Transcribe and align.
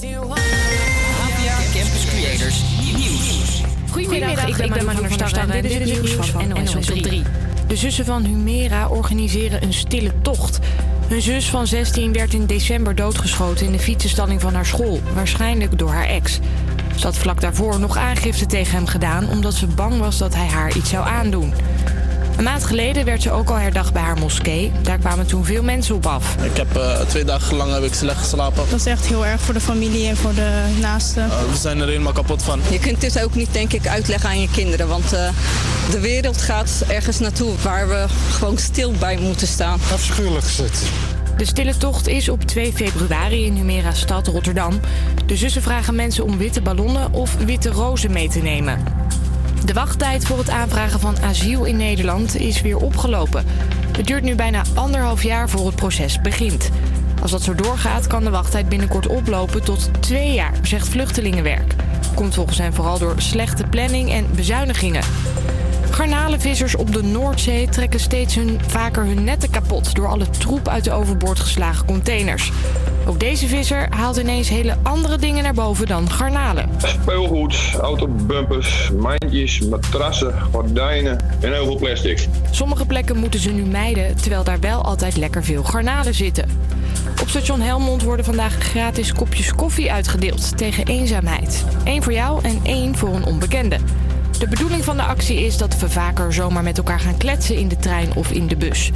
APA 0.00 1.56
Campus 1.72 2.06
Creators 2.06 2.62
Nieuws. 2.96 3.62
Goedemiddag, 3.90 4.60
ik 4.60 4.72
ben 4.72 4.84
Manu 4.84 5.08
van 5.08 5.18
der 5.18 5.28
Starre 5.28 5.52
en 5.52 5.62
dit 5.62 5.70
is 5.70 5.90
het 5.90 6.02
nieuws 6.02 6.30
van 6.30 6.48
NOS 6.48 6.76
op 6.76 6.82
3. 6.82 7.22
De 7.66 7.76
zussen 7.76 8.04
van 8.04 8.24
Humera 8.24 8.88
organiseren 8.88 9.62
een 9.62 9.72
stille 9.72 10.12
tocht. 10.22 10.58
Hun 11.08 11.22
zus 11.22 11.50
van 11.50 11.66
16 11.66 12.12
werd 12.12 12.34
in 12.34 12.46
december 12.46 12.94
doodgeschoten 12.94 13.66
in 13.66 13.72
de 13.72 13.78
fietsenstalling 13.78 14.40
van 14.40 14.54
haar 14.54 14.66
school, 14.66 15.00
waarschijnlijk 15.14 15.78
door 15.78 15.90
haar 15.90 16.08
ex. 16.08 16.38
Ze 16.96 17.06
had 17.06 17.16
vlak 17.16 17.40
daarvoor 17.40 17.80
nog 17.80 17.96
aangifte 17.96 18.46
tegen 18.46 18.74
hem 18.74 18.86
gedaan 18.86 19.28
omdat 19.28 19.54
ze 19.54 19.66
bang 19.66 19.98
was 19.98 20.18
dat 20.18 20.34
hij 20.34 20.46
haar 20.46 20.76
iets 20.76 20.90
zou 20.90 21.06
aandoen. 21.06 21.52
Een 22.36 22.44
maand 22.44 22.64
geleden 22.64 23.04
werd 23.04 23.22
ze 23.22 23.30
ook 23.30 23.50
al 23.50 23.56
herdacht 23.56 23.92
bij 23.92 24.02
haar 24.02 24.18
moskee. 24.18 24.72
Daar 24.82 24.98
kwamen 24.98 25.26
toen 25.26 25.44
veel 25.44 25.62
mensen 25.62 25.94
op 25.94 26.06
af. 26.06 26.36
Ik 26.42 26.56
heb 26.56 26.76
uh, 26.76 27.00
twee 27.00 27.24
dagen 27.24 27.56
lang 27.56 27.72
heb 27.72 27.82
ik 27.82 27.94
slecht 27.94 28.18
geslapen. 28.18 28.64
Dat 28.70 28.78
is 28.78 28.86
echt 28.86 29.06
heel 29.06 29.26
erg 29.26 29.40
voor 29.40 29.54
de 29.54 29.60
familie 29.60 30.08
en 30.08 30.16
voor 30.16 30.34
de 30.34 30.76
naasten. 30.80 31.26
Uh, 31.26 31.50
we 31.50 31.56
zijn 31.56 31.80
er 31.80 31.86
helemaal 31.86 32.12
kapot 32.12 32.42
van. 32.42 32.60
Je 32.70 32.78
kunt 32.78 33.00
dit 33.00 33.22
ook 33.22 33.34
niet, 33.34 33.52
denk 33.52 33.72
ik, 33.72 33.86
uitleggen 33.86 34.28
aan 34.28 34.40
je 34.40 34.50
kinderen. 34.50 34.88
Want 34.88 35.12
uh, 35.12 35.28
de 35.90 36.00
wereld 36.00 36.42
gaat 36.42 36.84
ergens 36.88 37.18
naartoe 37.18 37.52
waar 37.62 37.88
we 37.88 38.06
gewoon 38.32 38.58
stil 38.58 38.92
bij 38.92 39.16
moeten 39.16 39.46
staan. 39.46 39.80
Afschuwelijk 39.92 40.44
gezet. 40.44 40.82
De 41.36 41.46
stille 41.46 41.76
tocht 41.76 42.08
is 42.08 42.28
op 42.28 42.42
2 42.42 42.72
februari 42.72 43.44
in 43.44 43.54
Humera 43.54 43.92
stad 43.92 44.26
Rotterdam. 44.26 44.80
De 45.26 45.36
zussen 45.36 45.62
vragen 45.62 45.94
mensen 45.94 46.24
om 46.24 46.38
witte 46.38 46.60
ballonnen 46.60 47.12
of 47.12 47.36
witte 47.44 47.70
rozen 47.70 48.12
mee 48.12 48.28
te 48.28 48.38
nemen. 48.38 48.99
De 49.64 49.72
wachttijd 49.72 50.24
voor 50.24 50.38
het 50.38 50.50
aanvragen 50.50 51.00
van 51.00 51.22
asiel 51.22 51.64
in 51.64 51.76
Nederland 51.76 52.36
is 52.36 52.60
weer 52.60 52.76
opgelopen. 52.76 53.44
Het 53.96 54.06
duurt 54.06 54.22
nu 54.22 54.34
bijna 54.34 54.62
anderhalf 54.74 55.22
jaar 55.22 55.48
voor 55.48 55.66
het 55.66 55.74
proces 55.74 56.20
begint. 56.20 56.70
Als 57.22 57.30
dat 57.30 57.42
zo 57.42 57.54
doorgaat, 57.54 58.06
kan 58.06 58.24
de 58.24 58.30
wachttijd 58.30 58.68
binnenkort 58.68 59.06
oplopen 59.06 59.64
tot 59.64 59.90
twee 60.00 60.32
jaar, 60.32 60.52
zegt 60.62 60.88
Vluchtelingenwerk. 60.88 61.74
Komt 62.14 62.34
volgens 62.34 62.58
hen 62.58 62.74
vooral 62.74 62.98
door 62.98 63.14
slechte 63.16 63.64
planning 63.64 64.10
en 64.10 64.26
bezuinigingen. 64.34 65.02
Garnalenvissers 65.90 66.76
op 66.76 66.92
de 66.92 67.02
Noordzee 67.02 67.68
trekken 67.68 68.00
steeds 68.00 68.34
hun, 68.34 68.60
vaker 68.66 69.04
hun 69.04 69.24
netten 69.24 69.50
kapot 69.50 69.94
door 69.94 70.08
alle 70.08 70.30
troep 70.30 70.68
uit 70.68 70.84
de 70.84 70.92
overboord 70.92 71.40
geslagen 71.40 71.86
containers. 71.86 72.52
Ook 73.10 73.20
deze 73.20 73.46
visser 73.48 73.86
haalt 73.90 74.16
ineens 74.16 74.48
hele 74.48 74.76
andere 74.82 75.16
dingen 75.16 75.42
naar 75.42 75.54
boven 75.54 75.86
dan 75.86 76.10
garnalen. 76.10 76.68
Speelgoed, 76.78 77.56
autobumpers, 77.80 78.90
mandjes, 78.90 79.60
matrassen, 79.60 80.34
gordijnen 80.52 81.18
en 81.40 81.52
heel 81.52 81.64
veel 81.64 81.76
plastic. 81.76 82.28
Sommige 82.50 82.86
plekken 82.86 83.16
moeten 83.16 83.40
ze 83.40 83.50
nu 83.50 83.62
mijden, 83.62 84.16
terwijl 84.16 84.44
daar 84.44 84.60
wel 84.60 84.82
altijd 84.84 85.16
lekker 85.16 85.44
veel 85.44 85.62
garnalen 85.62 86.14
zitten. 86.14 86.48
Op 87.20 87.28
station 87.28 87.60
Helmond 87.60 88.02
worden 88.02 88.24
vandaag 88.24 88.54
gratis 88.54 89.12
kopjes 89.12 89.54
koffie 89.54 89.92
uitgedeeld 89.92 90.56
tegen 90.56 90.86
eenzaamheid. 90.86 91.64
Eén 91.84 92.02
voor 92.02 92.12
jou 92.12 92.44
en 92.44 92.60
één 92.62 92.96
voor 92.96 93.14
een 93.14 93.24
onbekende. 93.24 93.78
De 94.38 94.48
bedoeling 94.48 94.84
van 94.84 94.96
de 94.96 95.02
actie 95.02 95.40
is 95.44 95.56
dat 95.56 95.78
we 95.78 95.88
vaker 95.88 96.32
zomaar 96.32 96.62
met 96.62 96.78
elkaar 96.78 97.00
gaan 97.00 97.16
kletsen 97.16 97.56
in 97.56 97.68
de 97.68 97.76
trein 97.76 98.14
of 98.14 98.30
in 98.30 98.46
de 98.46 98.56
bus. 98.56 98.90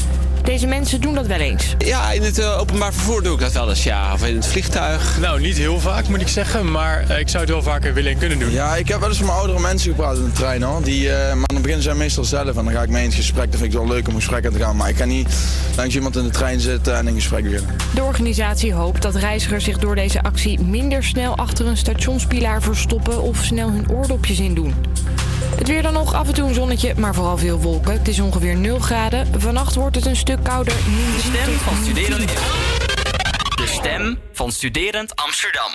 Deze 0.44 0.66
mensen 0.66 1.00
doen 1.00 1.14
dat 1.14 1.26
wel 1.26 1.38
eens. 1.38 1.74
Ja, 1.78 2.12
in 2.12 2.22
het 2.22 2.38
uh, 2.38 2.60
openbaar 2.60 2.92
vervoer 2.92 3.22
doe 3.22 3.34
ik 3.34 3.40
dat 3.40 3.52
wel 3.52 3.68
eens, 3.68 3.84
ja. 3.84 4.12
Of 4.12 4.26
in 4.26 4.34
het 4.36 4.46
vliegtuig. 4.46 5.18
Nou, 5.20 5.40
niet 5.40 5.56
heel 5.56 5.80
vaak 5.80 6.08
moet 6.08 6.20
ik 6.20 6.28
zeggen, 6.28 6.70
maar 6.70 7.04
uh, 7.10 7.18
ik 7.18 7.28
zou 7.28 7.42
het 7.42 7.52
wel 7.52 7.62
vaker 7.62 7.94
willen 7.94 8.12
en 8.12 8.18
kunnen 8.18 8.38
doen. 8.38 8.50
Ja, 8.50 8.76
ik 8.76 8.88
heb 8.88 9.00
wel 9.00 9.08
eens 9.08 9.20
met 9.20 9.30
oudere 9.30 9.60
mensen 9.60 9.90
gepraat 9.90 10.16
in 10.16 10.24
de 10.24 10.32
trein 10.32 10.62
hoor. 10.62 10.82
Die, 10.82 11.06
uh, 11.06 11.12
maar 11.12 11.46
dan 11.46 11.62
beginnen 11.62 11.82
zij 11.82 11.94
meestal 11.94 12.24
zelf 12.24 12.56
en 12.56 12.64
dan 12.64 12.70
ga 12.70 12.82
ik 12.82 12.88
mee 12.88 13.02
in 13.02 13.08
het 13.08 13.16
gesprek. 13.16 13.50
Dan 13.50 13.60
vind 13.60 13.72
ik 13.72 13.78
het 13.78 13.88
wel 13.88 13.96
leuk 13.96 14.06
om 14.08 14.14
in 14.14 14.20
gesprek 14.20 14.52
te 14.52 14.58
gaan. 14.58 14.76
Maar 14.76 14.88
ik 14.88 14.96
kan 14.96 15.08
niet 15.08 15.28
langs 15.76 15.94
iemand 15.94 16.16
in 16.16 16.24
de 16.24 16.30
trein 16.30 16.60
zitten 16.60 16.96
en 16.96 17.08
in 17.08 17.14
gesprek 17.14 17.42
beginnen. 17.42 17.76
De 17.94 18.02
organisatie 18.02 18.72
hoopt 18.72 19.02
dat 19.02 19.14
reizigers 19.14 19.64
zich 19.64 19.78
door 19.78 19.94
deze 19.94 20.22
actie 20.22 20.60
minder 20.60 21.04
snel 21.04 21.36
achter 21.36 21.66
een 21.66 21.76
stationspilaar 21.76 22.62
verstoppen 22.62 23.22
of 23.22 23.44
snel 23.44 23.70
hun 23.70 23.90
oordopjes 23.90 24.38
in 24.38 24.54
doen. 24.54 24.74
Het 25.56 25.68
weer 25.68 25.82
dan 25.82 25.92
nog, 25.92 26.14
af 26.14 26.28
en 26.28 26.34
toe 26.34 26.48
een 26.48 26.54
zonnetje, 26.54 26.94
maar 26.96 27.14
vooral 27.14 27.38
veel 27.38 27.60
wolken. 27.60 27.92
Het 27.92 28.08
is 28.08 28.20
ongeveer 28.20 28.56
0 28.56 28.78
graden. 28.78 29.40
Vannacht 29.40 29.74
wordt 29.74 29.96
het 29.96 30.06
een 30.06 30.16
stuk 30.16 30.42
kouder. 30.42 30.74
De 30.74 31.20
stem 31.20 31.52
van 31.52 31.76
studerend... 31.76 32.32
De 33.56 33.66
stem 33.66 34.18
van 34.32 34.52
studerend 34.52 35.16
Amsterdam. 35.16 35.70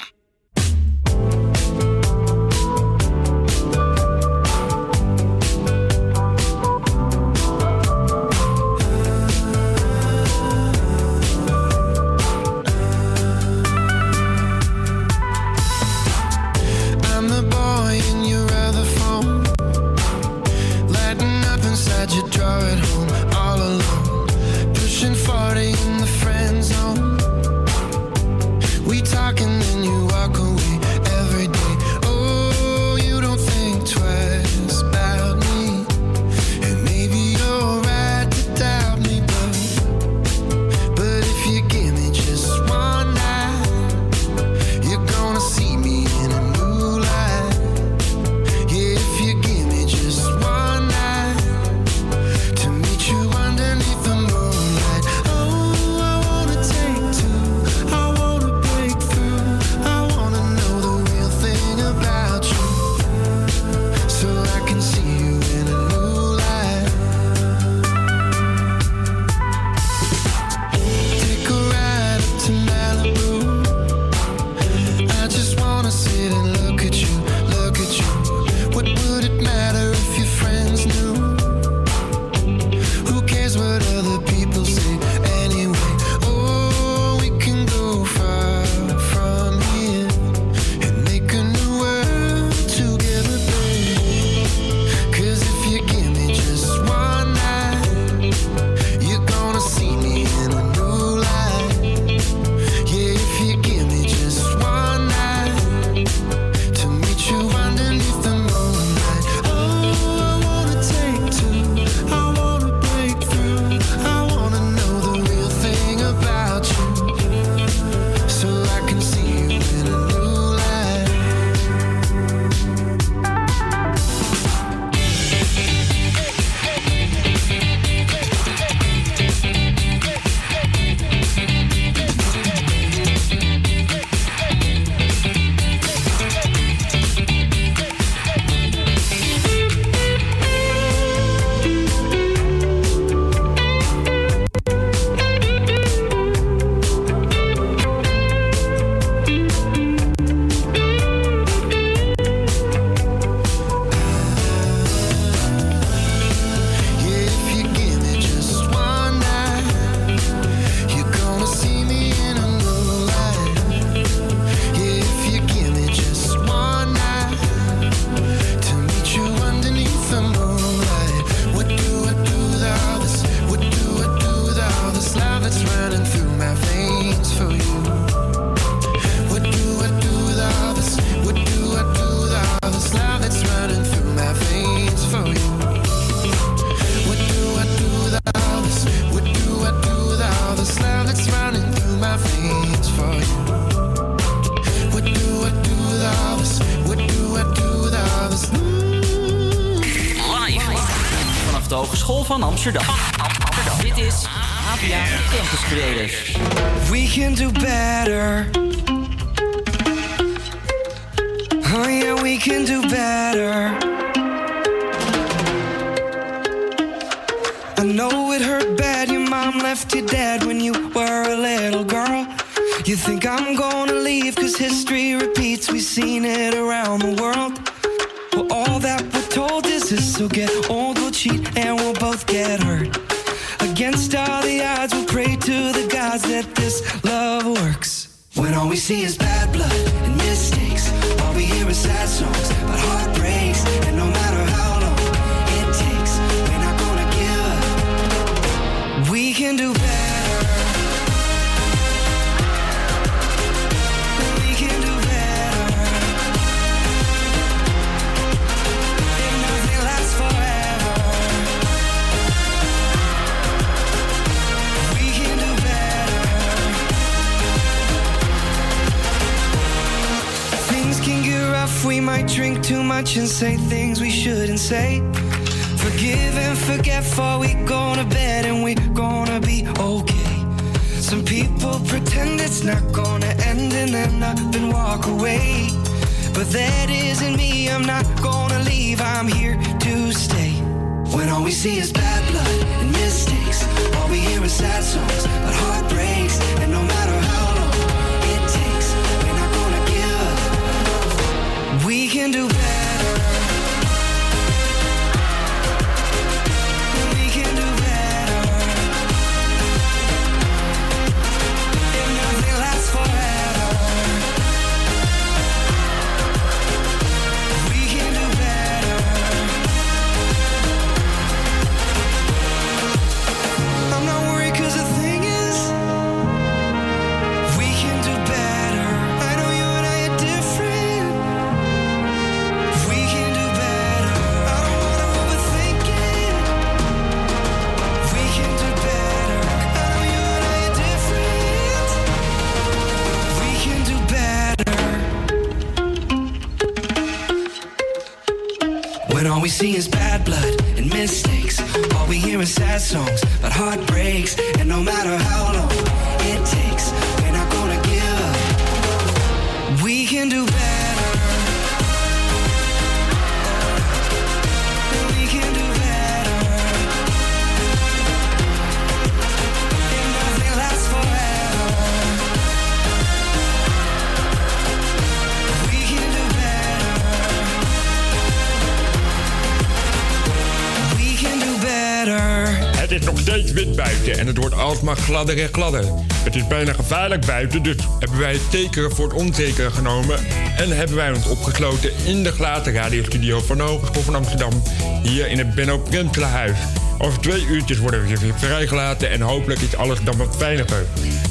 Gladder 385.19 385.43
en 385.43 385.53
gladder. 385.53 385.83
Het 386.13 386.35
is 386.35 386.47
bijna 386.47 386.73
gevaarlijk 386.73 387.25
buiten, 387.25 387.63
dus 387.63 387.75
hebben 387.99 388.19
wij 388.19 388.33
het 388.33 388.51
tekenen 388.51 388.91
voor 388.91 389.07
het 389.07 389.17
ontekenen 389.17 389.71
genomen. 389.71 390.19
En 390.57 390.77
hebben 390.77 390.95
wij 390.95 391.11
ons 391.11 391.27
opgesloten 391.27 391.91
in 392.05 392.23
de 392.23 392.31
glazen 392.31 392.73
radiostudio 392.73 393.39
van 393.39 393.57
de 393.57 393.63
Hogeschool 393.63 394.01
van 394.01 394.15
Amsterdam. 394.15 394.63
Hier 395.03 395.27
in 395.27 395.37
het 395.37 395.55
Benno 395.55 395.77
Prentelenhuis. 395.77 396.57
Over 396.97 397.19
twee 397.19 397.45
uurtjes 397.45 397.77
worden 397.77 398.01
we 398.01 398.17
weer 398.19 398.33
vrijgelaten 398.37 399.09
en 399.09 399.21
hopelijk 399.21 399.59
is 399.59 399.75
alles 399.75 399.99
dan 400.03 400.17
wat 400.17 400.35
veiliger. 400.37 400.85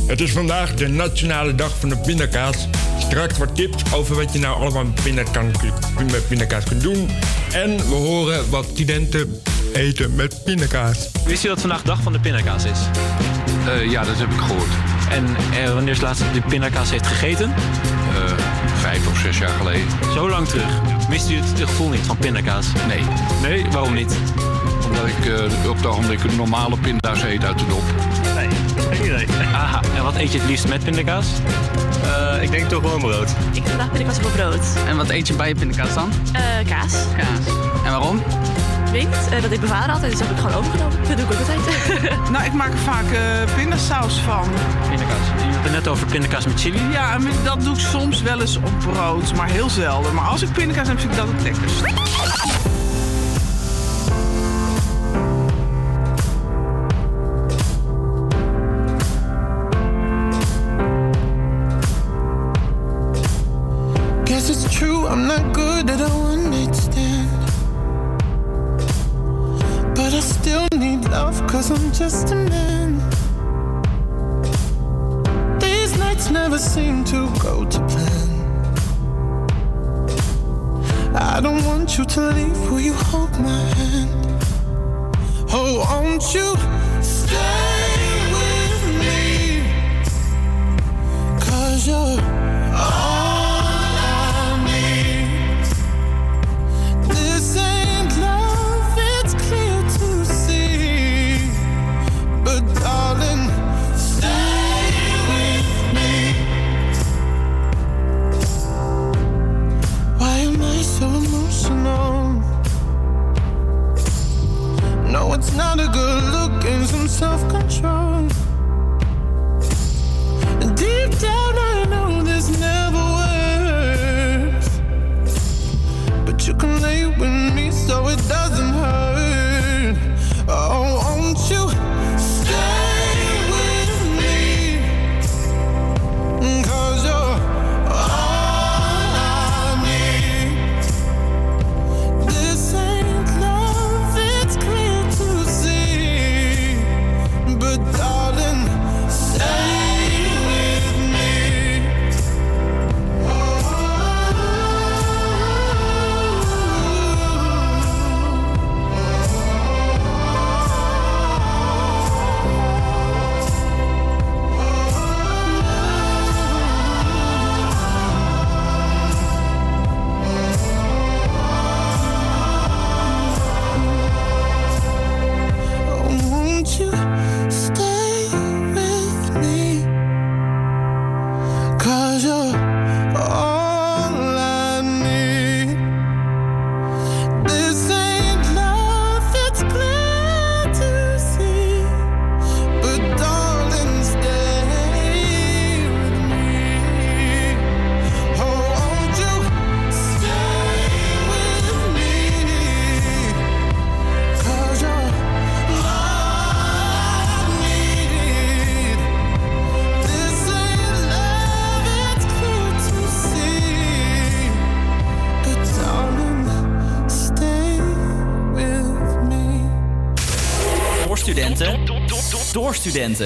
Het 0.06 0.20
is 0.20 0.32
vandaag 0.32 0.74
de 0.74 0.88
Nationale 0.88 1.54
Dag 1.54 1.72
van 1.78 1.88
de 1.88 1.96
Pindakaas. 1.96 2.68
Straks 2.98 3.38
wat 3.38 3.54
tips 3.54 3.82
over 3.94 4.16
wat 4.16 4.32
je 4.32 4.38
nou 4.38 4.60
allemaal 4.60 4.84
met 4.84 5.02
pindakaas, 5.02 5.52
met 6.12 6.28
pindakaas 6.28 6.64
kunt 6.64 6.82
doen. 6.82 7.08
En 7.52 7.76
we 7.76 7.94
horen 7.94 8.50
wat 8.50 8.66
studenten 8.72 9.40
eten 9.72 10.14
met 10.14 10.44
pindakaas. 10.44 11.08
Wist 11.24 11.42
je 11.42 11.48
dat 11.48 11.60
vandaag 11.60 11.82
dag 11.82 12.02
van 12.02 12.12
de 12.12 12.20
pindakaas 12.20 12.64
is? 12.64 12.78
Eh, 13.68 13.90
ja, 13.90 14.04
dat 14.04 14.18
heb 14.18 14.30
ik 14.30 14.38
gehoord. 14.38 14.70
En 15.10 15.36
eh, 15.62 15.72
wanneer 15.72 15.90
is 15.90 15.96
het 15.96 16.06
laatst 16.06 16.24
dat 16.24 16.36
u 16.36 16.40
pindakaas 16.48 16.90
heeft 16.90 17.06
gegeten? 17.06 17.54
Eh, 18.14 18.32
vijf 18.74 19.08
of 19.08 19.18
zes 19.18 19.38
jaar 19.38 19.48
geleden. 19.48 19.86
Zo 20.14 20.28
lang 20.28 20.48
terug. 20.48 20.80
Mist 21.08 21.30
u 21.30 21.34
het, 21.34 21.48
het 21.48 21.68
gevoel 21.68 21.88
niet 21.88 22.06
van 22.06 22.16
pindakaas? 22.16 22.66
Nee. 22.86 23.00
Nee? 23.42 23.66
Waarom 23.70 23.94
niet? 23.94 24.16
Omdat 24.88 25.06
ik 25.06 25.26
eh, 25.26 25.70
op 25.70 25.76
het 25.76 25.86
ogenblik 25.86 26.24
een 26.24 26.36
normale 26.36 26.76
pinda's 26.78 27.22
eet 27.22 27.44
uit 27.44 27.58
de 27.58 27.66
dop. 27.66 27.82
Nee, 28.34 28.48
geen 28.90 29.06
idee. 29.06 29.26
Aha, 29.52 29.80
en 29.96 30.02
wat 30.02 30.16
eet 30.16 30.32
je 30.32 30.38
het 30.38 30.48
liefst 30.48 30.68
met 30.68 30.84
pindakaas? 30.84 31.26
ik 32.40 32.50
denk 32.50 32.68
toch 32.68 32.82
gewoon 32.82 33.00
brood. 33.00 33.30
Ik 33.52 33.62
vandaag 33.66 33.90
pindakaas 33.90 34.18
op 34.18 34.32
brood. 34.32 34.60
En 34.88 34.96
wat 34.96 35.08
eet 35.08 35.26
je 35.26 35.34
bij 35.34 35.48
je 35.48 35.54
pindakaas 35.54 35.94
dan? 35.94 36.10
Eh, 36.32 36.42
kaas. 36.68 36.92
Kaas. 37.16 37.54
En 37.84 37.90
waarom? 37.90 38.22
Eh, 38.92 39.40
dat 39.40 39.50
deed 39.50 39.60
mijn 39.60 39.72
vader 39.72 39.92
altijd, 39.92 40.10
dus 40.10 40.20
dat 40.20 40.28
heb 40.28 40.36
ik 40.36 40.42
gewoon 40.42 40.58
overgenomen. 40.58 40.98
Dat 41.08 41.16
doe 41.16 41.26
ik 41.26 41.32
ook 41.32 41.38
altijd. 41.38 41.60
Nou, 42.32 42.44
ik 42.44 42.52
maak 42.52 42.72
er 42.72 42.78
vaak 42.78 43.10
eh, 43.10 43.54
pindasaus 43.56 44.18
van. 44.18 44.48
Pindakaas. 44.88 45.26
Je 45.26 45.54
had 45.54 45.62
het 45.62 45.72
net 45.72 45.88
over 45.88 46.06
pindakaas 46.06 46.46
met 46.46 46.60
chili. 46.60 46.90
Ja, 46.90 47.14
en 47.14 47.26
dat 47.44 47.60
doe 47.62 47.74
ik 47.74 47.80
soms 47.80 48.22
wel 48.22 48.40
eens 48.40 48.56
op 48.56 48.72
brood, 48.78 49.34
maar 49.34 49.48
heel 49.48 49.70
zelden. 49.70 50.14
Maar 50.14 50.24
als 50.24 50.42
ik 50.42 50.52
pindakaas 50.52 50.88
heb, 50.88 51.00
vind 51.00 51.12
ik 51.12 51.18
dat 51.18 51.28
het 51.28 51.42
lekkerst. 51.42 51.82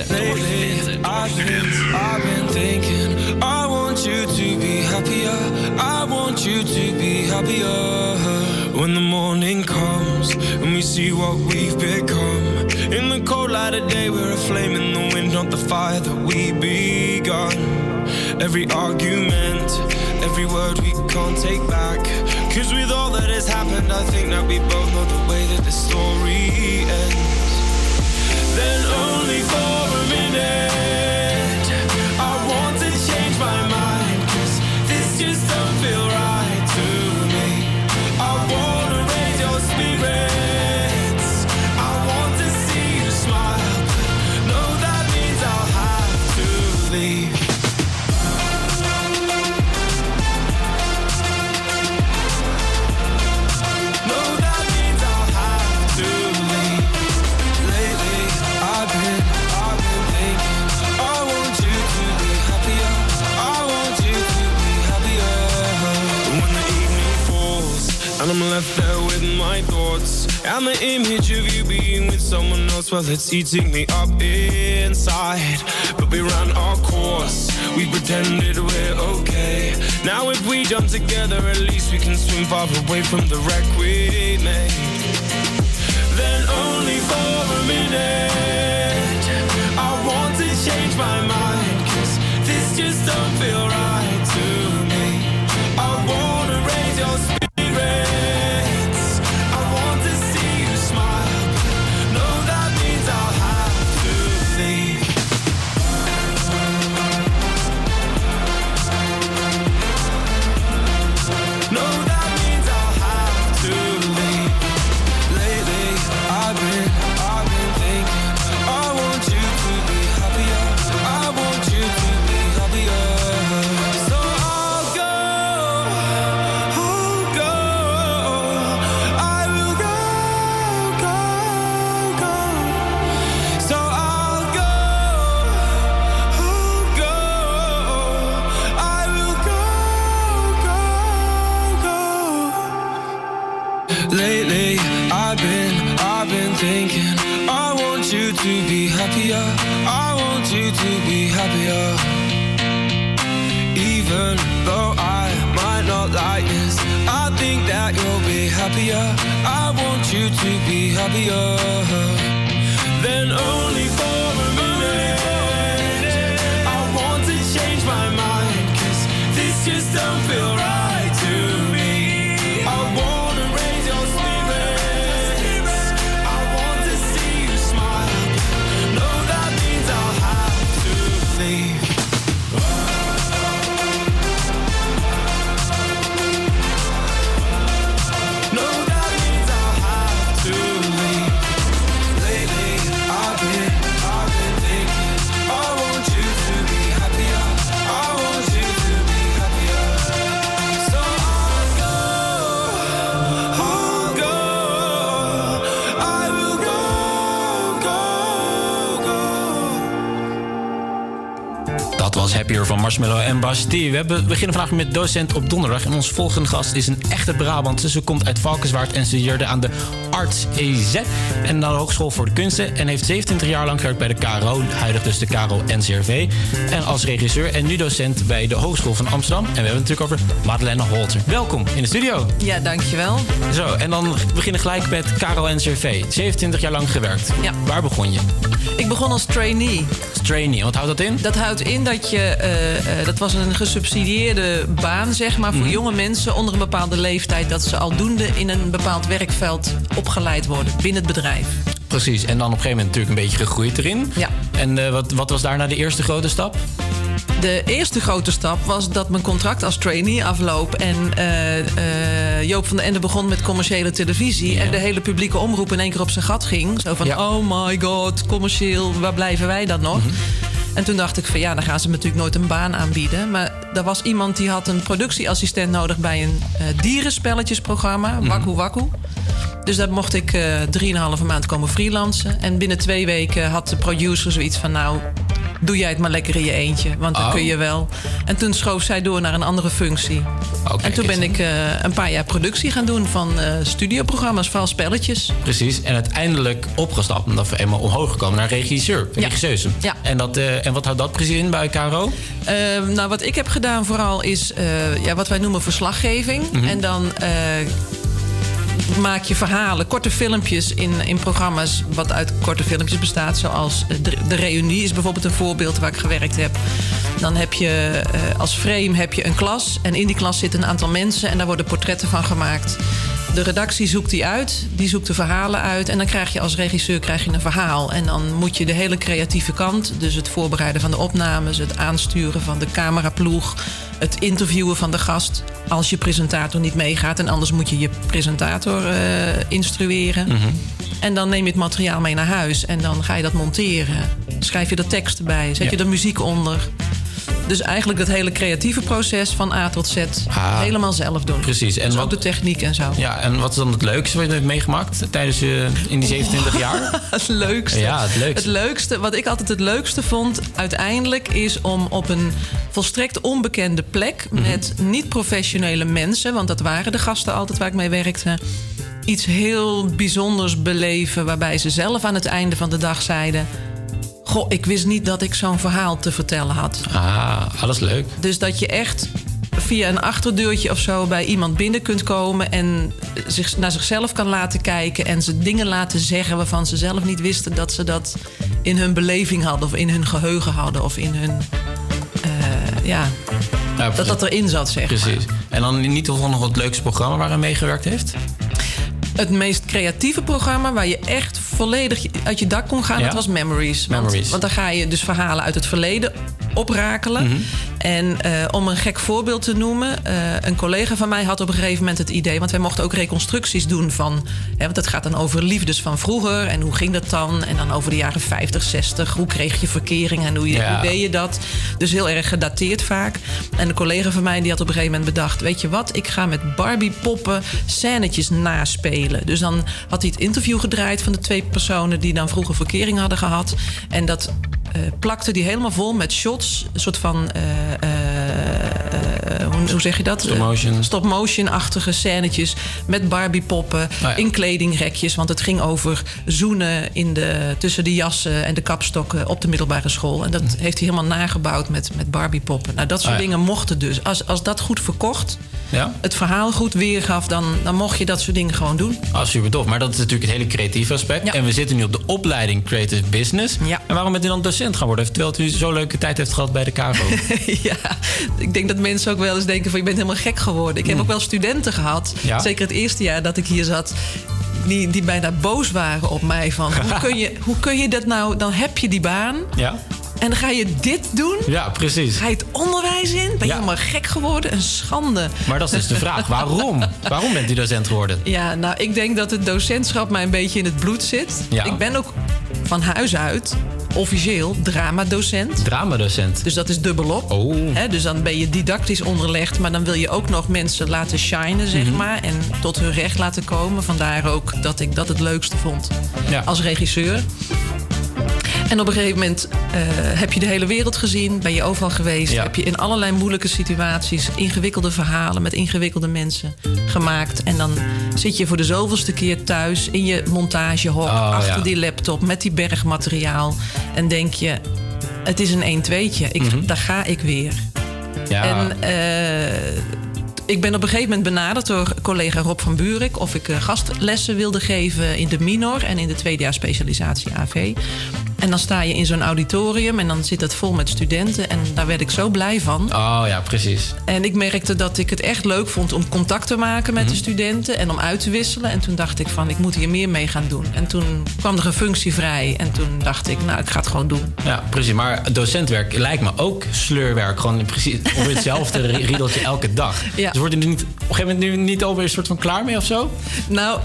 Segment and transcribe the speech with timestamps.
[0.09, 0.32] Door
[73.03, 75.61] well, it's eating me up inside.
[75.99, 77.51] But we ran our course.
[77.77, 79.75] We pretended we're okay.
[80.05, 83.65] Now if we jump together, at least we can swim far away from the wreck
[83.79, 84.73] we made
[86.15, 89.25] then only for a minute.
[89.79, 93.82] I want to change my mind, cause this just don't feel right
[145.33, 147.17] I've been, I've been thinking.
[147.49, 149.43] I want you to be happier.
[149.89, 151.89] I want you to be happier.
[153.75, 154.37] Even
[154.67, 156.77] though I might not like this,
[157.09, 159.05] I think that you'll be happier.
[159.49, 161.57] I want you to be happier.
[163.01, 164.22] Then only for
[212.67, 213.91] Van Marshmallow en Bastille.
[213.91, 215.85] We hebben- beginnen vandaag met docent op donderdag.
[215.85, 217.89] En ons volgende gast is een echte Brabantse.
[217.91, 219.69] Ze komt uit Valkenswaard en studeerde aan de
[220.11, 220.95] Arts EZ.
[221.45, 222.77] En aan de Hogeschool voor de Kunsten.
[222.77, 224.63] En heeft 27 jaar lang gewerkt bij de KRO.
[224.63, 226.29] Huidig dus de KRO NCRV.
[226.71, 229.45] En als regisseur en nu docent bij de Hogeschool van Amsterdam.
[229.45, 231.21] En we hebben het natuurlijk over Madeleine Holter.
[231.27, 232.27] Welkom in de studio.
[232.39, 233.19] Ja, dankjewel.
[233.55, 236.05] Zo, en dan beginnen gelijk met KRO NCRV.
[236.09, 237.31] 27 jaar lang gewerkt.
[237.43, 237.53] Ja.
[237.67, 238.19] Waar begon je?
[238.77, 239.87] Ik begon als trainee.
[240.23, 241.19] Trainee, wat houdt dat in?
[241.23, 245.61] Dat houdt in dat je, eh, eh, dat was een gesubsidieerde baan, zeg maar, voor
[245.63, 245.71] Mhm.
[245.71, 250.73] jonge mensen onder een bepaalde leeftijd, dat ze aldoende in een bepaald werkveld opgeleid worden
[250.83, 251.47] binnen het bedrijf.
[251.87, 254.13] Precies, en dan op een gegeven moment natuurlijk een beetje gegroeid erin.
[254.17, 254.29] Ja.
[254.59, 256.57] En eh, wat, wat was daarna de eerste grote stap?
[257.43, 260.75] De eerste grote stap was dat mijn contract als trainee afloop.
[260.75, 261.59] En eh,
[262.39, 264.61] eh, Joop van den Ende begon met commerciële televisie.
[264.61, 266.81] En de hele publieke omroep in één keer op zijn gat ging.
[266.81, 270.01] Zo van, oh my god, commercieel, waar blijven wij dan nog?
[270.75, 273.31] En toen dacht ik van, ja, dan gaan ze me natuurlijk nooit een baan aanbieden.
[273.31, 275.97] Maar er was iemand die had een productieassistent nodig...
[275.97, 278.89] bij een eh, dierenspelletjesprogramma, Wakku Wakku.
[279.65, 280.39] Dus daar mocht ik
[280.71, 282.41] drieënhalve maand komen freelancen.
[282.41, 284.73] En binnen twee weken had de producer zoiets van...
[284.73, 284.99] nou,
[285.65, 287.31] doe jij het maar lekker in je eentje, want dan Oh.
[287.33, 287.89] kun je wel.
[288.25, 290.23] En toen schoof zij door naar een andere functie.
[290.83, 294.67] en toen ben ik eh, een paar jaar productie gaan doen van eh, studioprogramma's, vooral
[294.67, 295.33] spelletjes.
[295.43, 295.83] Precies.
[295.83, 299.09] En uiteindelijk opgestapt, omdat we eenmaal omhoog gekomen naar regisseur.
[299.15, 299.69] Regisseuse.
[299.81, 299.95] Ja.
[300.03, 302.13] En, dat, eh, en wat houdt dat precies in bij KRO?
[302.45, 302.55] Eh,
[302.95, 304.53] nou, wat ik heb gedaan vooral is
[305.05, 306.51] ja, wat wij noemen verslaggeving.
[306.53, 306.65] Mhm.
[306.65, 307.13] En dan
[309.01, 311.85] maak je verhalen, korte filmpjes in, in programma's...
[311.95, 313.39] wat uit korte filmpjes bestaat.
[313.39, 316.57] Zoals de, de Reunie is bijvoorbeeld een voorbeeld waar ik gewerkt heb.
[317.19, 319.79] Dan heb je eh, als frame heb je een klas.
[319.83, 322.77] En in die klas zitten een aantal mensen en daar worden portretten van gemaakt.
[323.35, 325.89] De redactie zoekt die uit, die zoekt de verhalen uit.
[325.89, 327.93] En dan krijg je als regisseur krijg je een verhaal.
[327.93, 331.77] En dan moet je de hele creatieve kant, dus het voorbereiden van de opnames, het
[331.77, 333.57] aansturen van de cameraploeg,
[333.99, 335.45] het interviewen van de gast.
[335.69, 337.19] Als je presentator niet meegaat.
[337.19, 338.97] En anders moet je je presentator eh,
[339.49, 340.29] instrueren.
[341.01, 342.67] En dan neem je het materiaal mee naar huis.
[342.67, 344.09] En dan ga je dat monteren.
[344.39, 345.55] Schrijf je er teksten bij.
[345.55, 346.69] Zet je er muziek onder.
[347.47, 349.97] Dus eigenlijk dat hele creatieve proces van A tot Z
[350.29, 350.61] Ah.
[350.61, 351.41] helemaal zelf doen.
[351.41, 351.77] Precies.
[351.79, 352.93] En Dus wat, ook de techniek en zo.
[352.97, 356.09] ja, en wat is dan het leukste wat je hebt meegemaakt tijdens je, in die
[356.09, 357.01] 27 jaar?
[357.11, 357.79] het leukste.
[357.79, 358.49] Ja, het leukste.
[358.51, 358.99] Het leukste.
[358.99, 362.33] Wat ik altijd het leukste vond, uiteindelijk, is om op een
[362.71, 364.43] volstrekt onbekende plek Mhm.
[364.43, 368.39] met niet-professionele mensen, want dat waren de gasten altijd waar ik mee werkte,
[369.05, 373.47] iets heel bijzonders beleven, waarbij ze zelf aan het einde van de dag zeiden:
[374.33, 376.81] Goh, ik wist niet dat ik zo'n verhaal te vertellen had.
[376.93, 378.07] Ah, alles leuk.
[378.21, 379.09] Dus dat je echt
[379.57, 382.93] via een achterdeurtje of zo bij iemand binnen kunt komen en
[383.27, 387.21] zich, naar zichzelf kan laten kijken en ze dingen laten zeggen waarvan ze zelf niet
[387.21, 388.17] wisten dat ze dat
[388.63, 391.31] in hun beleving hadden of in hun geheugen hadden of in hun.
[392.23, 392.31] eh,
[392.85, 393.07] ja,
[393.79, 394.99] Ja, dat dat erin zat, zeg maar.
[395.01, 395.25] Precies.
[395.49, 398.13] En dan niet toevallig nog het leukste programma waar hij meegewerkt heeft?
[399.17, 403.05] Het meest creatieve programma waar je echt volledig uit je dak kon gaan, Ja.
[403.05, 403.87] dat was Memories.
[403.87, 404.29] Want, Memories.
[404.31, 406.13] want dan ga je dus verhalen uit het verleden
[406.55, 407.25] oprakelen.
[407.25, 407.37] Mhm.
[407.83, 411.49] En eh, om een gek voorbeeld te noemen, eh, een collega van mij had op
[411.49, 414.87] een gegeven moment het idee, want wij mochten ook reconstructies doen van, hè, want het
[414.87, 417.45] gaat dan over liefdes van vroeger en hoe ging dat dan?
[417.45, 420.73] En dan over de jaren 50, 60, hoe kreeg je verkering en hoe, je, Ja.
[420.73, 421.39] hoe deed je dat?
[421.79, 423.19] Dus heel erg gedateerd vaak.
[423.57, 425.97] En een collega van mij die had op een gegeven moment bedacht, weet je wat,
[425.97, 429.27] ik ga met Barbie poppen scènetjes naspelen.
[429.27, 432.99] Dus dan had hij het interview gedraaid van de twee personen die dan vroeger verkering
[432.99, 433.55] hadden gehad.
[433.89, 434.33] En dat
[434.73, 436.67] eh, plakte die helemaal vol met shots.
[436.73, 437.31] Een soort van.
[439.51, 440.21] Hoe, hoe zeg je dat?
[440.21, 440.73] Stop motion.
[440.73, 442.55] Eh, Stop-motion-achtige scènetjes.
[442.87, 443.89] Met Barbie-poppen.
[444.01, 444.17] ja.
[444.17, 445.15] In kledingrekjes.
[445.15, 449.49] Want het ging over zoenen in de, tussen de jassen en de kapstokken op de
[449.49, 450.25] middelbare school.
[450.25, 452.75] En dat heeft hij helemaal nagebouwd met, met Barbie-poppen.
[452.75, 453.21] Nou, dat soort ja.
[453.21, 454.05] dingen mochten dus.
[454.05, 455.39] Als, als dat goed verkocht,
[455.73, 455.93] Ja?
[456.01, 458.99] het verhaal goed weergaf, dan, dan mocht je dat soort dingen gewoon doen.
[459.13, 459.67] Ah, super tof.
[459.67, 461.31] Maar dat is natuurlijk het hele creatieve aspect.
[461.31, 463.57] En we zitten nu op de opleiding Creative Business.
[463.87, 465.13] En waarom bent u dan docent gaan worden?
[465.13, 467.05] Terwijl u zo'n leuke tijd heeft gehad bij de KVO.
[467.69, 467.77] ja,
[468.39, 470.83] ik denk dat mensen ook wel eens denken van je bent helemaal gek geworden.
[470.83, 472.39] Ik heb ook wel studenten gehad, Ja?
[472.39, 473.93] zeker het eerste jaar dat ik hier zat...
[474.67, 478.07] Die, die bijna boos waren op mij van hoe kun, je, hoe kun je dat
[478.07, 478.37] nou...
[478.37, 479.79] dan heb je die baan ja?
[480.23, 481.37] En dan ga je dit doen?
[481.47, 482.17] Ja, precies.
[482.17, 483.29] Ga je het onderwijs in?
[483.29, 483.55] Ben je Ja.
[483.55, 484.53] helemaal gek geworden?
[484.53, 485.29] Een schande.
[485.49, 486.27] Maar dat is dus de vraag.
[486.27, 486.83] Waarom?
[487.09, 488.21] Waarom bent u docent geworden?
[488.25, 491.43] Ja, nou, ik denk dat het docentschap mij een beetje in het bloed zit.
[491.51, 491.65] Ja.
[491.65, 492.13] Ik ben ook
[492.63, 493.57] van huis uit
[493.95, 495.65] officieel dramadocent.
[495.65, 496.45] Dramadocent.
[496.45, 497.31] Dus dat is dubbelop.
[497.31, 497.57] Oh.
[497.91, 501.67] Dus dan ben je didactisch onderlegd, maar dan wil je ook nog mensen laten shinen,
[501.69, 501.97] zeg Mhm.
[501.97, 502.21] maar.
[502.23, 503.83] En tot hun recht laten komen.
[503.83, 505.89] Vandaar ook dat ik dat het leukste vond
[506.29, 506.43] Ja.
[506.45, 507.23] als regisseur.
[508.73, 509.81] En op een gegeven moment eh,
[510.19, 512.33] heb je de hele wereld gezien, ben je overal geweest.
[512.33, 512.43] Ja.
[512.43, 516.55] Heb je in allerlei moeilijke situaties ingewikkelde verhalen met ingewikkelde mensen
[516.87, 517.43] gemaakt.
[517.43, 517.73] En dan
[518.15, 521.63] zit je voor de zoveelste keer thuis in je montagehok, Oh, achter ja.
[521.63, 523.55] die laptop met die berg materiaal.
[523.95, 524.57] En denk je,
[525.25, 526.29] het is een 1-2'tje.
[526.33, 526.67] Ik, Mhm.
[526.67, 527.53] Daar ga ik weer.
[528.29, 528.45] Ja.
[528.45, 529.77] En eh,
[530.47, 533.21] ik ben op een gegeven moment benaderd door collega Rob van Buurik...
[533.21, 537.73] of ik eh, gastlessen wilde geven in de minor en in de tweedejaars specialisatie AV.
[538.43, 541.51] En dan sta je in zo'n auditorium en dan zit het vol met studenten.
[541.51, 542.83] En daar werd ik zo blij van.
[542.83, 543.95] Oh ja, precies.
[544.05, 547.15] En ik merkte dat ik het echt leuk vond om contact te maken met de
[547.15, 548.71] studenten en om uit te wisselen.
[548.71, 550.67] En toen dacht ik van, ik moet hier meer mee gaan doen.
[550.75, 553.89] En toen kwam er een functie vrij en toen dacht ik, nou, ik ga het
[553.89, 554.35] gewoon doen.
[554.45, 554.93] Ja, precies.
[554.93, 557.41] Maar docentwerk lijkt me ook sleurwerk.
[557.41, 560.03] Gewoon precies op hetzelfde riedeltje elke dag.
[560.17, 560.31] Ja.
[560.31, 562.39] Dus wordt u er niet, op een gegeven moment nu niet alweer een soort van
[562.39, 563.11] klaar mee of zo?
[563.49, 563.81] Nou,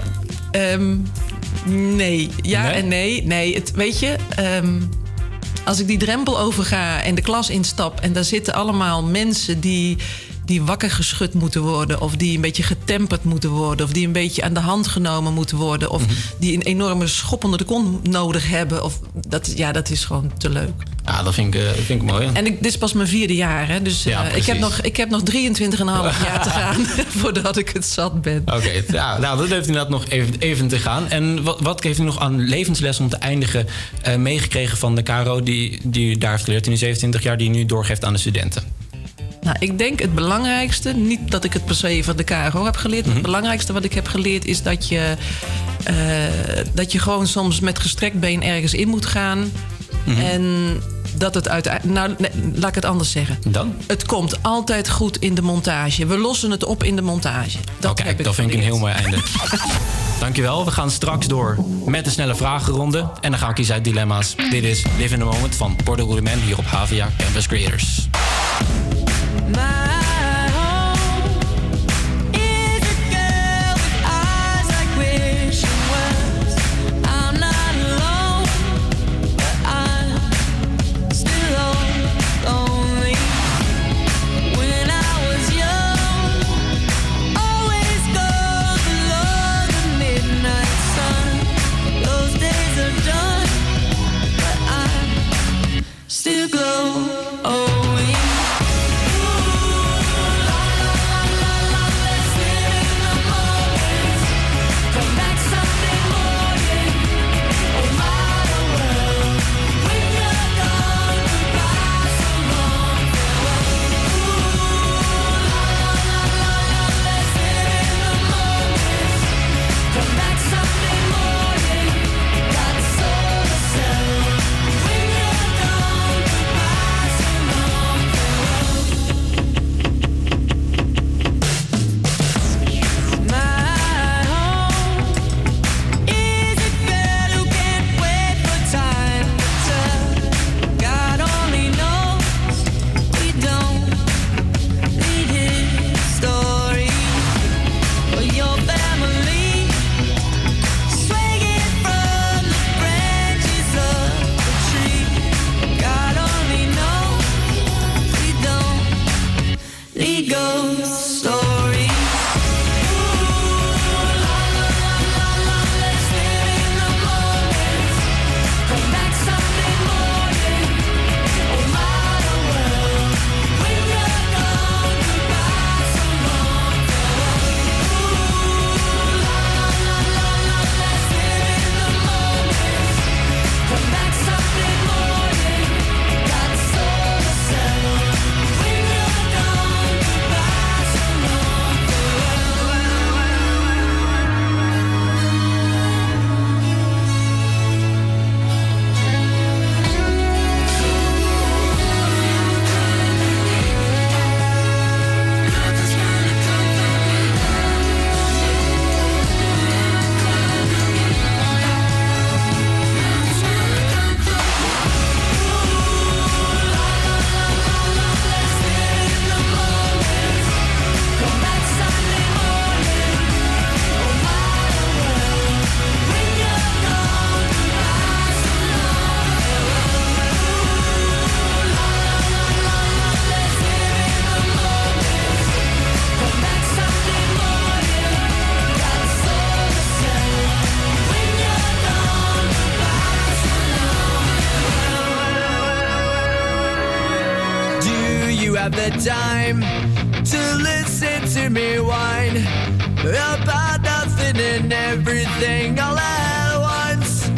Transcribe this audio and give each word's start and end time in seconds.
ehm, 0.50 0.96
nee. 1.66 2.30
Ja 2.42 2.62
Nee? 2.62 2.72
en 2.72 2.88
nee. 2.88 3.22
Nee, 3.22 3.54
het, 3.54 3.70
weet 3.70 3.98
je... 3.98 4.16
ehm, 4.36 4.80
als 5.64 5.80
ik 5.80 5.86
die 5.86 5.98
drempel 5.98 6.38
overga 6.38 7.02
en 7.02 7.14
de 7.14 7.22
klas 7.22 7.50
instap... 7.50 8.00
en 8.00 8.12
daar 8.12 8.24
zitten 8.24 8.54
allemaal 8.54 9.02
mensen 9.04 9.60
die, 9.60 9.96
die 10.48 10.62
wakker 10.62 10.90
geschud 10.90 11.34
moeten 11.34 11.62
worden, 11.62 12.00
of 12.00 12.16
die 12.16 12.34
een 12.34 12.40
beetje 12.40 12.62
getemperd 12.62 13.24
moeten 13.24 13.50
worden, 13.50 13.86
of 13.86 13.92
die 13.92 14.06
een 14.06 14.12
beetje 14.12 14.42
aan 14.42 14.54
de 14.54 14.60
hand 14.60 14.86
genomen 14.86 15.34
moeten 15.34 15.56
worden, 15.56 15.90
of 15.90 16.02
die 16.38 16.54
een 16.54 16.62
enorme 16.62 17.06
schop 17.06 17.44
onder 17.44 17.58
de 17.58 17.64
kont 17.64 18.08
nodig 18.08 18.48
hebben. 18.48 18.84
Of 18.84 19.00
dat, 19.28 19.52
ja, 19.56 19.72
dat 19.72 19.90
is 19.90 20.04
gewoon 20.04 20.32
te 20.38 20.50
leuk. 20.50 20.72
Ja, 21.04 21.22
dat 21.22 21.34
vind 21.34 21.54
ik, 21.54 21.60
eh, 21.60 21.70
vind 21.70 22.02
ik 22.02 22.02
mooi. 22.02 22.28
En 22.32 22.46
ik, 22.46 22.56
dit 22.62 22.72
is 22.72 22.78
pas 22.78 22.92
mijn 22.92 23.08
vierde 23.08 23.34
jaar, 23.34 23.68
hè? 23.68 23.82
dus 23.82 24.06
eh, 24.06 24.12
Ja, 24.12 24.24
ik, 24.24 24.44
heb 24.44 24.58
nog, 24.58 24.80
ik 24.80 24.96
heb 24.96 25.10
nog 25.10 25.20
23,5 25.20 25.28
jaar 26.26 26.42
te 26.42 26.50
gaan 26.50 26.86
voordat 27.20 27.56
ik 27.56 27.68
het 27.68 27.86
zat 27.86 28.22
ben. 28.22 28.42
Oké, 28.44 28.82
ja, 28.92 29.18
nou, 29.18 29.38
dat 29.38 29.48
heeft 29.48 29.66
inderdaad 29.66 29.90
nog 29.90 30.04
even, 30.08 30.34
even 30.38 30.68
te 30.68 30.78
gaan. 30.78 31.08
En 31.08 31.42
wat, 31.42 31.60
wat 31.60 31.82
heeft 31.82 31.98
u 31.98 32.02
nog 32.02 32.18
aan 32.18 32.40
levensles 32.40 33.00
om 33.00 33.08
te 33.08 33.16
eindigen 33.16 33.66
eh, 34.02 34.16
meegekregen 34.16 34.78
van 34.78 34.94
de 34.94 35.02
Caro... 35.02 35.42
Die, 35.42 35.80
die 35.82 36.10
u 36.10 36.18
daar 36.18 36.30
heeft 36.30 36.44
geleerd 36.44 36.64
in 36.64 36.70
die 36.70 36.80
27 36.80 37.22
jaar... 37.22 37.36
die 37.36 37.48
u 37.48 37.52
nu 37.52 37.66
doorgeeft 37.66 38.04
aan 38.04 38.12
de 38.12 38.18
studenten? 38.18 38.62
Nou, 39.48 39.60
ik 39.60 39.78
denk 39.78 40.00
het 40.00 40.14
belangrijkste, 40.14 40.92
niet 40.92 41.30
dat 41.30 41.44
ik 41.44 41.52
het 41.52 41.64
per 41.64 41.74
se 41.74 42.04
van 42.04 42.16
de 42.16 42.24
KRO 42.24 42.64
heb 42.64 42.76
geleerd, 42.76 43.06
het 43.06 43.22
belangrijkste 43.22 43.72
wat 43.72 43.84
ik 43.84 43.92
heb 43.92 44.08
geleerd 44.08 44.44
is 44.44 44.62
dat 44.62 44.88
je, 44.88 45.14
eh, 45.84 45.94
dat 46.72 46.92
je 46.92 46.98
gewoon 46.98 47.26
soms 47.26 47.60
met 47.60 47.78
gestrekt 47.78 48.20
been 48.20 48.42
ergens 48.42 48.74
in 48.74 48.88
moet 48.88 49.06
gaan. 49.06 49.52
En 50.18 50.76
dat 51.14 51.34
het 51.34 51.48
uiteindelijk. 51.48 51.94
Nou, 51.94 52.14
nee, 52.18 52.52
laat 52.54 52.68
ik 52.68 52.74
het 52.74 52.84
anders 52.84 53.10
zeggen. 53.10 53.38
Dan? 53.46 53.74
Het 53.86 54.06
komt 54.06 54.42
altijd 54.42 54.88
goed 54.88 55.16
in 55.16 55.34
de 55.34 55.42
montage. 55.42 56.06
We 56.06 56.18
lossen 56.18 56.50
het 56.50 56.64
op 56.64 56.84
in 56.84 56.96
de 56.96 57.02
montage. 57.02 57.58
Dat 57.78 58.02
heb 58.02 58.18
ik 58.18 58.24
dat 58.24 58.34
vind 58.34 58.50
ik 58.50 58.56
een 58.56 58.62
heel 58.62 58.78
mooi 58.78 58.92
einde. 58.92 59.18
Dankjewel. 60.20 60.64
We 60.64 60.70
gaan 60.70 60.90
straks 60.90 61.26
door 61.26 61.56
met 61.86 62.04
de 62.04 62.10
snelle 62.10 62.34
vragenronde. 62.34 63.10
En 63.20 63.30
dan 63.30 63.40
gaan 63.40 63.48
we 63.48 63.54
kiezen 63.54 63.74
uit 63.74 63.84
dilemma's. 63.84 64.34
Dit 64.50 64.64
is 64.64 64.84
Live 64.98 65.12
in 65.12 65.18
the 65.18 65.24
Moment 65.24 65.56
van 65.56 65.76
Porto 65.84 66.06
Rudiman 66.06 66.38
hier 66.38 66.58
op 66.58 66.66
Havia 66.66 67.08
Campus 67.16 67.46
Creators. 67.46 68.08
Still 68.58 70.07
to 251.48 251.54
me 251.54 251.78
whine 251.80 252.36
about 253.00 253.80
nothing 253.82 254.36
and 254.36 254.72
everything 254.72 255.78
all 255.78 255.96
at 255.96 256.58
once? 256.58 257.30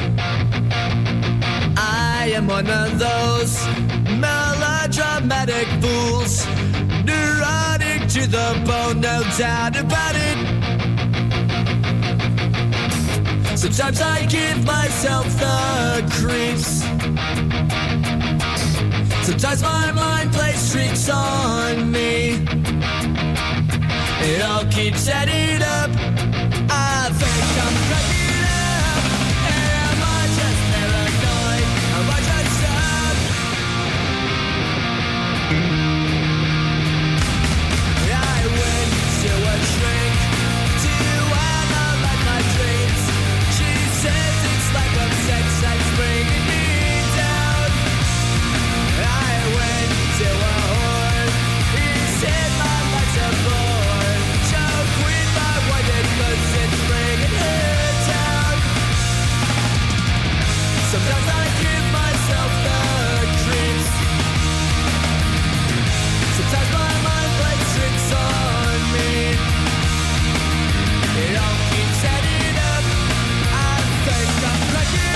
I 1.76 2.32
am 2.34 2.46
one 2.48 2.68
of 2.68 2.98
those 2.98 3.64
melodramatic 4.18 5.66
fools, 5.80 6.46
neurotic 7.04 8.08
to 8.14 8.26
the 8.26 8.60
bone, 8.66 9.00
no 9.00 9.22
doubt 9.38 9.76
about 9.76 10.14
it. 10.16 10.38
Sometimes 13.56 14.00
I 14.00 14.26
give 14.26 14.64
myself 14.64 15.26
the 15.38 16.02
creeps. 16.18 16.82
Sometimes 19.26 19.62
my 19.62 19.92
mind 19.92 20.32
plays 20.32 20.72
tricks 20.72 21.08
on 21.08 21.92
me. 21.92 22.59
It 24.22 24.42
all 24.42 24.64
keeps 24.66 25.08
adding 25.08 25.62
up. 25.62 25.90
I 26.70 27.08
think 27.12 27.59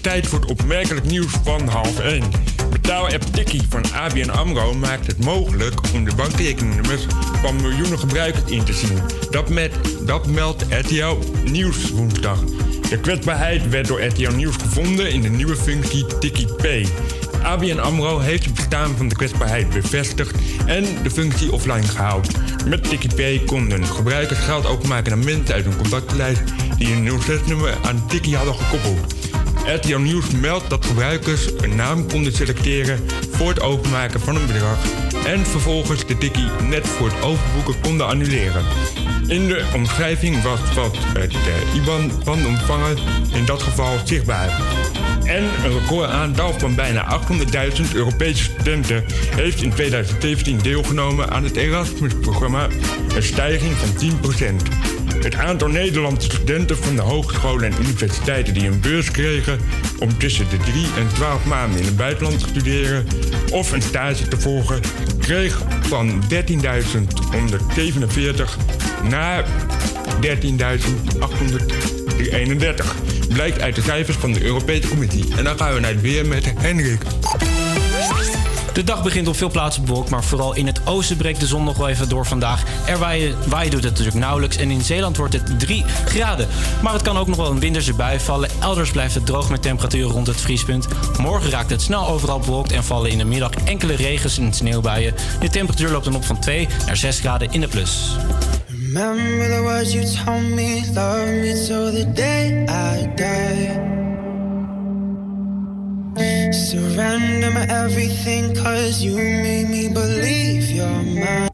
tijd 0.00 0.26
voor 0.26 0.40
het 0.40 0.50
opmerkelijk 0.50 1.06
nieuws 1.06 1.32
van 1.44 1.68
half 1.68 2.00
1. 2.00 2.22
Betaal-app 2.70 3.22
Tikkie 3.22 3.62
van 3.68 3.84
ABN 3.92 4.28
AMRO 4.28 4.74
maakt 4.74 5.06
het 5.06 5.24
mogelijk 5.24 5.80
om 5.94 6.04
de 6.04 6.14
bankrekeningnummers 6.14 7.06
van 7.42 7.56
miljoenen 7.56 7.98
gebruikers 7.98 8.50
in 8.50 8.64
te 8.64 8.72
zien. 8.72 8.98
Dat, 9.30 9.48
met, 9.48 9.72
dat 10.06 10.26
meldt 10.26 10.64
RTL 10.68 11.16
Nieuws 11.44 11.90
woensdag. 11.90 12.44
De 12.88 13.00
kwetsbaarheid 13.00 13.68
werd 13.68 13.86
door 13.86 14.02
RTL 14.02 14.32
Nieuws 14.32 14.56
gevonden 14.56 15.10
in 15.10 15.20
de 15.20 15.28
nieuwe 15.28 15.56
functie 15.56 16.18
Tikkie 16.18 16.54
Pay. 16.54 16.86
ABN 17.42 17.78
AMRO 17.78 18.18
heeft 18.18 18.44
het 18.44 18.54
bestaan 18.54 18.96
van 18.96 19.08
de 19.08 19.14
kwetsbaarheid 19.14 19.70
bevestigd 19.70 20.34
en 20.66 20.84
de 21.02 21.10
functie 21.10 21.52
offline 21.52 21.86
gehaald. 21.86 22.28
Met 22.66 22.88
TicketPay 22.88 23.42
konden 23.46 23.86
gebruikers 23.86 24.38
geld 24.38 24.66
openmaken 24.66 25.10
naar 25.10 25.24
mensen 25.24 25.54
uit 25.54 25.64
hun 25.64 25.76
contactlijst 25.76 26.42
die 26.76 26.92
een 26.92 27.20
06-nummer 27.20 27.74
aan 27.82 28.06
Tikkie 28.06 28.36
hadden 28.36 28.54
gekoppeld. 28.54 29.14
RTL 29.66 29.98
Nieuws 29.98 30.30
meldt 30.30 30.70
dat 30.70 30.86
gebruikers 30.86 31.48
een 31.60 31.76
naam 31.76 32.08
konden 32.08 32.32
selecteren 32.32 33.00
voor 33.30 33.48
het 33.48 33.60
openmaken 33.60 34.20
van 34.20 34.36
een 34.36 34.46
bedrag 34.46 34.78
en 35.26 35.46
vervolgens 35.46 36.06
de 36.06 36.18
tikkie 36.18 36.50
net 36.62 36.88
voor 36.88 37.08
het 37.08 37.22
overboeken 37.22 37.80
konden 37.80 38.06
annuleren. 38.06 38.64
In 39.26 39.46
de 39.46 39.64
omschrijving 39.74 40.42
was 40.42 40.74
wat 40.74 40.96
het 41.18 41.32
eh, 41.32 41.74
IBAN 41.74 42.10
van 42.24 42.42
de 42.42 42.48
ontvanger 42.48 42.98
in 43.32 43.44
dat 43.44 43.62
geval 43.62 43.96
zichtbaar. 44.04 44.60
En 45.24 45.42
een 45.64 45.80
recordaantal 45.80 46.52
van 46.58 46.74
bijna 46.74 47.20
800.000 47.80 47.94
Europese 47.94 48.42
studenten 48.42 49.04
heeft 49.36 49.62
in 49.62 49.70
2017 49.70 50.58
deelgenomen 50.58 51.30
aan 51.30 51.44
het 51.44 51.56
Erasmus-programma, 51.56 52.68
een 53.14 53.22
stijging 53.22 53.72
van 53.72 53.88
10%. 54.92 54.97
Het 55.14 55.34
aantal 55.34 55.68
Nederlandse 55.68 56.30
studenten 56.30 56.76
van 56.76 56.96
de 56.96 57.02
hogescholen 57.02 57.64
en 57.64 57.82
universiteiten 57.82 58.54
die 58.54 58.66
een 58.66 58.80
beurs 58.80 59.10
kregen 59.10 59.60
om 59.98 60.18
tussen 60.18 60.48
de 60.50 60.56
3 60.56 60.86
en 60.96 61.08
12 61.14 61.44
maanden 61.44 61.80
in 61.80 61.86
het 61.86 61.96
buitenland 61.96 62.38
te 62.40 62.48
studeren 62.48 63.06
of 63.50 63.72
een 63.72 63.82
stage 63.82 64.28
te 64.28 64.40
volgen, 64.40 64.80
kreeg 65.18 65.62
van 65.80 66.22
13.147 66.22 66.38
naar 69.08 69.44
13.831. 70.20 70.28
Blijkt 73.28 73.60
uit 73.60 73.74
de 73.74 73.82
cijfers 73.82 74.16
van 74.16 74.32
de 74.32 74.42
Europese 74.42 74.88
Commissie. 74.88 75.24
En 75.36 75.44
dan 75.44 75.58
gaan 75.58 75.74
we 75.74 75.80
naar 75.80 75.90
het 75.90 76.00
weer 76.00 76.26
met 76.26 76.52
Henrik. 76.58 77.02
De 78.78 78.84
dag 78.84 79.02
begint 79.02 79.28
op 79.28 79.36
veel 79.36 79.50
plaatsen 79.50 79.84
bewolkt, 79.84 80.10
maar 80.10 80.24
vooral 80.24 80.54
in 80.54 80.66
het 80.66 80.80
oosten 80.86 81.16
breekt 81.16 81.40
de 81.40 81.46
zon 81.46 81.64
nog 81.64 81.76
wel 81.76 81.88
even 81.88 82.08
door 82.08 82.26
vandaag. 82.26 82.62
Er 82.86 82.98
waaien, 82.98 83.36
waaien 83.48 83.70
doet 83.70 83.82
het 83.82 83.90
natuurlijk 83.90 84.18
nauwelijks 84.18 84.56
en 84.56 84.70
in 84.70 84.80
Zeeland 84.80 85.16
wordt 85.16 85.32
het 85.32 85.58
3 85.58 85.84
graden. 86.04 86.48
Maar 86.82 86.92
het 86.92 87.02
kan 87.02 87.16
ook 87.16 87.26
nog 87.26 87.36
wel 87.36 87.50
een 87.50 87.60
winterse 87.60 87.94
bui 87.94 88.20
vallen. 88.20 88.50
Elders 88.60 88.90
blijft 88.90 89.14
het 89.14 89.26
droog 89.26 89.50
met 89.50 89.62
temperaturen 89.62 90.10
rond 90.10 90.26
het 90.26 90.40
vriespunt. 90.40 90.86
Morgen 91.20 91.50
raakt 91.50 91.70
het 91.70 91.82
snel 91.82 92.08
overal 92.08 92.38
bewolkt 92.38 92.72
en 92.72 92.84
vallen 92.84 93.10
in 93.10 93.18
de 93.18 93.24
middag 93.24 93.50
enkele 93.64 93.94
regens 93.94 94.38
en 94.38 94.52
sneeuwbuien. 94.52 95.14
De 95.40 95.48
temperatuur 95.48 95.90
loopt 95.90 96.04
dan 96.04 96.16
op 96.16 96.24
van 96.24 96.40
2 96.40 96.68
naar 96.86 96.96
6 96.96 97.18
graden 97.18 97.52
in 97.52 97.60
de 97.60 97.68
plus. 97.68 98.16
Surrender 106.52 107.50
my 107.50 107.66
everything, 107.68 108.54
cause 108.54 109.02
you 109.02 109.16
made 109.16 109.68
me 109.68 109.88
believe 109.88 110.70
you're 110.70 110.86
mine. 110.86 111.50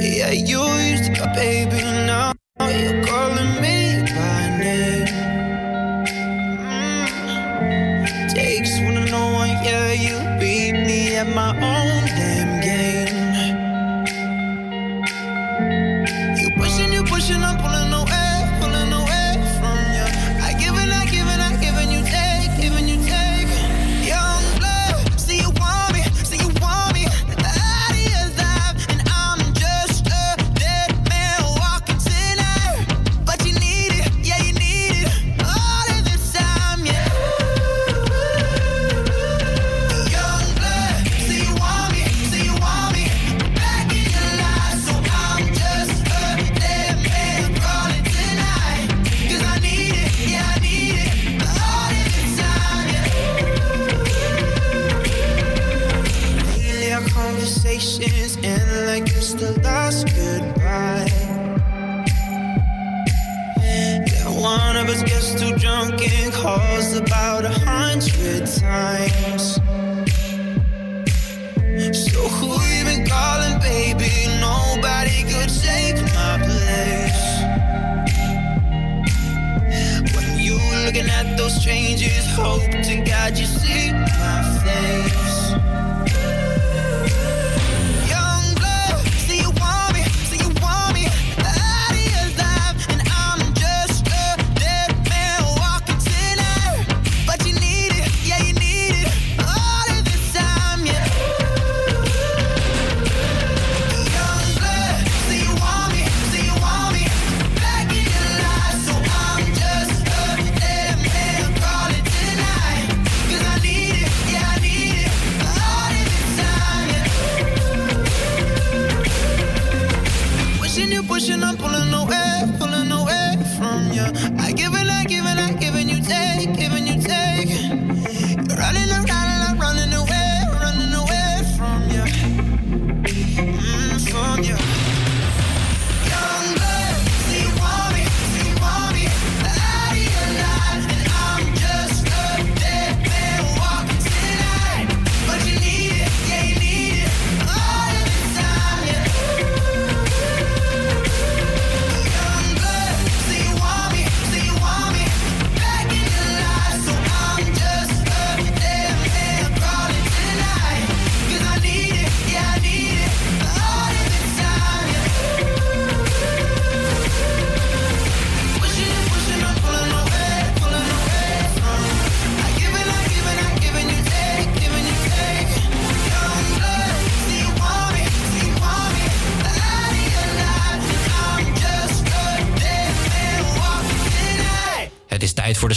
Yeah, 0.00 0.30
you 0.30 0.62
used 0.90 1.04
to 1.04 1.12
go, 1.14 1.26
baby, 1.34 1.82
now 2.06 2.32
you're 2.60 3.04
calling 3.04 3.60
me 3.60 3.81
hope 82.34 82.70
to 82.70 82.96
God 83.04 83.36
you 83.38 83.46
see 83.46 83.92
my 83.92 84.60
face. 84.64 85.11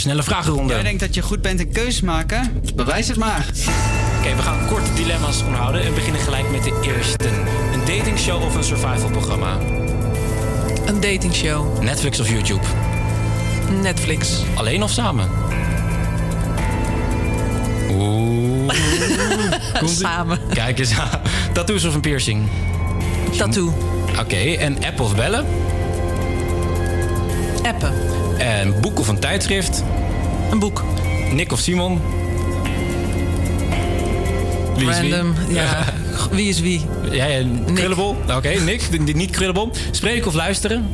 Snelle 0.06 0.22
vragenronde. 0.22 0.72
Jij 0.72 0.82
denkt 0.82 1.00
dat 1.00 1.14
je 1.14 1.22
goed 1.22 1.42
bent 1.42 1.60
in 1.60 1.72
keuzes 1.72 2.00
maken? 2.00 2.62
Bewijs 2.74 3.08
het 3.08 3.16
maar. 3.16 3.46
Oké, 4.18 4.36
we 4.36 4.42
gaan 4.42 4.66
kort 4.66 4.96
dilemma's 4.96 5.42
onderhouden 5.42 5.84
en 5.84 5.94
beginnen 5.94 6.20
gelijk 6.20 6.50
met 6.50 6.64
de 6.64 6.80
eerste. 6.82 7.28
Een 7.72 7.84
datingshow 7.84 8.42
of 8.42 8.54
een 8.54 8.64
survivalprogramma? 8.64 9.58
Een 10.86 11.00
datingshow. 11.00 11.82
Netflix 11.82 12.20
of 12.20 12.28
YouTube? 12.28 12.60
Netflix. 13.82 14.42
Alleen 14.54 14.82
of 14.82 14.90
samen? 14.90 15.28
Oeh. 17.90 18.72
Samen. 20.00 20.38
Kijk 20.52 20.78
eens 20.78 20.98
aan. 20.98 21.20
Tattoos 21.52 21.84
of 21.84 21.94
een 21.94 22.00
piercing? 22.00 22.48
Tattoo. 23.36 23.74
Oké, 24.20 24.36
en 24.36 24.84
app 24.84 25.00
of 25.00 25.16
bellen? 25.16 25.46
Appen. 27.62 27.92
En 28.38 28.80
boek 28.80 28.98
of 28.98 29.08
een 29.08 29.18
tijdschrift? 29.18 29.82
Een 30.50 30.58
boek. 30.58 30.84
Nick 31.32 31.52
of 31.52 31.58
Simon? 31.60 32.00
Wie? 34.76 34.86
Random. 34.90 35.34
Ja. 35.48 35.84
Wie 36.30 36.48
is 36.48 36.60
wie? 36.60 36.80
Ja, 37.10 37.24
ja. 37.24 37.42
Oké, 38.36 38.48
Nick. 38.48 39.00
Niet- 39.00 39.14
Niet 39.16 39.30
Krullebol. 39.30 39.70
Spreken 39.90 40.26
of 40.26 40.34
luisteren? 40.34 40.88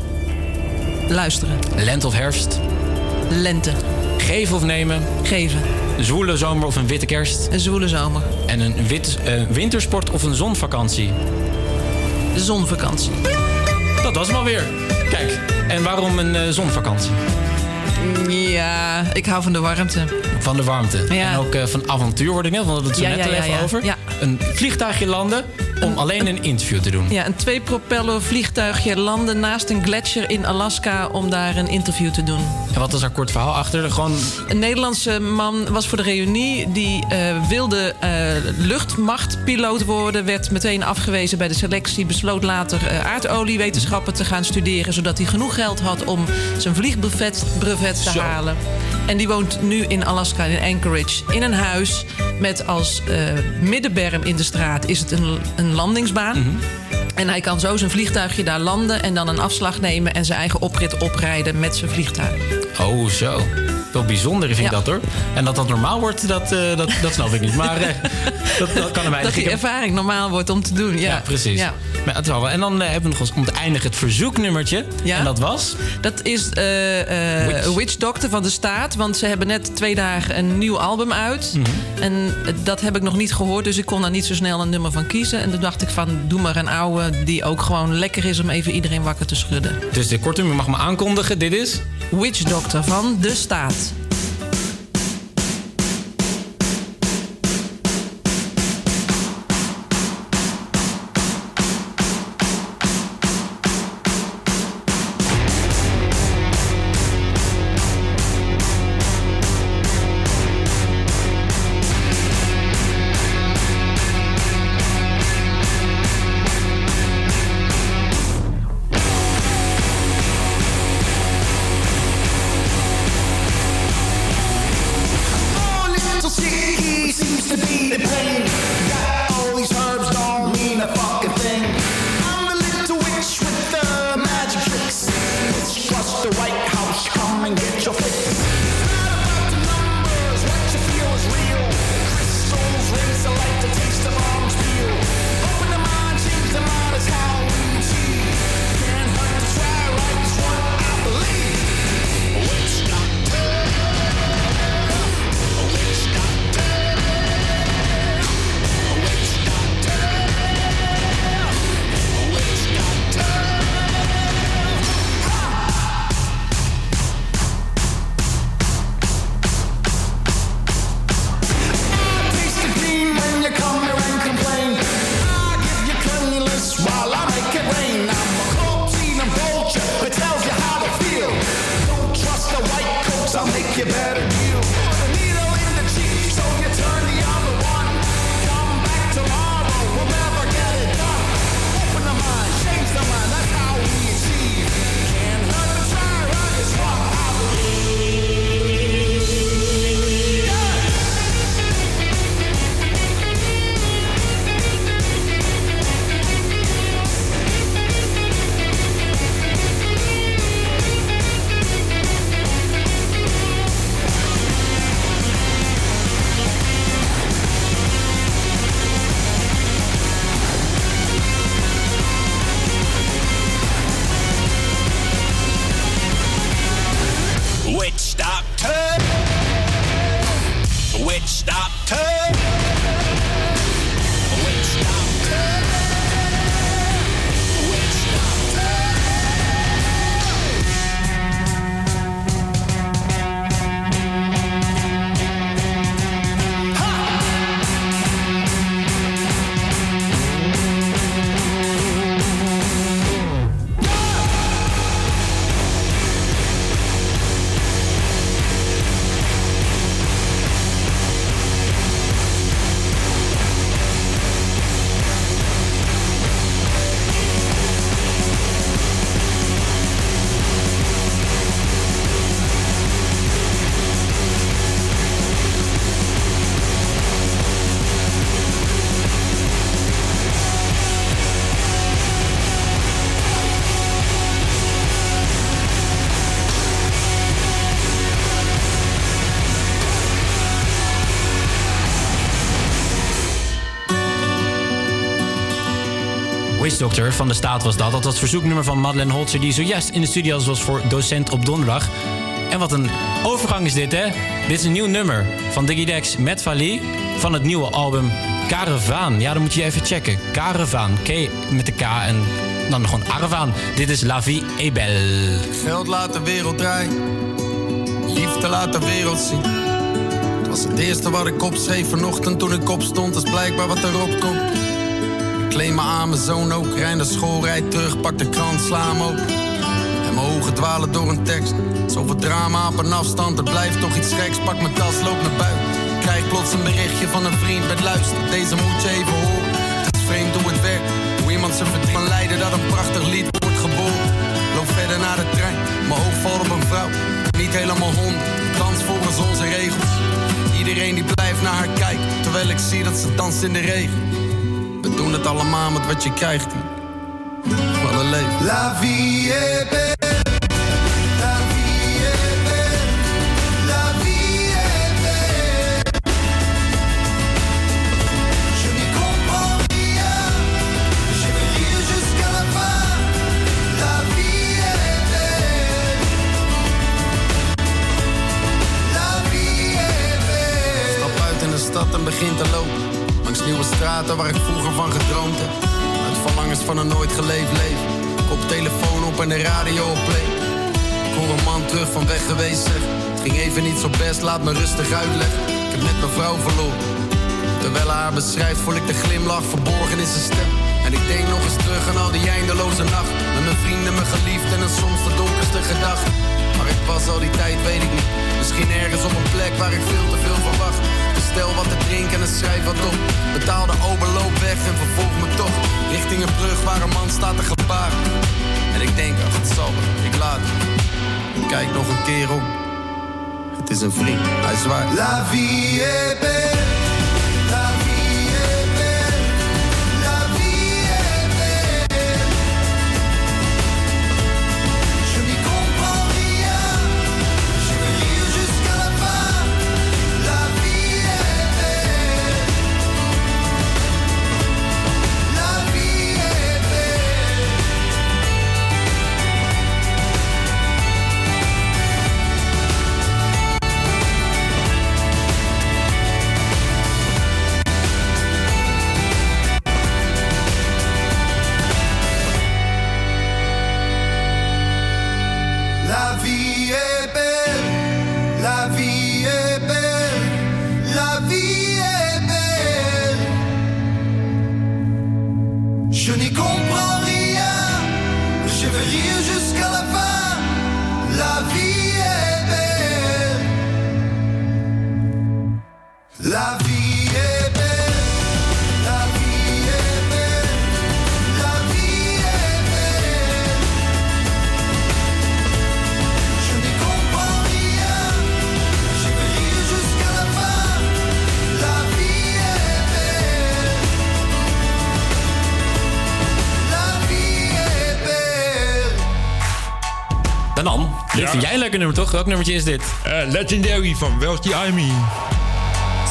Luisteren. 1.08 1.58
Lente 1.76 2.06
of 2.06 2.14
herfst? 2.14 2.60
Lente. 3.30 3.72
Geven 4.18 4.56
of 4.56 4.62
nemen? 4.64 5.02
Geven. 5.22 5.60
Een 5.98 6.04
zwoele 6.04 6.36
zomer 6.36 6.66
of 6.66 6.76
een 6.76 6.86
witte 6.86 7.06
kerst? 7.06 7.48
Een 7.50 7.60
zwoele 7.60 7.88
zomer. 7.88 8.22
En 8.46 8.60
een 8.60 8.86
wit, 8.86 9.18
eh, 9.24 9.32
wintersport 9.50 10.10
of 10.10 10.22
een 10.22 10.34
zonvakantie? 10.34 11.10
Zonvakantie. 12.36 13.10
Dat 14.02 14.14
was 14.16 14.26
hem 14.26 14.36
alweer. 14.36 14.62
Kijk, 15.10 15.38
en 15.68 15.82
waarom 15.82 16.18
een 16.18 16.34
eh, 16.36 16.48
zonvakantie? 16.50 17.10
Ja, 18.28 19.04
ik 19.12 19.26
hou 19.26 19.42
van 19.42 19.52
de 19.52 19.60
warmte. 19.60 20.04
Van 20.38 20.56
de 20.56 20.64
warmte. 20.64 21.06
Ja. 21.14 21.32
En 21.32 21.38
ook 21.38 21.54
eh, 21.54 21.66
van 21.66 21.90
avontuur 21.90 22.32
word 22.32 22.46
ik 22.46 22.52
net, 22.52 22.64
want 22.64 22.78
we 22.78 22.84
hadden 22.86 23.04
het 23.06 23.16
zo 23.16 23.22
net 23.22 23.40
al 23.40 23.44
even 23.44 23.62
over. 23.62 23.96
Een 24.20 24.38
vliegtuigje 24.54 25.06
landen 25.06 25.44
om 25.80 25.98
alleen 25.98 26.26
een 26.26 26.42
interview 26.42 26.80
te 26.80 26.90
doen. 26.90 27.10
Ja, 27.10 27.26
een 27.26 27.34
twee-propeller 27.34 28.22
vliegtuigje 28.22 28.96
landen 28.96 29.40
naast 29.40 29.70
een 29.70 29.82
gletsjer 29.82 30.30
in 30.30 30.46
Alaska 30.46 31.06
om 31.06 31.30
daar 31.30 31.56
een 31.56 31.68
interview 31.68 32.12
te 32.12 32.22
doen. 32.22 32.40
En 32.72 32.80
wat 32.80 32.92
was 32.92 33.00
daar 33.00 33.10
kort 33.10 33.30
verhaal 33.30 33.54
achter? 33.54 33.90
Gewoon 33.90 34.16
Een 34.48 34.58
Nederlandse 34.58 35.20
man 35.20 35.72
was 35.72 35.88
voor 35.88 35.96
de 35.96 36.04
reunie. 36.04 36.72
Die 36.72 37.04
eh, 37.08 37.48
wilde 37.48 37.94
eh, 38.00 38.10
luchtmachtpiloot 38.56 39.84
worden. 39.84 40.24
Werd 40.24 40.50
meteen 40.50 40.82
afgewezen 40.82 41.38
bij 41.38 41.48
de 41.48 41.54
selectie. 41.54 42.06
Besloot 42.06 42.42
later 42.42 42.86
eh, 42.86 43.12
aardoliewetenschappen 43.12 44.14
te 44.14 44.24
gaan 44.24 44.44
studeren. 44.44 44.92
Zodat 44.92 45.18
hij 45.18 45.26
genoeg 45.26 45.54
geld 45.54 45.80
had 45.80 46.04
om 46.04 46.24
zijn 46.58 46.74
vliegbrevet 46.74 47.44
brevet 47.58 48.02
te 48.04 48.10
Zo. 48.10 48.20
halen. 48.20 48.56
En 49.06 49.16
die 49.16 49.28
woont 49.28 49.62
nu 49.62 49.84
in 49.84 50.04
Alaska, 50.04 50.44
in 50.44 50.74
Anchorage. 50.74 51.22
In 51.32 51.42
een 51.42 51.54
huis 51.54 52.04
met 52.40 52.66
als 52.66 53.02
middenberm 53.60 54.22
in 54.22 54.36
de 54.36 54.42
straat 54.42 54.86
is 54.86 54.98
het 54.98 55.10
een, 55.10 55.38
een 55.56 55.74
landingsbaan. 55.74 56.38
Mhm. 56.38 56.81
En 57.14 57.28
hij 57.28 57.40
kan 57.40 57.60
zo 57.60 57.76
zijn 57.76 57.90
vliegtuigje 57.90 58.44
daar 58.44 58.60
landen 58.60 59.02
en 59.02 59.14
dan 59.14 59.28
een 59.28 59.38
afslag 59.38 59.80
nemen 59.80 60.14
en 60.14 60.24
zijn 60.24 60.38
eigen 60.38 60.60
oprit 60.60 61.02
oprijden 61.02 61.60
met 61.60 61.76
zijn 61.76 61.90
vliegtuig. 61.90 62.42
Oh, 62.80 63.06
zo. 63.08 63.40
Wel 63.92 64.04
bijzonder 64.04 64.48
vind 64.48 64.66
ik 64.66 64.70
dat 64.70 64.86
hoor. 64.86 65.00
En 65.34 65.44
dat 65.44 65.56
dat 65.56 65.68
normaal 65.68 66.00
wordt, 66.00 66.28
dat, 66.28 66.52
eh, 66.52 66.76
dat, 66.76 66.90
dat 67.02 67.12
snap 67.12 67.32
ik 67.32 67.40
niet. 67.40 67.56
Maar 67.56 67.76
eh, 67.76 67.94
dat, 68.58 68.74
dat 68.74 68.90
kan 68.90 69.04
er 69.04 69.10
mij 69.10 69.22
Dat 69.22 69.34
die 69.34 69.50
ervaring 69.50 69.94
normaal 69.94 70.30
wordt 70.30 70.50
om 70.50 70.62
te 70.62 70.74
doen. 70.74 70.98
Ja, 70.98 71.20
precies. 71.24 71.58
Ja. 71.58 71.74
Maar 72.04 72.14
het 72.14 72.24
is 72.26 72.30
wel. 72.30 72.50
En 72.50 72.60
dan 72.60 72.82
eh, 72.82 72.90
hebben 72.90 73.02
we 73.02 73.18
nog 73.18 73.20
eens 73.20 73.32
om 73.36 73.44
te 73.44 73.52
eindigen 73.52 73.88
het 73.88 73.98
verzoeknummertje. 73.98 74.84
Ja. 75.04 75.18
En 75.18 75.24
dat 75.24 75.38
was? 75.38 75.74
Dat 76.00 76.22
is 76.22 76.48
Witch. 76.48 77.74
Witch. 77.74 77.96
Doctor 77.96 78.30
van 78.30 78.42
de 78.42 78.50
Staat. 78.50 78.94
Want 78.94 79.16
ze 79.16 79.26
hebben 79.26 79.46
net 79.46 79.76
twee 79.76 79.94
dagen 79.94 80.38
een 80.38 80.58
nieuw 80.58 80.78
album 80.78 81.12
uit. 81.12 81.52
Mhm. 81.54 82.02
En 82.02 82.34
dat 82.62 82.80
heb 82.80 82.96
ik 82.96 83.02
nog 83.02 83.16
niet 83.16 83.34
gehoord. 83.34 83.64
Dus 83.64 83.78
ik 83.78 83.86
kon 83.86 84.00
daar 84.00 84.10
niet 84.10 84.24
zo 84.24 84.34
snel 84.34 84.60
een 84.60 84.68
nummer 84.68 84.92
van 84.92 85.06
kiezen. 85.06 85.40
En 85.40 85.50
toen 85.50 85.60
dacht 85.60 85.82
ik 85.82 85.88
van, 85.88 86.08
doe 86.26 86.40
maar 86.40 86.56
een 86.56 86.68
oude... 86.68 87.24
die 87.24 87.44
ook 87.44 87.62
gewoon 87.62 87.98
lekker 87.98 88.24
is 88.24 88.40
om 88.40 88.50
even 88.50 88.72
iedereen 88.72 89.02
wakker 89.02 89.26
te 89.26 89.34
schudden. 89.34 89.78
Dus 89.92 90.08
de 90.08 90.18
korte, 90.18 90.42
je 90.42 90.48
mag 90.48 90.68
me 90.68 90.76
aankondigen. 90.76 91.38
Dit 91.38 91.52
is? 91.52 91.80
Witch 92.10 92.42
Doctor 92.42 92.84
van 92.84 93.16
de 93.20 93.34
Staat. 93.34 93.81
Van 296.92 297.28
de 297.28 297.34
staat 297.34 297.62
was 297.62 297.76
dat. 297.76 297.90
Dat 297.90 298.04
was 298.04 298.12
het 298.12 298.18
verzoeknummer 298.18 298.64
van 298.64 298.78
Madeleine 298.78 299.12
Holzer... 299.12 299.40
die 299.40 299.52
zojuist 299.52 299.88
in 299.88 300.00
de 300.00 300.06
studio 300.06 300.44
was 300.44 300.62
voor 300.62 300.82
docent 300.88 301.30
op 301.30 301.46
donderdag. 301.46 301.88
En 302.50 302.58
wat 302.58 302.72
een 302.72 302.90
overgang 303.24 303.66
is 303.66 303.74
dit, 303.74 303.92
hè? 303.92 304.04
Dit 304.48 304.58
is 304.58 304.64
een 304.64 304.72
nieuw 304.72 304.86
nummer 304.86 305.26
van 305.50 305.66
Diggy 305.66 305.84
Dex 305.84 306.16
met 306.16 306.42
Vali... 306.42 306.80
van 307.18 307.32
het 307.32 307.42
nieuwe 307.42 307.70
album 307.70 308.10
Caravaan. 308.48 309.20
Ja, 309.20 309.32
dan 309.32 309.42
moet 309.42 309.54
je 309.54 309.62
even 309.62 309.84
checken. 309.84 310.18
Caravaan. 310.32 310.98
K 311.02 311.08
met 311.50 311.66
de 311.66 311.72
K 311.72 311.80
en 311.80 312.24
dan 312.70 312.84
gewoon 312.84 313.08
Aravaan. 313.08 313.52
Dit 313.76 313.90
is 313.90 314.02
La 314.02 314.22
Vie. 314.22 314.42
Geld 315.64 315.86
laat 315.86 316.12
de 316.12 316.20
wereld 316.20 316.58
draaien. 316.58 316.92
Liefde 318.06 318.48
laat 318.48 318.72
de 318.72 318.78
wereld 318.78 319.18
zien. 319.18 319.42
Het 320.38 320.48
was 320.48 320.64
het 320.64 320.78
eerste 320.78 321.10
wat 321.10 321.26
ik 321.26 321.42
opschreef 321.42 321.88
vanochtend 321.88 322.38
toen 322.38 322.52
ik 322.52 322.68
opstond. 322.68 323.14
Dat 323.14 323.24
is 323.24 323.30
blijkbaar 323.30 323.66
wat 323.66 323.84
erop 323.84 324.20
komt. 324.20 324.71
Ik 325.52 325.58
kleed 325.58 325.74
me 325.74 325.80
aan, 325.80 326.08
mijn 326.08 326.20
zoon 326.20 326.52
ook. 326.52 326.76
Rij 326.76 326.94
naar 326.94 327.06
school, 327.06 327.44
rijd 327.44 327.70
terug, 327.70 328.00
pak 328.00 328.18
de 328.18 328.28
krant, 328.28 328.60
sla 328.60 328.92
hem 328.92 329.02
open. 329.02 329.26
En 330.06 330.14
mijn 330.14 330.26
ogen 330.26 330.54
dwalen 330.54 330.92
door 330.92 331.08
een 331.08 331.22
tekst. 331.22 331.54
Zoveel 331.86 332.14
drama 332.16 332.68
op 332.68 332.78
een 332.78 332.92
afstand, 332.92 333.38
er 333.38 333.44
blijft 333.44 333.80
toch 333.80 333.96
iets 333.96 334.12
geks. 334.12 334.38
Pak 334.44 334.60
mijn 334.60 334.74
tas, 334.74 334.94
loop 335.02 335.22
naar 335.22 335.36
buiten. 335.36 335.64
Krijg 336.00 336.28
plots 336.28 336.52
een 336.52 336.62
berichtje 336.62 337.08
van 337.08 337.24
een 337.24 337.38
vriend 337.38 337.68
met 337.68 337.80
luister. 337.80 338.16
Deze 338.30 338.54
moet 338.54 338.82
je 338.82 338.88
even 338.88 339.14
horen. 339.24 339.52
Het 339.84 339.96
is 339.96 340.02
vreemd 340.02 340.34
hoe 340.36 340.50
het 340.52 340.60
werkt. 340.60 340.90
Hoe 341.22 341.32
iemand 341.32 341.54
zijn 341.54 341.68
verdriet 341.68 341.92
kan 341.92 342.08
leiden 342.08 342.38
dat 342.38 342.52
een 342.52 342.66
prachtig 342.66 343.04
lied 343.14 343.28
wordt 343.38 343.58
geboren. 343.66 344.08
Loop 344.56 344.70
verder 344.78 344.98
naar 344.98 345.16
de 345.16 345.28
trein, 345.36 345.56
mijn 345.88 346.00
oog 346.00 346.16
valt 346.22 346.40
op 346.40 346.50
een 346.56 346.66
vrouw. 346.72 346.90
Niet 347.38 347.54
helemaal 347.60 347.92
honderd, 348.00 348.58
dans 348.58 348.82
volgens 348.82 349.18
onze 349.28 349.44
regels. 349.44 349.92
Iedereen 350.58 350.94
die 350.94 351.04
blijft 351.14 351.42
naar 351.42 351.58
haar 351.60 351.72
kijken, 351.84 352.22
terwijl 352.22 352.48
ik 352.48 352.58
zie 352.70 352.82
dat 352.82 352.96
ze 352.96 353.14
danst 353.14 353.42
in 353.42 353.52
de 353.52 353.64
regen. 353.74 354.11
Allemaal 355.26 355.70
met 355.70 355.86
wat 355.86 356.02
je 356.02 356.12
krijgt. 356.12 356.46
Wat 357.82 358.00
een 358.00 358.10
leven. 358.10 358.44
La 358.44 358.76
vie 358.80 359.32
est 359.32 359.70
belle. 359.70 359.91
Een 386.82 386.88
nooit 386.88 387.12
geleefd 387.12 387.52
leven. 387.62 387.86
Kop 388.28 388.40
telefoon 388.48 389.04
op 389.04 389.20
en 389.20 389.28
de 389.28 389.40
radio 389.42 389.82
op 389.94 390.00
play. 390.08 390.26
Ik 391.08 391.14
hoor 391.16 391.30
een 391.36 391.44
man 391.44 391.62
terug 391.66 391.88
van 391.92 392.06
weg 392.06 392.22
geweest 392.26 392.62
zeg. 392.68 392.82
Het 393.12 393.20
ging 393.24 393.36
even 393.46 393.62
niet 393.62 393.78
zo 393.78 393.88
best, 394.04 394.20
laat 394.22 394.42
me 394.42 394.52
rustig 394.52 394.92
uitleggen. 395.02 395.42
Ik 395.64 395.70
heb 395.74 395.82
net 395.82 395.98
mijn 396.02 396.14
vrouw 396.18 396.36
verloren. 396.46 396.84
Terwijl 397.62 397.88
haar 397.88 398.12
beschrijft, 398.12 398.60
voel 398.60 398.78
ik 398.80 398.86
de 398.86 398.98
glimlach 399.02 399.44
verborgen 399.54 399.98
in 400.04 400.10
zijn 400.14 400.26
stem. 400.30 400.50
En 400.86 400.92
ik 400.98 401.04
denk 401.12 401.24
nog 401.28 401.42
eens 401.44 401.58
terug 401.64 401.84
aan 401.88 402.02
al 402.04 402.10
die 402.10 402.28
eindeloze 402.38 402.84
nacht. 402.96 403.12
Met 403.34 403.44
mijn 403.48 403.60
vrienden, 403.64 403.94
mijn 403.98 404.10
geliefden 404.16 404.58
en 404.66 404.72
soms 404.80 405.00
de 405.06 405.12
donkerste 405.20 405.60
gedachten. 405.70 406.12
Maar 406.56 406.68
ik 406.74 406.82
was 406.86 407.08
al 407.12 407.20
die 407.24 407.34
tijd, 407.40 407.58
weet 407.68 407.82
ik 407.86 407.92
niet. 407.96 408.10
Misschien 408.40 408.70
ergens 408.82 409.04
op 409.08 409.14
een 409.18 409.30
plek 409.36 409.54
waar 409.60 409.72
ik 409.78 409.84
veel 409.92 410.06
te 410.12 410.18
veel 410.24 410.40
verwacht. 410.48 410.80
Bestel 411.34 411.54
wat 411.54 411.68
te 411.68 411.76
drinken 411.76 412.20
en 412.20 412.28
schrijf 412.28 412.64
wat 412.64 412.86
op. 412.86 412.94
Betaal 413.32 413.66
de 413.66 413.72
overloop 413.72 414.38
weg 414.38 414.52
en 414.52 414.76
vervolg 414.76 415.20
me 415.20 415.34
toch. 415.34 415.50
Richting 415.90 416.22
een 416.22 416.34
brug 416.34 416.62
waar 416.62 416.82
een 416.82 416.88
man 416.88 417.10
staat 417.10 417.36
te 417.36 417.42
gebaren. 417.42 417.98
En 418.74 418.80
ik 418.80 418.96
denk, 418.96 419.16
ach, 419.26 419.36
het 419.36 419.52
zal 419.54 419.70
ik 420.04 420.16
laat. 420.18 420.40
Kijk 421.48 421.72
nog 421.72 421.88
een 421.88 422.02
keer 422.02 422.32
om. 422.32 422.42
Het 423.56 423.70
is 423.70 423.80
een 423.80 423.92
vriend, 423.92 424.20
hij 424.24 424.56
zwaait. 424.56 424.94
La 424.94 425.24
vie 425.24 425.82
est 425.82 426.20
belle. 426.20 426.71
Welk 512.12 512.26
nummertje 512.26 512.52
is 512.52 512.64
dit? 512.64 512.82
Eh, 513.02 513.12
Legendary 513.26 513.96
van 513.96 514.18
Welty 514.18 514.52
Army. 514.52 514.92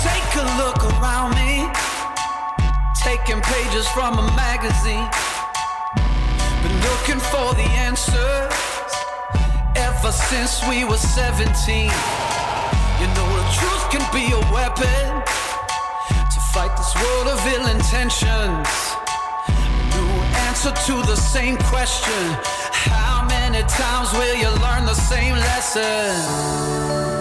Take 0.04 0.40
a 0.40 0.66
look 0.66 0.84
around 0.84 1.34
me, 1.34 1.70
taking 3.04 3.42
pages 3.42 3.88
from 3.88 4.18
a 4.18 4.32
magazine. 4.36 5.10
Been 6.62 6.80
looking 6.90 7.22
for 7.22 7.56
the 7.56 7.70
answers 7.88 8.54
ever 9.74 10.12
since 10.12 10.68
we 10.68 10.86
were 10.86 10.98
17. 10.98 11.92
You 13.00 13.08
know, 13.14 13.28
the 13.38 13.48
truth 13.60 13.90
can 13.90 14.06
be 14.12 14.26
a 14.34 14.42
weapon 14.52 15.22
to 16.34 16.40
fight 16.54 16.76
this 16.78 16.94
world 16.96 17.28
of 17.28 17.40
ill 17.54 17.68
intentions. 17.68 18.70
New 19.94 20.10
answer 20.48 20.72
to 20.88 20.94
the 21.06 21.16
same 21.16 21.58
question 21.58 22.24
How 22.72 23.21
many 23.52 23.68
times 23.68 24.14
will 24.14 24.36
you 24.36 24.50
learn 24.62 24.86
the 24.86 24.94
same 24.94 25.36
lesson? 25.36 27.21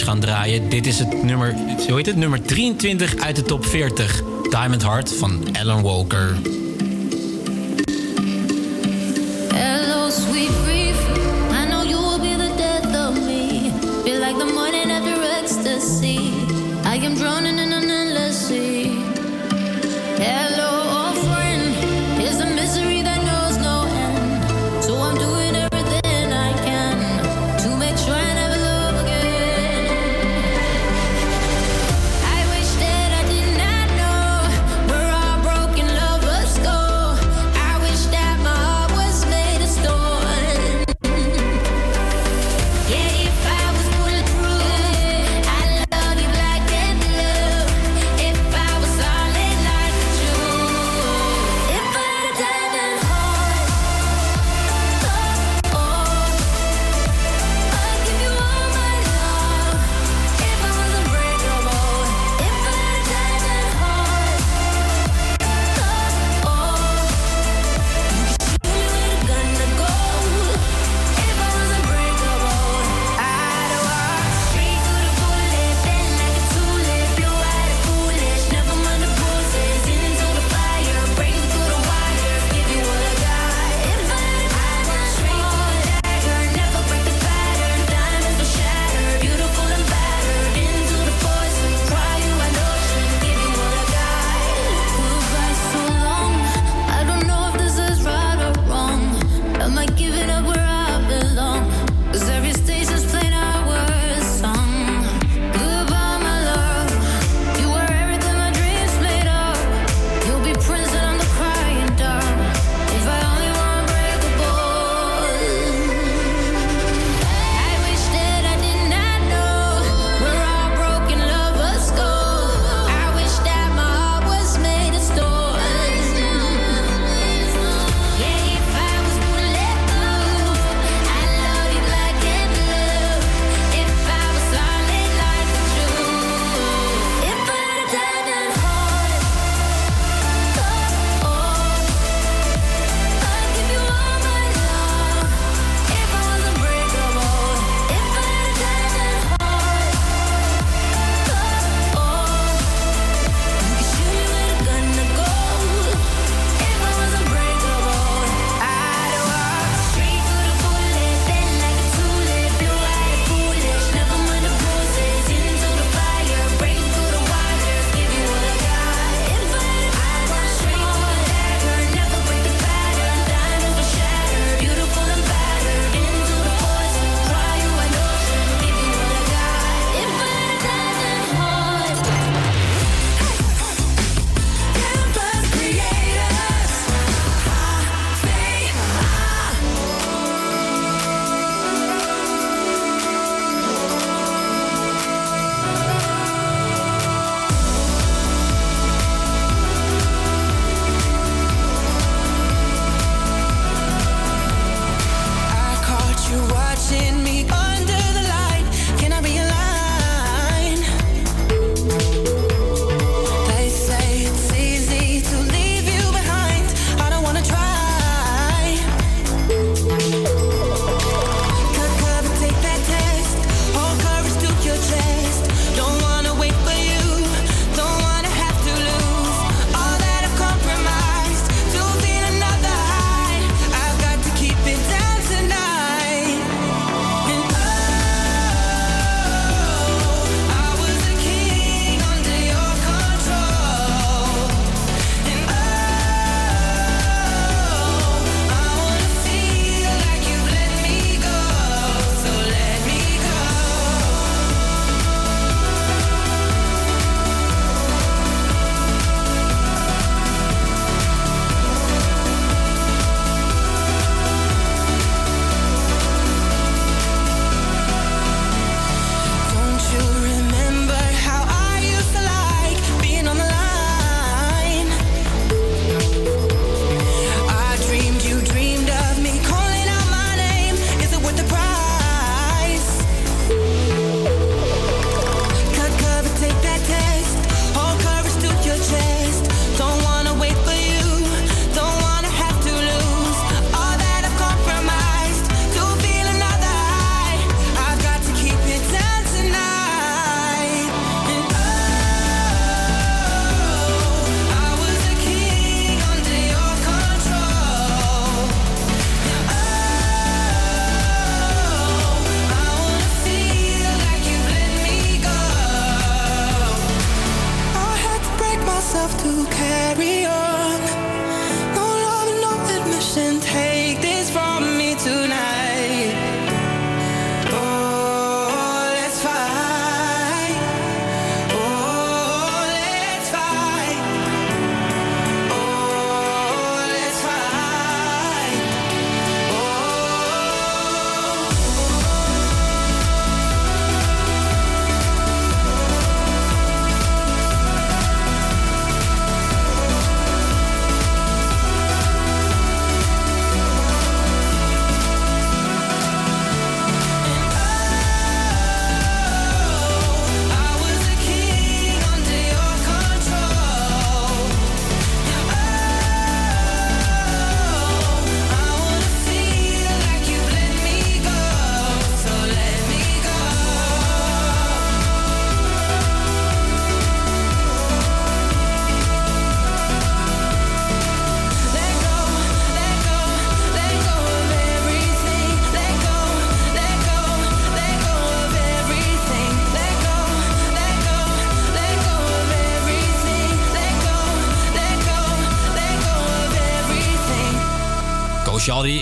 gaan 0.00 0.20
draaien. 0.20 0.68
Dit 0.68 0.86
is 0.86 0.98
het 0.98 1.22
nummer, 1.22 1.54
hoe 1.88 1.96
heet 1.96 2.06
het? 2.06 2.16
Nummer 2.16 2.42
23 2.42 3.16
uit 3.16 3.36
de 3.36 3.42
top 3.42 3.66
40. 3.66 4.22
Diamond 4.50 4.82
Heart 4.82 5.14
van 5.14 5.40
Alan 5.52 5.82
Walker. 5.82 6.36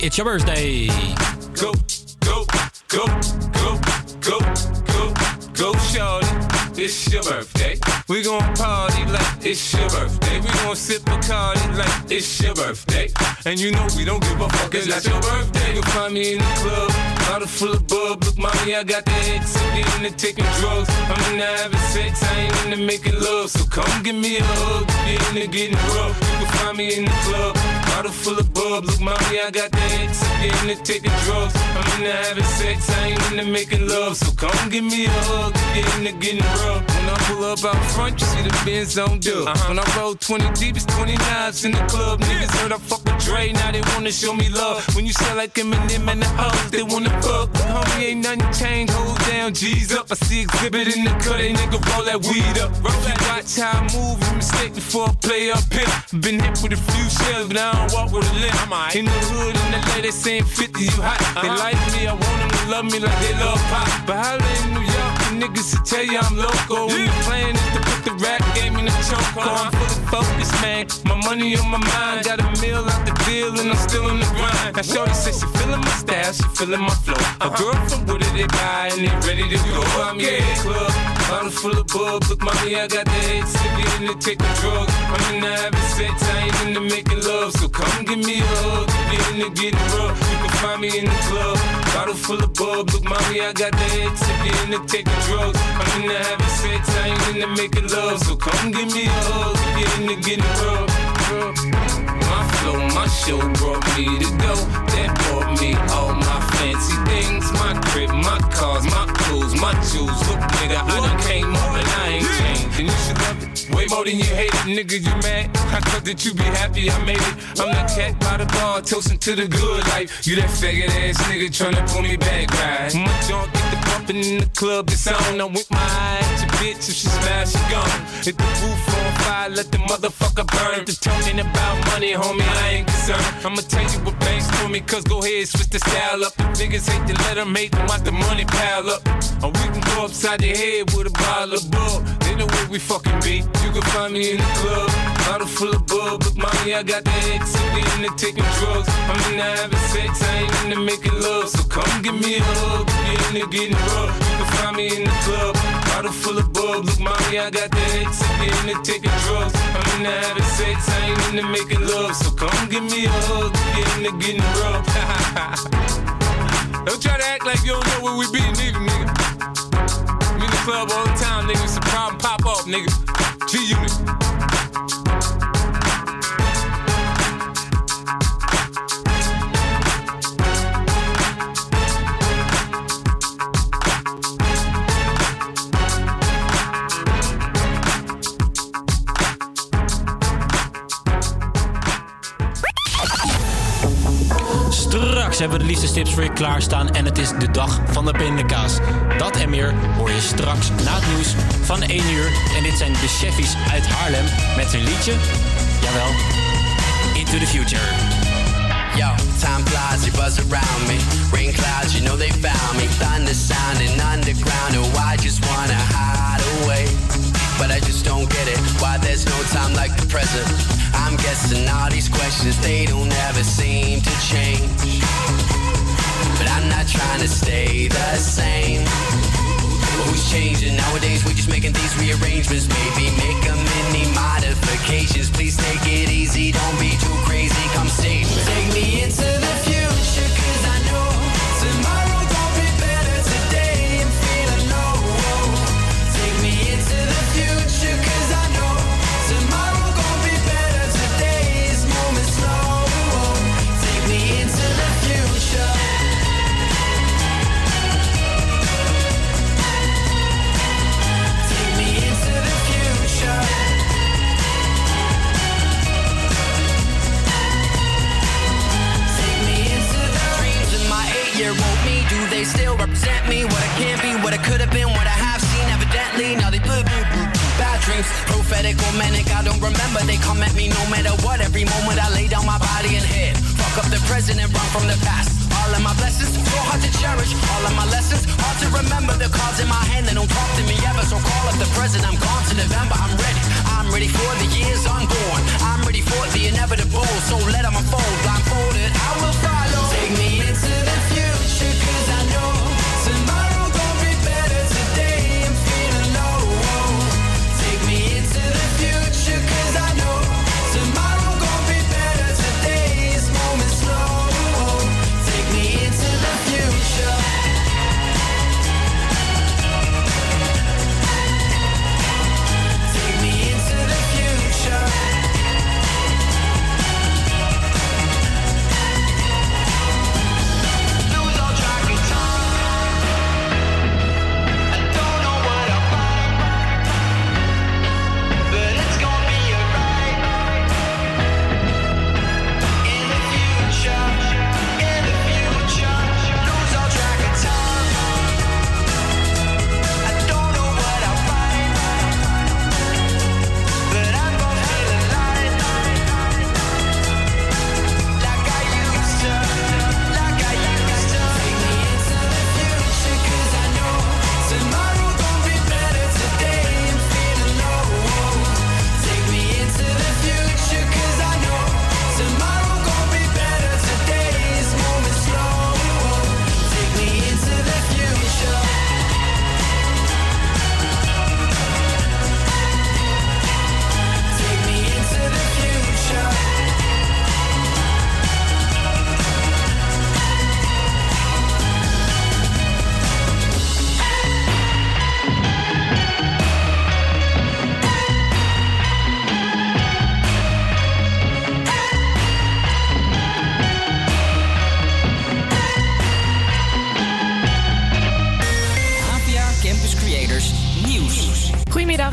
It's 0.02 0.16
your 0.16 0.24
birthday. 0.24 0.86
Go, 1.54 1.72
go, 2.20 2.46
go, 2.88 3.06
go, 3.52 3.80
go, 4.20 4.38
go, 4.86 5.14
go, 5.52 5.72
shorty. 5.78 6.26
It's 6.82 7.12
your 7.12 7.22
birthday. 7.22 7.78
We 8.08 8.22
gon' 8.22 8.54
party 8.54 9.04
like 9.06 9.44
it's 9.44 9.74
your 9.74 9.88
birthday. 9.90 10.29
Party 11.30 11.60
like 11.78 12.10
it's 12.10 12.42
your 12.42 12.54
birthday. 12.56 13.06
And 13.46 13.60
you 13.60 13.70
know 13.70 13.86
we 13.96 14.04
don't 14.04 14.20
give 14.20 14.40
a 14.40 14.48
fuck, 14.48 14.74
it's 14.74 14.88
not 14.88 15.04
your 15.04 15.20
birthday. 15.22 15.74
You'll 15.74 15.84
find 15.94 16.12
me 16.12 16.34
in 16.34 16.38
the 16.38 16.52
club, 16.58 16.90
bottle 17.28 17.46
full 17.46 17.72
of 17.72 17.86
bub. 17.86 18.24
Look, 18.24 18.36
mommy, 18.36 18.74
I 18.74 18.82
got 18.82 19.04
the 19.04 19.12
head 19.12 19.46
sick 19.46 19.86
into 19.94 20.10
taking 20.16 20.44
drugs. 20.58 20.90
I'm 20.90 21.32
into 21.32 21.46
having 21.46 21.78
sex, 21.94 22.24
I 22.24 22.34
ain't 22.40 22.64
into 22.64 22.84
making 22.84 23.14
love. 23.14 23.48
So 23.48 23.64
come 23.66 24.02
give 24.02 24.16
me 24.16 24.38
a 24.38 24.42
hug, 24.42 24.88
get 25.06 25.22
into 25.30 25.46
getting 25.46 25.78
rough. 25.94 26.18
You 26.18 26.46
can 26.46 26.58
find 26.58 26.76
me 26.78 26.98
in 26.98 27.04
the 27.04 27.16
club, 27.22 27.54
bottle 27.86 28.10
full 28.10 28.36
of 28.36 28.52
bub. 28.52 28.84
Look, 28.86 29.00
mommy, 29.00 29.38
I 29.38 29.50
got 29.52 29.70
the 29.70 29.78
head 29.78 30.10
sick 30.10 30.62
into 30.62 30.82
taking 30.82 31.14
drugs. 31.24 31.54
I'm 31.78 31.86
into 32.02 32.12
having 32.12 32.50
sex, 32.58 32.90
I 32.90 33.14
ain't 33.14 33.22
into 33.30 33.44
making 33.44 33.86
love. 33.86 34.16
So 34.16 34.32
come 34.34 34.68
give 34.68 34.82
me 34.82 35.06
a 35.06 35.10
hug, 35.30 35.54
get 35.74 35.86
into 35.96 36.12
getting 36.18 36.42
rough. 36.66 36.99
When 37.00 37.08
I 37.08 37.16
pull 37.24 37.44
up 37.44 37.64
out 37.64 37.82
front, 37.92 38.20
you 38.20 38.26
see 38.26 38.42
the 38.42 38.52
Benz 38.64 38.98
on 38.98 39.20
dub. 39.20 39.48
When 39.68 39.78
I 39.78 39.84
roll 39.96 40.14
20 40.14 40.52
deep, 40.60 40.76
it's 40.76 40.84
29s 40.84 41.64
in 41.64 41.72
the 41.72 41.82
club. 41.88 42.20
Niggas 42.20 42.52
heard 42.60 42.72
I 42.72 42.78
fuck 42.78 43.02
with 43.04 43.24
Dre, 43.24 43.52
now 43.52 43.72
they 43.72 43.80
wanna 43.92 44.12
show 44.12 44.34
me 44.34 44.50
love. 44.50 44.84
When 44.94 45.06
you 45.06 45.12
sell 45.12 45.36
like 45.36 45.54
Eminem 45.54 46.06
and 46.12 46.20
the 46.22 46.28
hoes, 46.28 46.70
they 46.70 46.82
wanna 46.82 47.10
fuck. 47.22 47.48
Homie, 47.72 48.12
ain't 48.12 48.22
nothing 48.22 48.52
changed, 48.52 48.92
hold 48.92 49.18
down, 49.20 49.54
G's 49.54 49.92
up. 49.94 50.12
I 50.12 50.14
see 50.14 50.42
exhibit 50.42 50.94
in 50.94 51.04
the 51.04 51.10
cut, 51.24 51.38
they 51.38 51.54
nigga 51.54 51.80
roll 51.88 52.04
that 52.04 52.20
weed 52.28 52.58
up. 52.60 52.70
Roll 52.84 53.00
that 53.08 53.20
watch 53.28 53.56
how 53.56 53.80
I 53.80 53.82
move, 53.96 54.20
and 54.28 54.36
mistake 54.36 54.74
before 54.74 55.08
I 55.08 55.12
play 55.22 55.50
up 55.50 55.64
here. 55.72 55.88
Been 56.20 56.38
hit 56.38 56.60
with 56.62 56.72
a 56.72 56.80
few 56.92 57.06
shells, 57.08 57.48
but 57.48 57.56
I 57.56 57.72
don't 57.72 57.92
walk 57.94 58.12
with 58.12 58.28
a 58.28 58.34
limp. 58.44 58.60
In 58.94 59.04
the 59.06 59.20
hood, 59.32 59.56
in 59.56 59.70
the 59.72 59.80
lady 59.94 60.10
saying 60.10 60.44
50, 60.44 60.84
you 60.84 60.90
hot. 61.00 61.18
They 61.40 61.48
uh-huh. 61.48 61.64
like 61.64 61.80
me, 61.94 62.06
I 62.06 62.12
want 62.12 62.38
them 62.40 62.50
to 62.50 62.62
love 62.70 62.84
me 62.84 62.98
like 63.00 63.18
they 63.24 63.34
love 63.40 63.60
pop. 63.72 63.88
But 64.06 64.16
holla 64.20 64.50
in 64.60 64.74
New 64.74 64.84
York, 64.84 64.90
the 64.90 65.09
niggas 65.38 65.74
will 65.74 65.84
tell 65.84 66.04
you 66.04 66.18
I'm 66.18 66.36
local. 66.36 66.88
When 66.88 67.06
the 67.06 67.12
plan 67.26 67.54
is 67.54 67.68
to 67.74 67.80
put 67.80 68.00
the 68.04 68.14
rap 68.24 68.42
game 68.54 68.76
in 68.76 68.84
the 68.86 68.94
choke. 69.06 69.36
I'm 69.36 69.70
fully 69.70 70.00
focused, 70.10 70.56
man. 70.62 70.86
My 71.04 71.16
money 71.26 71.56
on 71.56 71.68
my 71.70 71.78
mind. 71.78 72.24
Got 72.24 72.40
a 72.40 72.48
meal 72.60 72.84
out 72.84 73.06
the 73.06 73.14
deal, 73.24 73.52
and 73.58 73.70
I'm 73.70 73.76
still 73.76 74.08
in 74.10 74.18
the 74.18 74.26
grind. 74.34 74.76
Now, 74.76 74.82
Shorty 74.82 75.14
says 75.14 75.40
she 75.40 75.46
feeling 75.58 75.80
my 75.80 75.94
style, 76.02 76.32
she 76.32 76.44
feeling 76.56 76.80
my 76.80 76.94
flow. 77.04 77.20
A 77.40 77.48
girl 77.54 77.74
from 77.88 78.06
Wooded, 78.06 78.32
they 78.34 78.46
buy, 78.46 78.90
and 78.92 79.00
they 79.06 79.12
ready 79.26 79.46
to 79.48 79.58
go. 79.70 79.82
I'm 80.02 80.18
in 80.18 80.42
the 80.42 80.56
club, 80.62 81.19
bottle 81.30 81.50
full 81.50 81.78
of 81.78 81.86
bub. 81.86 82.24
Look, 82.28 82.42
mommy, 82.42 82.74
I 82.74 82.86
got 82.88 83.04
the 83.06 83.20
head 83.30 83.44
sippy 83.44 83.84
in 83.96 84.06
the 84.10 84.14
taking 84.18 84.54
drugs. 84.60 84.92
I'm 85.14 85.34
in 85.34 85.40
the 85.40 85.50
having 85.62 85.88
sex, 85.94 86.14
I 86.26 86.38
ain't 86.44 86.58
into 86.66 86.80
making 86.80 87.22
love. 87.22 87.52
So 87.52 87.68
come 87.68 88.04
give 88.04 88.18
me 88.18 88.40
a 88.40 88.50
hug, 88.62 88.86
get 89.10 89.22
in 89.30 89.38
the 89.44 89.50
getting 89.54 89.86
rough. 89.94 90.18
You 90.30 90.36
can 90.42 90.52
find 90.60 90.80
me 90.82 90.90
in 90.98 91.06
the 91.06 91.18
club, 91.30 91.56
bottle 91.94 92.14
full 92.14 92.42
of 92.42 92.52
bub. 92.54 92.90
Look, 92.90 93.04
mommy, 93.04 93.40
I 93.40 93.52
got 93.52 93.72
the 93.72 93.86
head 93.94 94.12
sippy 94.18 94.50
in 94.64 94.70
the 94.74 94.80
taking 94.90 95.20
drugs. 95.26 95.58
I'm 95.78 96.02
in 96.02 96.08
the 96.10 96.18
having 96.18 96.54
sex, 96.60 96.82
I 96.98 97.14
ain't 97.14 97.24
into 97.30 97.48
making 97.54 97.88
love. 97.88 98.18
So 98.26 98.34
come 98.36 98.72
give 98.72 98.90
me 98.92 99.06
a 99.06 99.20
hug, 99.30 99.54
get 99.78 99.90
in 99.98 100.04
the 100.10 100.16
getting 100.26 100.52
rough. 100.66 100.90
My 102.30 102.42
flow, 102.58 102.78
my 102.98 103.06
show 103.06 103.40
brought 103.58 103.84
me 103.94 104.18
to 104.18 104.30
go. 104.42 104.54
That 104.92 105.10
brought 105.22 105.50
me 105.60 105.74
all 105.94 106.14
my 106.14 106.49
fancy 106.60 106.96
things. 107.08 107.50
My 107.52 107.72
crib, 107.88 108.10
my 108.10 108.38
cars, 108.52 108.84
my 108.84 109.06
clothes, 109.18 109.54
my 109.60 109.72
jewels. 109.88 110.20
Look, 110.28 110.40
nigga, 110.60 110.78
I 110.84 110.96
done 111.00 111.20
came 111.20 111.54
up 111.56 111.72
and 111.80 111.88
I 112.02 112.08
ain't 112.16 112.30
changed. 112.38 112.78
And 112.78 112.86
you 112.88 112.96
should 113.04 113.18
love 113.18 113.42
it 113.42 113.50
way 113.74 113.86
more 113.86 114.04
than 114.04 114.16
you 114.16 114.24
hate 114.24 114.54
it. 114.54 114.66
Nigga, 114.76 114.96
you 115.00 115.14
mad? 115.22 115.56
I 115.76 115.80
thought 115.80 116.04
that 116.04 116.24
you 116.24 116.34
be 116.34 116.44
happy 116.60 116.90
I 116.90 117.04
made 117.04 117.16
it. 117.16 117.34
I'm 117.60 117.72
that 117.72 117.90
cat 117.90 118.18
by 118.20 118.36
the 118.36 118.46
bar, 118.56 118.80
toasting 118.82 119.18
to 119.18 119.34
the 119.36 119.46
good 119.48 119.82
life. 119.88 120.26
You 120.26 120.36
that 120.36 120.50
faggot 120.50 120.90
ass 120.90 121.18
nigga 121.28 121.48
tryna 121.48 121.82
pull 121.90 122.02
me 122.02 122.16
back, 122.16 122.50
right? 122.52 122.94
My 122.94 123.14
junk 123.26 123.52
get 123.52 123.70
the 123.72 123.78
bumping 123.86 124.24
in 124.24 124.38
the 124.40 124.50
club, 124.54 124.90
it's 124.90 125.06
on. 125.06 125.40
I'm 125.40 125.52
with 125.52 125.70
my 125.70 125.78
eye 125.78 126.20
at 126.22 126.40
your 126.40 126.50
bitch. 126.60 126.88
If 126.88 126.94
she 126.94 127.08
smash, 127.08 127.52
she 127.52 127.62
gone. 127.70 128.00
Hit 128.24 128.36
the 128.36 128.50
roof 128.60 128.82
on 128.98 129.12
fire, 129.22 129.50
let 129.50 129.70
the 129.72 129.78
motherfucker 129.78 130.46
burn. 130.46 130.84
The 130.84 130.92
talking 130.92 131.40
about 131.40 131.76
money, 131.92 132.12
homie, 132.12 132.48
I 132.64 132.68
ain't 132.80 132.86
concerned. 132.86 133.24
I'ma 133.44 133.62
tell 133.68 133.86
you 133.92 133.98
what 134.04 134.18
banks 134.20 134.48
do 134.58 134.68
me, 134.68 134.80
cause 134.80 135.04
go 135.04 135.20
ahead, 135.20 135.48
switch 135.48 135.70
the 135.70 135.78
style 135.78 136.24
up. 136.24 136.34
The 136.34 136.49
niggas 136.54 136.88
hate 136.88 137.06
to 137.06 137.14
let 137.24 137.34
them 137.34 137.54
hate 137.54 137.72
them, 137.72 137.86
watch 137.86 138.02
the 138.02 138.12
money 138.12 138.44
pile 138.44 138.88
up. 138.90 139.02
Or 139.42 139.50
we 139.50 139.64
can 139.72 139.80
go 139.94 140.04
upside 140.04 140.40
the 140.40 140.48
head 140.48 140.90
with 140.94 141.06
a 141.06 141.10
bottle 141.10 141.54
of 141.54 141.70
bull. 141.70 142.00
They 142.20 142.34
know 142.36 142.46
where 142.46 142.68
we 142.68 142.78
fucking 142.78 143.20
be. 143.20 143.44
You 143.64 143.70
can 143.72 143.82
find 143.92 144.12
me 144.12 144.32
in 144.32 144.38
the 144.38 144.50
club, 144.60 144.88
bottle 145.26 145.46
full 145.46 145.72
of 145.74 145.86
bub. 145.86 146.22
Look, 146.24 146.36
mommy, 146.36 146.74
I 146.74 146.82
got 146.82 147.04
the 147.04 147.14
ex, 147.34 147.54
in 147.54 148.02
the 148.02 148.12
taking 148.16 148.48
drugs. 148.58 148.88
I'm 148.88 149.20
in 149.30 149.38
the 149.38 149.44
having 149.44 149.84
sex, 149.92 150.22
I 150.22 150.36
ain't 150.42 150.54
into 150.64 150.80
making 150.80 151.16
love. 151.20 151.48
So 151.48 151.62
come 151.68 152.02
give 152.02 152.14
me 152.14 152.36
a 152.36 152.42
hug, 152.42 152.86
get 152.86 153.20
in 153.28 153.34
the 153.40 153.46
getting 153.48 153.80
rough. 153.92 154.12
You 154.18 154.36
can 154.40 154.48
find 154.58 154.76
me 154.76 154.86
in 154.96 155.04
the 155.04 155.16
club, 155.24 155.54
bottle 155.92 156.12
full 156.12 156.38
of 156.38 156.52
bub. 156.52 156.84
Look, 156.84 157.00
mommy, 157.00 157.38
I 157.38 157.50
got 157.50 157.70
the 157.70 157.84
ex, 158.00 158.20
in 158.42 158.66
the 158.68 158.76
taking 158.82 159.14
drugs. 159.24 159.54
I'm 159.56 159.86
in 159.96 160.02
the 160.04 160.12
having 160.12 160.50
sex, 160.56 160.88
I 160.88 161.10
ain't 161.10 161.22
into 161.30 161.46
making 161.48 161.86
love. 161.86 162.14
So 162.16 162.30
come 162.32 162.68
give 162.68 162.84
me 162.84 163.06
a 163.06 163.10
hug, 163.28 163.52
get 163.76 163.88
in 163.96 164.02
the 164.04 164.12
getting 164.18 164.44
rough. 164.60 166.16
don't 166.84 167.02
try 167.02 167.16
to 167.18 167.24
act 167.24 167.44
like 167.44 167.62
you 167.64 167.72
don't 167.72 167.86
know 167.86 168.00
where 168.02 168.16
we 168.16 168.26
be, 168.32 168.40
nigga, 168.40 168.80
nigga. 168.80 169.06
I'm 170.30 170.42
in 170.42 170.50
the 170.50 170.60
club 170.64 170.90
all 170.92 171.04
the 171.04 171.12
time, 171.18 171.46
nigga. 171.46 171.64
It's 171.64 171.76
a 171.76 171.80
problem, 171.80 172.18
pop 172.20 172.46
off, 172.46 172.66
nigga. 172.66 172.90
G 173.48 173.58
Unit. 173.66 175.29
Hebben 195.40 195.58
we 195.58 195.64
de 195.64 195.80
liefste 195.80 195.92
tips 195.92 196.14
voor 196.14 196.22
je 196.22 196.32
klaarstaan 196.32 196.90
en 196.90 197.04
het 197.04 197.18
is 197.18 197.28
de 197.28 197.50
dag 197.50 197.80
van 197.90 198.04
de 198.04 198.12
pindakaas. 198.12 198.78
Dat 199.18 199.36
en 199.36 199.50
meer 199.50 199.74
hoor 199.96 200.10
je 200.10 200.20
straks 200.20 200.68
na 200.68 200.94
het 200.94 201.06
nieuws 201.14 201.34
van 201.62 201.82
1 201.82 202.12
uur. 202.12 202.26
En 202.56 202.62
dit 202.62 202.78
zijn 202.78 202.92
de 202.92 203.08
Cheffies 203.08 203.54
uit 203.72 203.86
Haarlem 203.86 204.24
met 204.56 204.72
hun 204.72 204.84
liedje, 204.84 205.12
jawel, 205.82 206.10
Into 207.14 207.38
the 207.38 207.46
Future. 207.46 207.88
Yo, 208.96 209.08
time 209.38 209.64
flies, 209.64 210.04
you 210.04 210.16
buzz 210.16 210.38
around 210.38 210.82
me. 210.86 210.98
Rain 211.32 211.52
clouds, 211.52 211.92
you 211.94 212.04
know 212.04 212.18
they 212.18 212.30
found 212.30 212.76
me. 212.76 212.86
Thunder 212.98 213.34
sounding 213.34 214.00
underground. 214.14 214.76
Oh, 214.76 215.12
I 215.12 215.16
just 215.22 215.38
wanna 215.46 215.80
hide 215.94 216.44
away. 216.56 216.84
But 217.58 217.70
I 217.70 217.80
just 217.86 218.04
don't 218.04 218.28
get 218.28 218.46
it. 218.48 218.58
Why 218.80 218.98
there's 218.98 219.24
no 219.24 219.38
time 219.52 219.72
like 219.74 219.92
the 220.00 220.06
present. 220.06 220.79
I'm 221.10 221.16
guessing 221.16 221.68
all 221.68 221.90
these 221.90 222.08
questions, 222.08 222.56
they 222.62 222.86
don't 222.86 223.12
ever 223.26 223.42
seem 223.42 224.00
to 224.00 224.14
change. 224.30 225.02
But 226.38 226.46
I'm 226.46 226.68
not 226.68 226.86
trying 226.86 227.18
to 227.18 227.26
stay 227.26 227.88
the 227.88 228.14
same. 228.14 228.86
Who's 230.06 230.30
changing? 230.30 230.76
Nowadays 230.76 231.24
we're 231.24 231.34
just 231.34 231.50
making 231.50 231.72
these 231.72 231.98
rearrangements. 231.98 232.68
Maybe 232.68 233.10
make 233.18 233.42
a 233.42 233.56
mini 233.58 234.06
modifications. 234.14 235.30
Please 235.30 235.56
take 235.56 235.82
it 235.82 236.10
easy, 236.10 236.52
don't 236.52 236.78
be 236.78 236.94
too 237.02 237.18
crazy. 237.26 237.58
Come 237.74 237.88
me. 237.88 238.22
Take 238.46 238.72
me 238.72 239.02
into 239.02 239.26
the 239.26 239.54
future, 239.66 240.30
cause 240.30 240.62
I 240.62 240.79
Do 272.10 272.18
they 272.26 272.42
still 272.42 272.74
represent 272.74 273.22
me? 273.30 273.46
What 273.46 273.62
I 273.62 273.70
can't 273.78 274.02
be, 274.02 274.10
what 274.18 274.34
I 274.34 274.42
could 274.42 274.58
have 274.58 274.74
been, 274.74 274.90
what 274.90 275.06
I 275.06 275.14
have 275.14 275.38
seen. 275.38 275.62
Evidently, 275.70 276.34
now 276.42 276.50
they 276.50 276.58
blue, 276.58 276.82
blue. 276.82 277.06
Bad 277.54 277.78
dreams, 277.86 278.10
prophetic 278.26 278.74
or 278.82 278.90
manic. 278.98 279.30
I 279.30 279.46
don't 279.46 279.62
remember. 279.62 280.02
They 280.10 280.18
come 280.18 280.42
at 280.42 280.50
me 280.58 280.74
no 280.74 280.82
matter 280.90 281.14
what. 281.22 281.38
Every 281.38 281.62
moment 281.70 282.02
I 282.02 282.10
lay 282.10 282.26
down 282.26 282.42
my 282.50 282.58
body 282.58 282.98
and 282.98 283.06
head. 283.06 283.38
Fuck 283.62 283.86
up 283.86 283.88
the 283.94 284.02
present 284.10 284.42
and 284.42 284.50
run 284.50 284.68
from 284.74 284.90
the 284.90 284.98
past. 285.06 285.30
All 285.54 285.70
of 285.70 285.82
my 285.86 285.94
blessings, 286.02 286.34
so 286.34 286.58
hard 286.66 286.82
to 286.82 286.90
cherish. 286.98 287.30
All 287.54 287.62
of 287.62 287.74
my 287.78 287.86
lessons, 287.94 288.26
hard 288.26 288.58
to 288.58 288.66
remember. 288.74 289.14
The 289.14 289.30
cards 289.30 289.62
in 289.62 289.70
my 289.70 289.78
hand, 289.94 290.10
they 290.10 290.16
don't 290.18 290.26
talk 290.26 290.50
to 290.58 290.66
me 290.66 290.74
ever. 290.90 291.06
So 291.06 291.14
call 291.14 291.44
up 291.46 291.62
the 291.62 291.70
present. 291.78 292.02
I'm 292.02 292.18
gone 292.18 292.42
to 292.50 292.58
November. 292.58 292.98
I'm 292.98 293.14
ready. 293.22 293.42
I'm 293.70 293.86
ready 293.94 294.10
for 294.10 294.30
the 294.42 294.50
years 294.50 294.82
unborn. 294.82 295.42
I'm 295.62 295.86
ready 295.86 296.02
for 296.02 296.18
the 296.34 296.50
inevitable. 296.50 297.06
So 297.30 297.38
let 297.54 297.62
them 297.62 297.78
unfold. 297.78 298.18
Blindfolded, 298.26 298.90
I 298.98 299.10
will. 299.22 299.30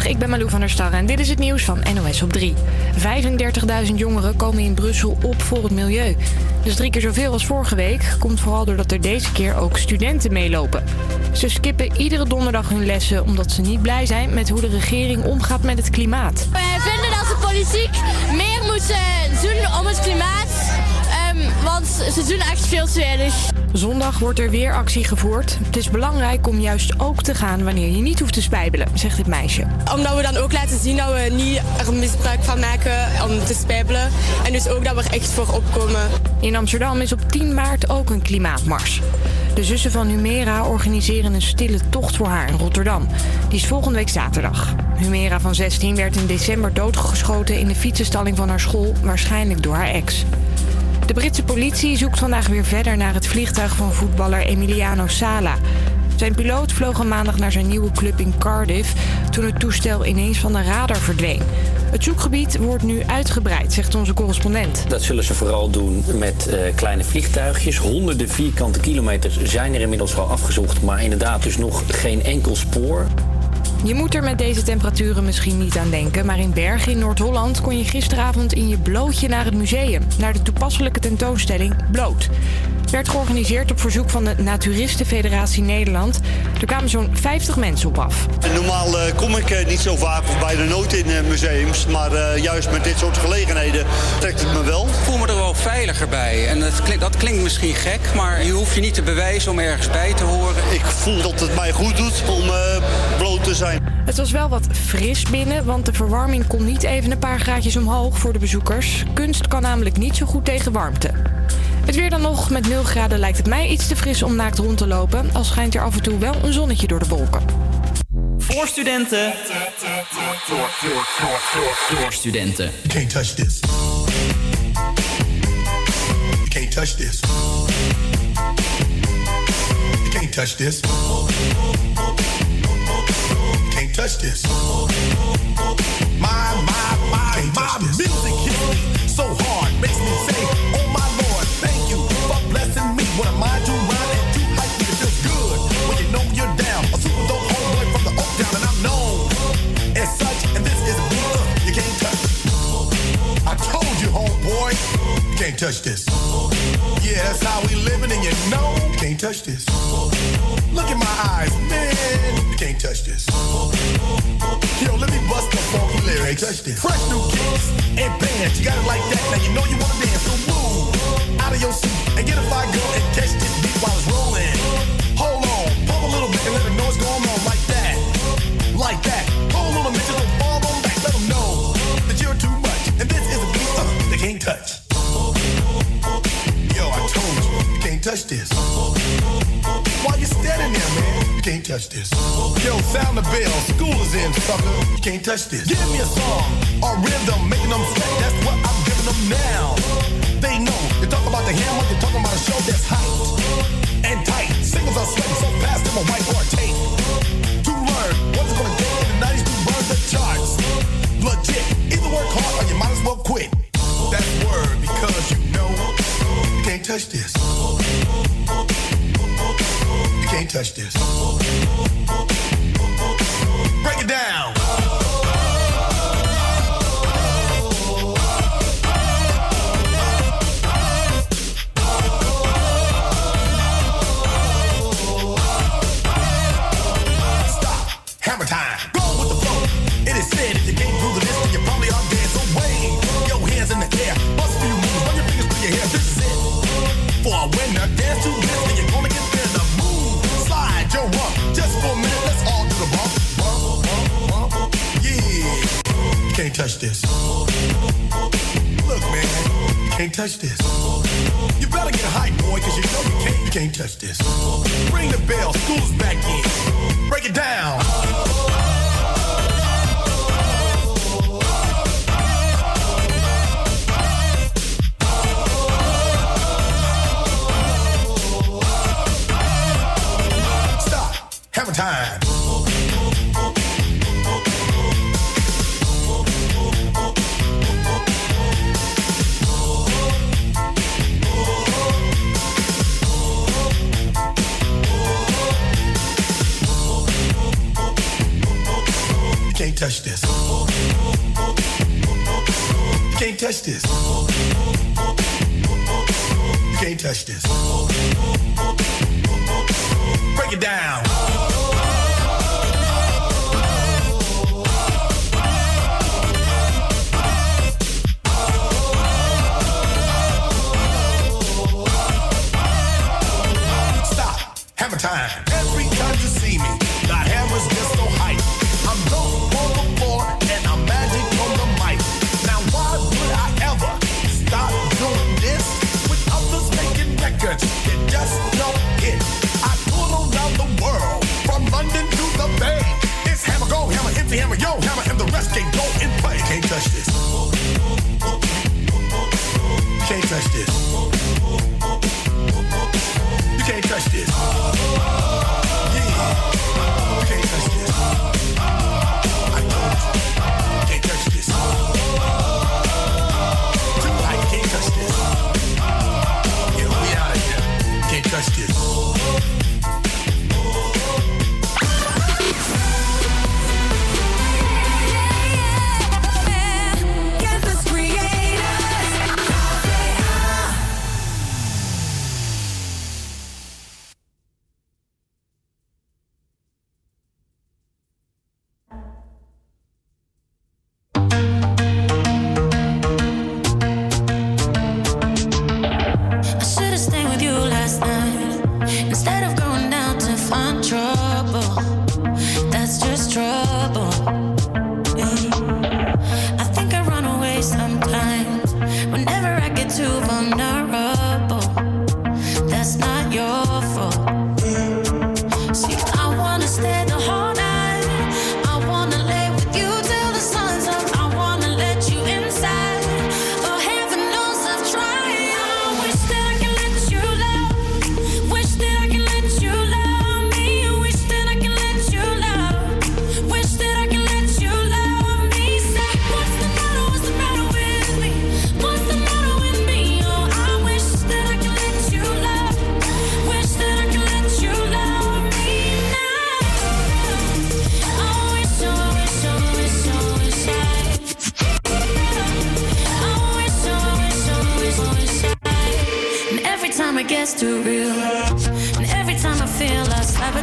Ik 0.05 0.17
ben 0.17 0.29
Malou 0.29 0.49
van 0.49 0.59
der 0.59 0.69
Starre 0.69 0.95
en 0.95 1.05
dit 1.05 1.19
is 1.19 1.29
het 1.29 1.39
nieuws 1.39 1.63
van 1.63 1.83
NOS 1.93 2.21
op 2.21 2.33
3. 2.33 2.53
35.000 3.87 3.93
jongeren 3.95 4.35
komen 4.35 4.63
in 4.63 4.73
Brussel 4.73 5.17
op 5.21 5.41
voor 5.41 5.63
het 5.63 5.71
milieu. 5.71 6.15
Dus 6.63 6.75
drie 6.75 6.89
keer 6.89 7.01
zoveel 7.01 7.31
als 7.31 7.45
vorige 7.45 7.75
week. 7.75 8.15
Komt 8.19 8.39
vooral 8.39 8.65
doordat 8.65 8.91
er 8.91 9.01
deze 9.01 9.31
keer 9.31 9.55
ook 9.55 9.77
studenten 9.77 10.33
meelopen. 10.33 10.83
Ze 11.31 11.49
skippen 11.49 11.91
iedere 11.97 12.27
donderdag 12.27 12.69
hun 12.69 12.85
lessen 12.85 13.23
omdat 13.23 13.51
ze 13.51 13.61
niet 13.61 13.81
blij 13.81 14.05
zijn 14.05 14.33
met 14.33 14.49
hoe 14.49 14.61
de 14.61 14.67
regering 14.67 15.23
omgaat 15.23 15.61
met 15.61 15.77
het 15.77 15.89
klimaat. 15.89 16.47
Wij 16.51 16.77
vinden 16.79 17.09
dat 17.09 17.27
de 17.27 17.37
politiek 17.41 17.89
meer 18.31 18.71
moet 18.71 18.89
eh, 18.89 19.41
doen 19.41 19.79
om 19.79 19.85
het 19.85 19.99
klimaat. 19.99 20.71
ehm, 21.09 21.63
want 21.63 21.87
ze 21.87 22.25
doen 22.27 22.39
echt 22.39 22.67
veel 22.67 22.85
te 22.85 22.99
weinig. 22.99 23.56
Zondag 23.77 24.19
wordt 24.19 24.39
er 24.39 24.49
weer 24.49 24.73
actie 24.73 25.03
gevoerd. 25.03 25.57
Het 25.65 25.77
is 25.77 25.89
belangrijk 25.89 26.47
om 26.47 26.59
juist 26.59 26.99
ook 26.99 27.23
te 27.23 27.35
gaan 27.35 27.63
wanneer 27.63 27.89
je 27.89 28.01
niet 28.01 28.19
hoeft 28.19 28.33
te 28.33 28.41
spijbelen, 28.41 28.87
zegt 28.93 29.17
dit 29.17 29.27
meisje. 29.27 29.63
Omdat 29.95 30.15
we 30.15 30.21
dan 30.21 30.37
ook 30.37 30.51
laten 30.51 30.79
zien 30.79 30.97
dat 30.97 31.13
we 31.13 31.29
niet 31.31 31.61
er 31.77 31.93
misbruik 31.93 32.43
van 32.43 32.59
maken 32.59 33.07
om 33.23 33.45
te 33.45 33.53
spijbelen. 33.53 34.11
En 34.45 34.51
dus 34.51 34.67
ook 34.67 34.85
dat 34.85 34.95
we 34.95 35.01
er 35.01 35.13
echt 35.13 35.29
voor 35.29 35.47
opkomen. 35.53 36.09
In 36.39 36.55
Amsterdam 36.55 37.01
is 37.01 37.11
op 37.11 37.31
10 37.31 37.53
maart 37.53 37.89
ook 37.89 38.09
een 38.09 38.21
klimaatmars. 38.21 39.01
De 39.53 39.63
zussen 39.63 39.91
van 39.91 40.07
Humera 40.07 40.65
organiseren 40.65 41.33
een 41.33 41.41
stille 41.41 41.79
tocht 41.89 42.15
voor 42.15 42.27
haar 42.27 42.49
in 42.49 42.57
Rotterdam. 42.57 43.07
Die 43.49 43.59
is 43.59 43.67
volgende 43.67 43.97
week 43.97 44.09
zaterdag. 44.09 44.75
Humera 44.95 45.39
van 45.39 45.55
16 45.55 45.95
werd 45.95 46.15
in 46.15 46.25
december 46.25 46.73
doodgeschoten 46.73 47.59
in 47.59 47.67
de 47.67 47.75
fietsenstalling 47.75 48.37
van 48.37 48.49
haar 48.49 48.59
school, 48.59 48.93
waarschijnlijk 49.01 49.63
door 49.63 49.75
haar 49.75 49.89
ex. 49.89 50.25
De 51.07 51.13
Britse 51.13 51.43
politie 51.43 51.97
zoekt 51.97 52.19
vandaag 52.19 52.47
weer 52.47 52.65
verder 52.65 52.97
naar 52.97 53.13
het 53.13 53.27
vliegtuig 53.27 53.75
van 53.75 53.93
voetballer 53.93 54.39
Emiliano 54.39 55.07
Sala. 55.07 55.55
Zijn 56.15 56.35
piloot 56.35 56.71
vloog 56.71 56.99
een 56.99 57.07
maandag 57.07 57.37
naar 57.37 57.51
zijn 57.51 57.67
nieuwe 57.67 57.91
club 57.91 58.19
in 58.19 58.33
Cardiff 58.37 58.93
toen 59.29 59.45
het 59.45 59.59
toestel 59.59 60.05
ineens 60.05 60.37
van 60.37 60.53
de 60.53 60.63
radar 60.63 60.97
verdween. 60.97 61.41
Het 61.91 62.03
zoekgebied 62.03 62.57
wordt 62.57 62.83
nu 62.83 63.03
uitgebreid, 63.03 63.73
zegt 63.73 63.95
onze 63.95 64.13
correspondent. 64.13 64.85
Dat 64.87 65.01
zullen 65.01 65.23
ze 65.23 65.33
vooral 65.33 65.69
doen 65.69 66.03
met 66.13 66.47
eh, 66.47 66.75
kleine 66.75 67.03
vliegtuigjes. 67.03 67.77
Honderden 67.77 68.29
vierkante 68.29 68.79
kilometers 68.79 69.43
zijn 69.43 69.73
er 69.73 69.81
inmiddels 69.81 70.15
wel 70.15 70.29
afgezocht, 70.29 70.81
maar 70.81 71.03
inderdaad 71.03 71.43
dus 71.43 71.57
nog 71.57 71.83
geen 71.87 72.23
enkel 72.23 72.55
spoor. 72.55 73.05
Je 73.83 73.93
moet 73.93 74.15
er 74.15 74.23
met 74.23 74.37
deze 74.37 74.63
temperaturen 74.63 75.23
misschien 75.23 75.57
niet 75.57 75.77
aan 75.77 75.89
denken, 75.89 76.25
maar 76.25 76.39
in 76.39 76.53
Bergen 76.53 76.91
in 76.91 76.99
Noord-Holland 76.99 77.61
kon 77.61 77.77
je 77.77 77.83
gisteravond 77.83 78.53
in 78.53 78.67
je 78.67 78.77
blootje 78.77 79.27
naar 79.27 79.45
het 79.45 79.53
museum, 79.53 80.07
naar 80.17 80.33
de 80.33 80.41
toepasselijke 80.41 80.99
tentoonstelling 80.99 81.75
Bloot. 81.91 82.29
Werd 82.91 83.09
georganiseerd 83.09 83.71
op 83.71 83.79
verzoek 83.79 84.09
van 84.09 84.23
de 84.23 84.35
Naturistenfederatie 84.37 85.63
Nederland. 85.63 86.19
Er 86.59 86.65
kwamen 86.65 86.89
zo'n 86.89 87.09
50 87.13 87.57
mensen 87.57 87.89
op 87.89 87.97
af. 87.97 88.25
Normaal 88.53 88.99
eh, 88.99 89.15
kom 89.15 89.35
ik 89.35 89.49
eh, 89.49 89.67
niet 89.67 89.79
zo 89.79 89.95
vaak 89.95 90.21
of 90.21 90.39
bijna 90.39 90.63
nooit 90.63 90.93
in 90.93 91.09
eh, 91.09 91.23
museums. 91.27 91.85
Maar 91.85 92.11
eh, 92.11 92.43
juist 92.43 92.71
met 92.71 92.83
dit 92.83 92.97
soort 92.97 93.17
gelegenheden 93.17 93.85
trekt 94.19 94.41
het 94.41 94.53
me 94.53 94.63
wel. 94.63 94.87
Ik 94.87 94.93
voel 94.93 95.17
me 95.17 95.27
er 95.27 95.35
wel 95.35 95.53
veiliger 95.53 96.07
bij. 96.07 96.47
En 96.47 96.59
dat 96.59 96.81
klinkt, 96.83 97.01
dat 97.01 97.17
klinkt 97.17 97.43
misschien 97.43 97.75
gek, 97.75 97.99
maar 98.15 98.43
je 98.43 98.51
hoeft 98.51 98.75
je 98.75 98.81
niet 98.81 98.93
te 98.93 99.01
bewijzen 99.01 99.51
om 99.51 99.59
ergens 99.59 99.89
bij 99.89 100.13
te 100.13 100.23
horen. 100.23 100.55
Ik 100.71 100.85
voel 100.85 101.21
dat 101.21 101.39
het 101.39 101.55
mij 101.55 101.71
goed 101.71 101.97
doet 101.97 102.23
om 102.29 102.49
eh, 102.49 102.83
bloot 103.17 103.43
te 103.43 103.55
zijn. 103.55 103.76
Het 104.07 104.17
was 104.17 104.31
wel 104.31 104.49
wat 104.49 104.67
fris 104.71 105.23
binnen, 105.23 105.65
want 105.65 105.85
de 105.85 105.93
verwarming 105.93 106.47
kon 106.47 106.65
niet 106.65 106.83
even 106.83 107.11
een 107.11 107.19
paar 107.19 107.39
graadjes 107.39 107.75
omhoog 107.75 108.17
voor 108.17 108.33
de 108.33 108.39
bezoekers. 108.39 109.03
Kunst 109.13 109.47
kan 109.47 109.61
namelijk 109.61 109.97
niet 109.97 110.15
zo 110.15 110.25
goed 110.25 110.45
tegen 110.45 110.71
warmte. 110.71 111.11
Het 111.85 111.95
weer 111.95 112.09
dan 112.09 112.21
nog. 112.21 112.49
Met 112.49 112.67
0 112.67 112.83
graden 112.83 113.19
lijkt 113.19 113.37
het 113.37 113.47
mij 113.47 113.67
iets 113.67 113.87
te 113.87 113.95
fris 113.95 114.23
om 114.23 114.35
naakt 114.35 114.57
rond 114.57 114.77
te 114.77 114.87
lopen. 114.87 115.29
Al 115.33 115.43
schijnt 115.43 115.75
er 115.75 115.81
af 115.81 115.95
en 115.95 116.01
toe 116.01 116.17
wel 116.17 116.35
een 116.43 116.53
zonnetje 116.53 116.87
door 116.87 116.99
de 116.99 117.07
wolken. 117.07 117.41
Voor 118.37 118.67
studenten. 118.67 119.33
Door 121.89 122.13
studenten. 122.13 122.71
You 122.83 122.87
can't 122.93 123.09
touch 123.09 123.27
this. 123.27 123.59
You 126.33 126.47
can't 126.49 126.71
touch 126.71 126.89
this. 126.89 127.19
You 130.03 130.09
can't 130.09 130.33
touch 130.33 130.55
this. 130.55 130.79
You 133.97 134.03
touch 134.03 134.17
this. 134.19 134.43
My, 136.21 136.53
my, 136.69 136.89
my, 137.09 137.41
my 137.55 137.79
music 137.97 138.33
hits 138.45 138.61
me 138.69 139.07
so 139.07 139.25
hard. 139.25 139.73
Makes 139.81 139.97
me 139.97 140.13
say, 140.29 140.37
oh 140.77 140.85
my 140.93 141.01
lord, 141.17 141.45
thank 141.65 141.89
you 141.89 142.05
for 142.29 142.37
blessing 142.53 142.95
me. 142.95 143.05
What 143.17 143.27
am 143.27 143.41
I 143.41 143.57
to 143.57 143.73
rhyme 143.89 144.13
and 144.13 144.33
to 144.37 144.41
hype 144.53 144.69
me? 144.77 144.85
It 144.85 144.97
feels 145.01 145.17
good 145.25 145.57
when 145.89 145.97
you 145.97 146.07
know 146.13 146.21
you're 146.37 146.55
down. 146.61 146.85
A 146.93 146.97
super 147.01 147.25
dope 147.25 147.41
homeboy 147.41 147.85
from 147.89 148.03
the 148.05 148.13
Oak 148.21 148.31
Town 148.37 148.53
and 148.53 148.65
I'm 148.69 148.79
known 148.85 149.33
as 149.97 150.09
such. 150.13 150.45
And 150.53 150.61
this 150.61 150.77
is 150.85 150.97
me. 151.09 151.17
Uh, 151.33 151.65
you 151.65 151.73
can't 151.73 151.97
touch 151.97 152.21
I 153.49 153.55
told 153.57 153.97
you, 153.97 154.13
homeboy, 154.13 154.77
you 155.31 155.37
can't 155.37 155.57
touch 155.57 155.81
this. 155.81 156.05
Yeah, 157.07 157.23
that's 157.23 157.39
how 157.41 157.63
we 157.63 157.73
living, 157.87 158.11
and 158.11 158.19
you 158.19 158.35
know 158.51 158.75
you 158.91 158.97
can't 158.99 159.17
touch 159.17 159.43
this. 159.43 159.63
Look 160.75 160.91
in 160.91 160.99
my 160.99 161.15
eyes, 161.39 161.55
man, 161.71 162.35
you 162.51 162.57
can't 162.59 162.75
touch 162.75 163.07
this. 163.07 163.23
Yo, 164.83 164.91
let 164.99 165.07
me 165.07 165.19
bust 165.31 165.47
the 165.55 165.57
funky 165.71 166.03
lyrics. 166.03 166.43
Touch 166.43 166.67
this. 166.67 166.81
Fresh 166.83 166.99
new 167.07 167.23
kicks 167.31 167.71
and 167.95 168.11
bands, 168.19 168.59
you 168.59 168.65
got 168.67 168.75
it 168.75 168.83
like 168.85 168.99
that. 169.07 169.23
Now 169.31 169.39
you 169.39 169.51
know 169.55 169.63
you 169.71 169.79
wanna 169.79 170.03
dance, 170.03 170.19
so 170.27 170.35
move 170.51 171.39
out 171.39 171.55
of 171.55 171.61
your 171.63 171.71
seat 171.71 171.95
and 172.19 172.27
get 172.27 172.37
a 172.37 172.45
fire 172.51 172.67
girl 172.75 172.91
and 172.91 173.03
catch 173.15 173.31
this 173.39 173.55
beat 173.63 173.77
while 173.79 173.95
it's 173.95 174.03
rolling. 174.11 174.51
Hold 175.15 175.47
on, 175.47 175.67
pump 175.87 176.03
a 176.03 176.09
little 176.11 176.27
bit 176.27 176.43
and 176.43 176.53
let 176.59 176.63
them 176.67 176.75
know 176.75 176.91
what's 176.91 176.99
going 176.99 177.23
on 177.23 177.39
like 177.47 177.63
that, 177.71 177.95
like 178.75 179.01
that. 179.07 179.23
Hold 179.55 179.79
on 179.79 179.87
a 179.87 179.91
minute, 179.95 180.03
just 180.11 180.27
fall 180.43 180.59
on 180.59 180.77
back, 180.83 180.97
let 181.07 181.15
them 181.15 181.27
know 181.31 181.71
that 182.11 182.19
you're 182.19 182.35
too 182.35 182.51
much. 182.59 182.83
And 182.99 183.07
this 183.07 183.23
is 183.31 183.39
a 183.39 183.47
beat 183.55 183.71
uh, 183.79 183.87
they 184.11 184.19
can't 184.19 184.43
touch. 184.43 184.86
Touch 188.07 188.23
this. 188.27 188.47
Why 190.07 190.15
you 190.15 190.23
standing 190.23 190.71
there, 190.71 190.91
man? 190.95 191.35
You 191.35 191.41
can't 191.41 191.65
touch 191.65 191.89
this. 191.89 192.07
Yo, 192.63 192.79
sound 192.87 193.17
the 193.19 193.21
bell, 193.27 193.51
school 193.67 193.91
is 193.99 194.15
in, 194.15 194.31
sucker. 194.47 194.63
You 194.95 195.01
can't 195.03 195.19
touch 195.19 195.51
this. 195.51 195.67
Give 195.67 195.75
me 195.91 195.99
a 195.99 196.07
song 196.07 196.47
or 196.79 196.95
rhythm, 197.03 197.51
making 197.51 197.67
them 197.67 197.83
sweat. 197.83 198.13
That's 198.23 198.39
what 198.47 198.55
I'm 198.63 198.79
giving 198.87 199.07
them 199.11 199.21
now. 199.27 199.75
They 200.39 200.55
know. 200.55 200.81
You 201.03 201.11
talk 201.11 201.27
about 201.27 201.43
the 201.43 201.51
hammer, 201.51 201.83
you're 201.91 201.99
talking 201.99 202.23
about 202.23 202.31
a 202.31 202.39
show 202.47 202.55
that's 202.63 202.87
hyped 202.87 203.43
and 204.07 204.23
tight. 204.23 204.55
Singles 204.63 204.95
are 204.95 205.09
sweating 205.11 205.39
so 205.43 205.49
fast, 205.59 205.83
them 205.83 205.99
a 205.99 206.03
whiteboard 206.07 206.47
tape. 206.55 206.79
To 207.67 207.73
learn 207.75 208.13
what's 208.39 208.47
it 208.47 208.55
gonna 208.55 208.71
take 208.79 208.95
in 209.03 209.07
the 209.11 209.19
90s 209.19 209.43
to 209.43 209.55
burn 209.67 209.83
the 209.91 209.99
charts. 210.07 210.55
Legit. 211.19 211.65
Either 211.91 212.07
work 212.15 212.31
hard 212.31 212.55
or 212.55 212.65
you 212.71 212.79
might 212.79 212.95
as 212.95 213.03
well 213.03 213.19
quit. 213.19 213.56
Touch 216.87 217.09
this. 217.09 217.33
You 220.21 220.27
can't 220.29 220.49
touch 220.49 220.73
this. 220.73 222.26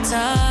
time. 0.05 0.44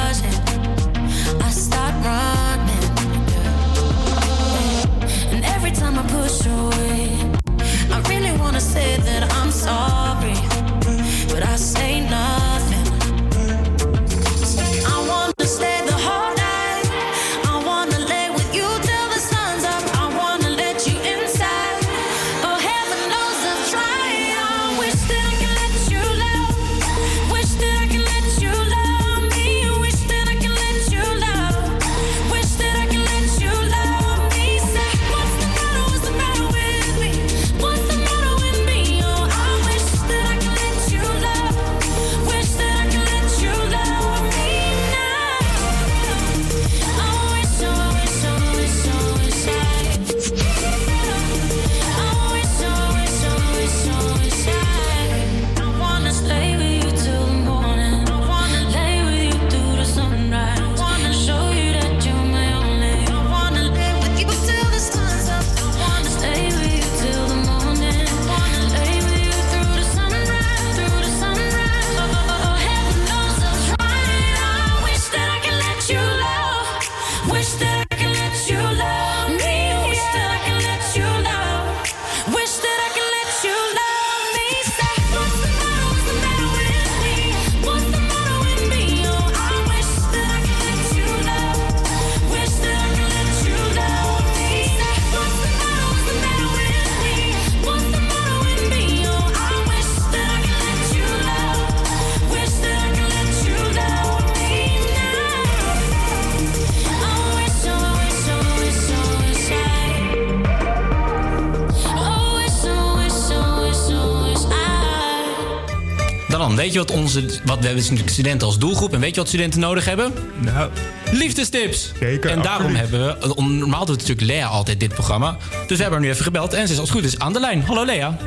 weet 116.73 116.87
je 116.87 116.93
wat 116.93 117.03
onze. 117.03 117.21
Wat, 117.21 117.59
we 117.59 117.65
hebben 117.65 117.83
natuurlijk 117.83 118.09
studenten 118.09 118.47
als 118.47 118.57
doelgroep. 118.57 118.93
En 118.93 118.99
weet 118.99 119.09
je 119.09 119.19
wat 119.19 119.27
studenten 119.27 119.59
nodig 119.59 119.85
hebben? 119.85 120.13
Nou. 120.39 120.69
Liefdestips! 121.11 121.91
Zeker. 121.99 122.29
En 122.29 122.41
daarom 122.41 122.75
hebben 122.75 123.19
we. 123.19 123.41
Normaal 123.43 123.85
doet 123.85 123.97
natuurlijk 123.97 124.27
Lea 124.27 124.47
altijd 124.47 124.79
dit 124.79 124.93
programma. 124.93 125.37
Dus 125.67 125.77
we 125.77 125.83
hebben 125.83 125.91
haar 125.91 126.01
nu 126.01 126.09
even 126.09 126.23
gebeld. 126.23 126.53
En 126.53 126.67
ze 126.67 126.73
is 126.73 126.79
als 126.79 126.89
het 126.89 126.97
goed 126.97 127.07
is 127.07 127.19
aan 127.19 127.33
de 127.33 127.39
lijn. 127.39 127.63
Hallo 127.63 127.85
Lea. 127.85 128.17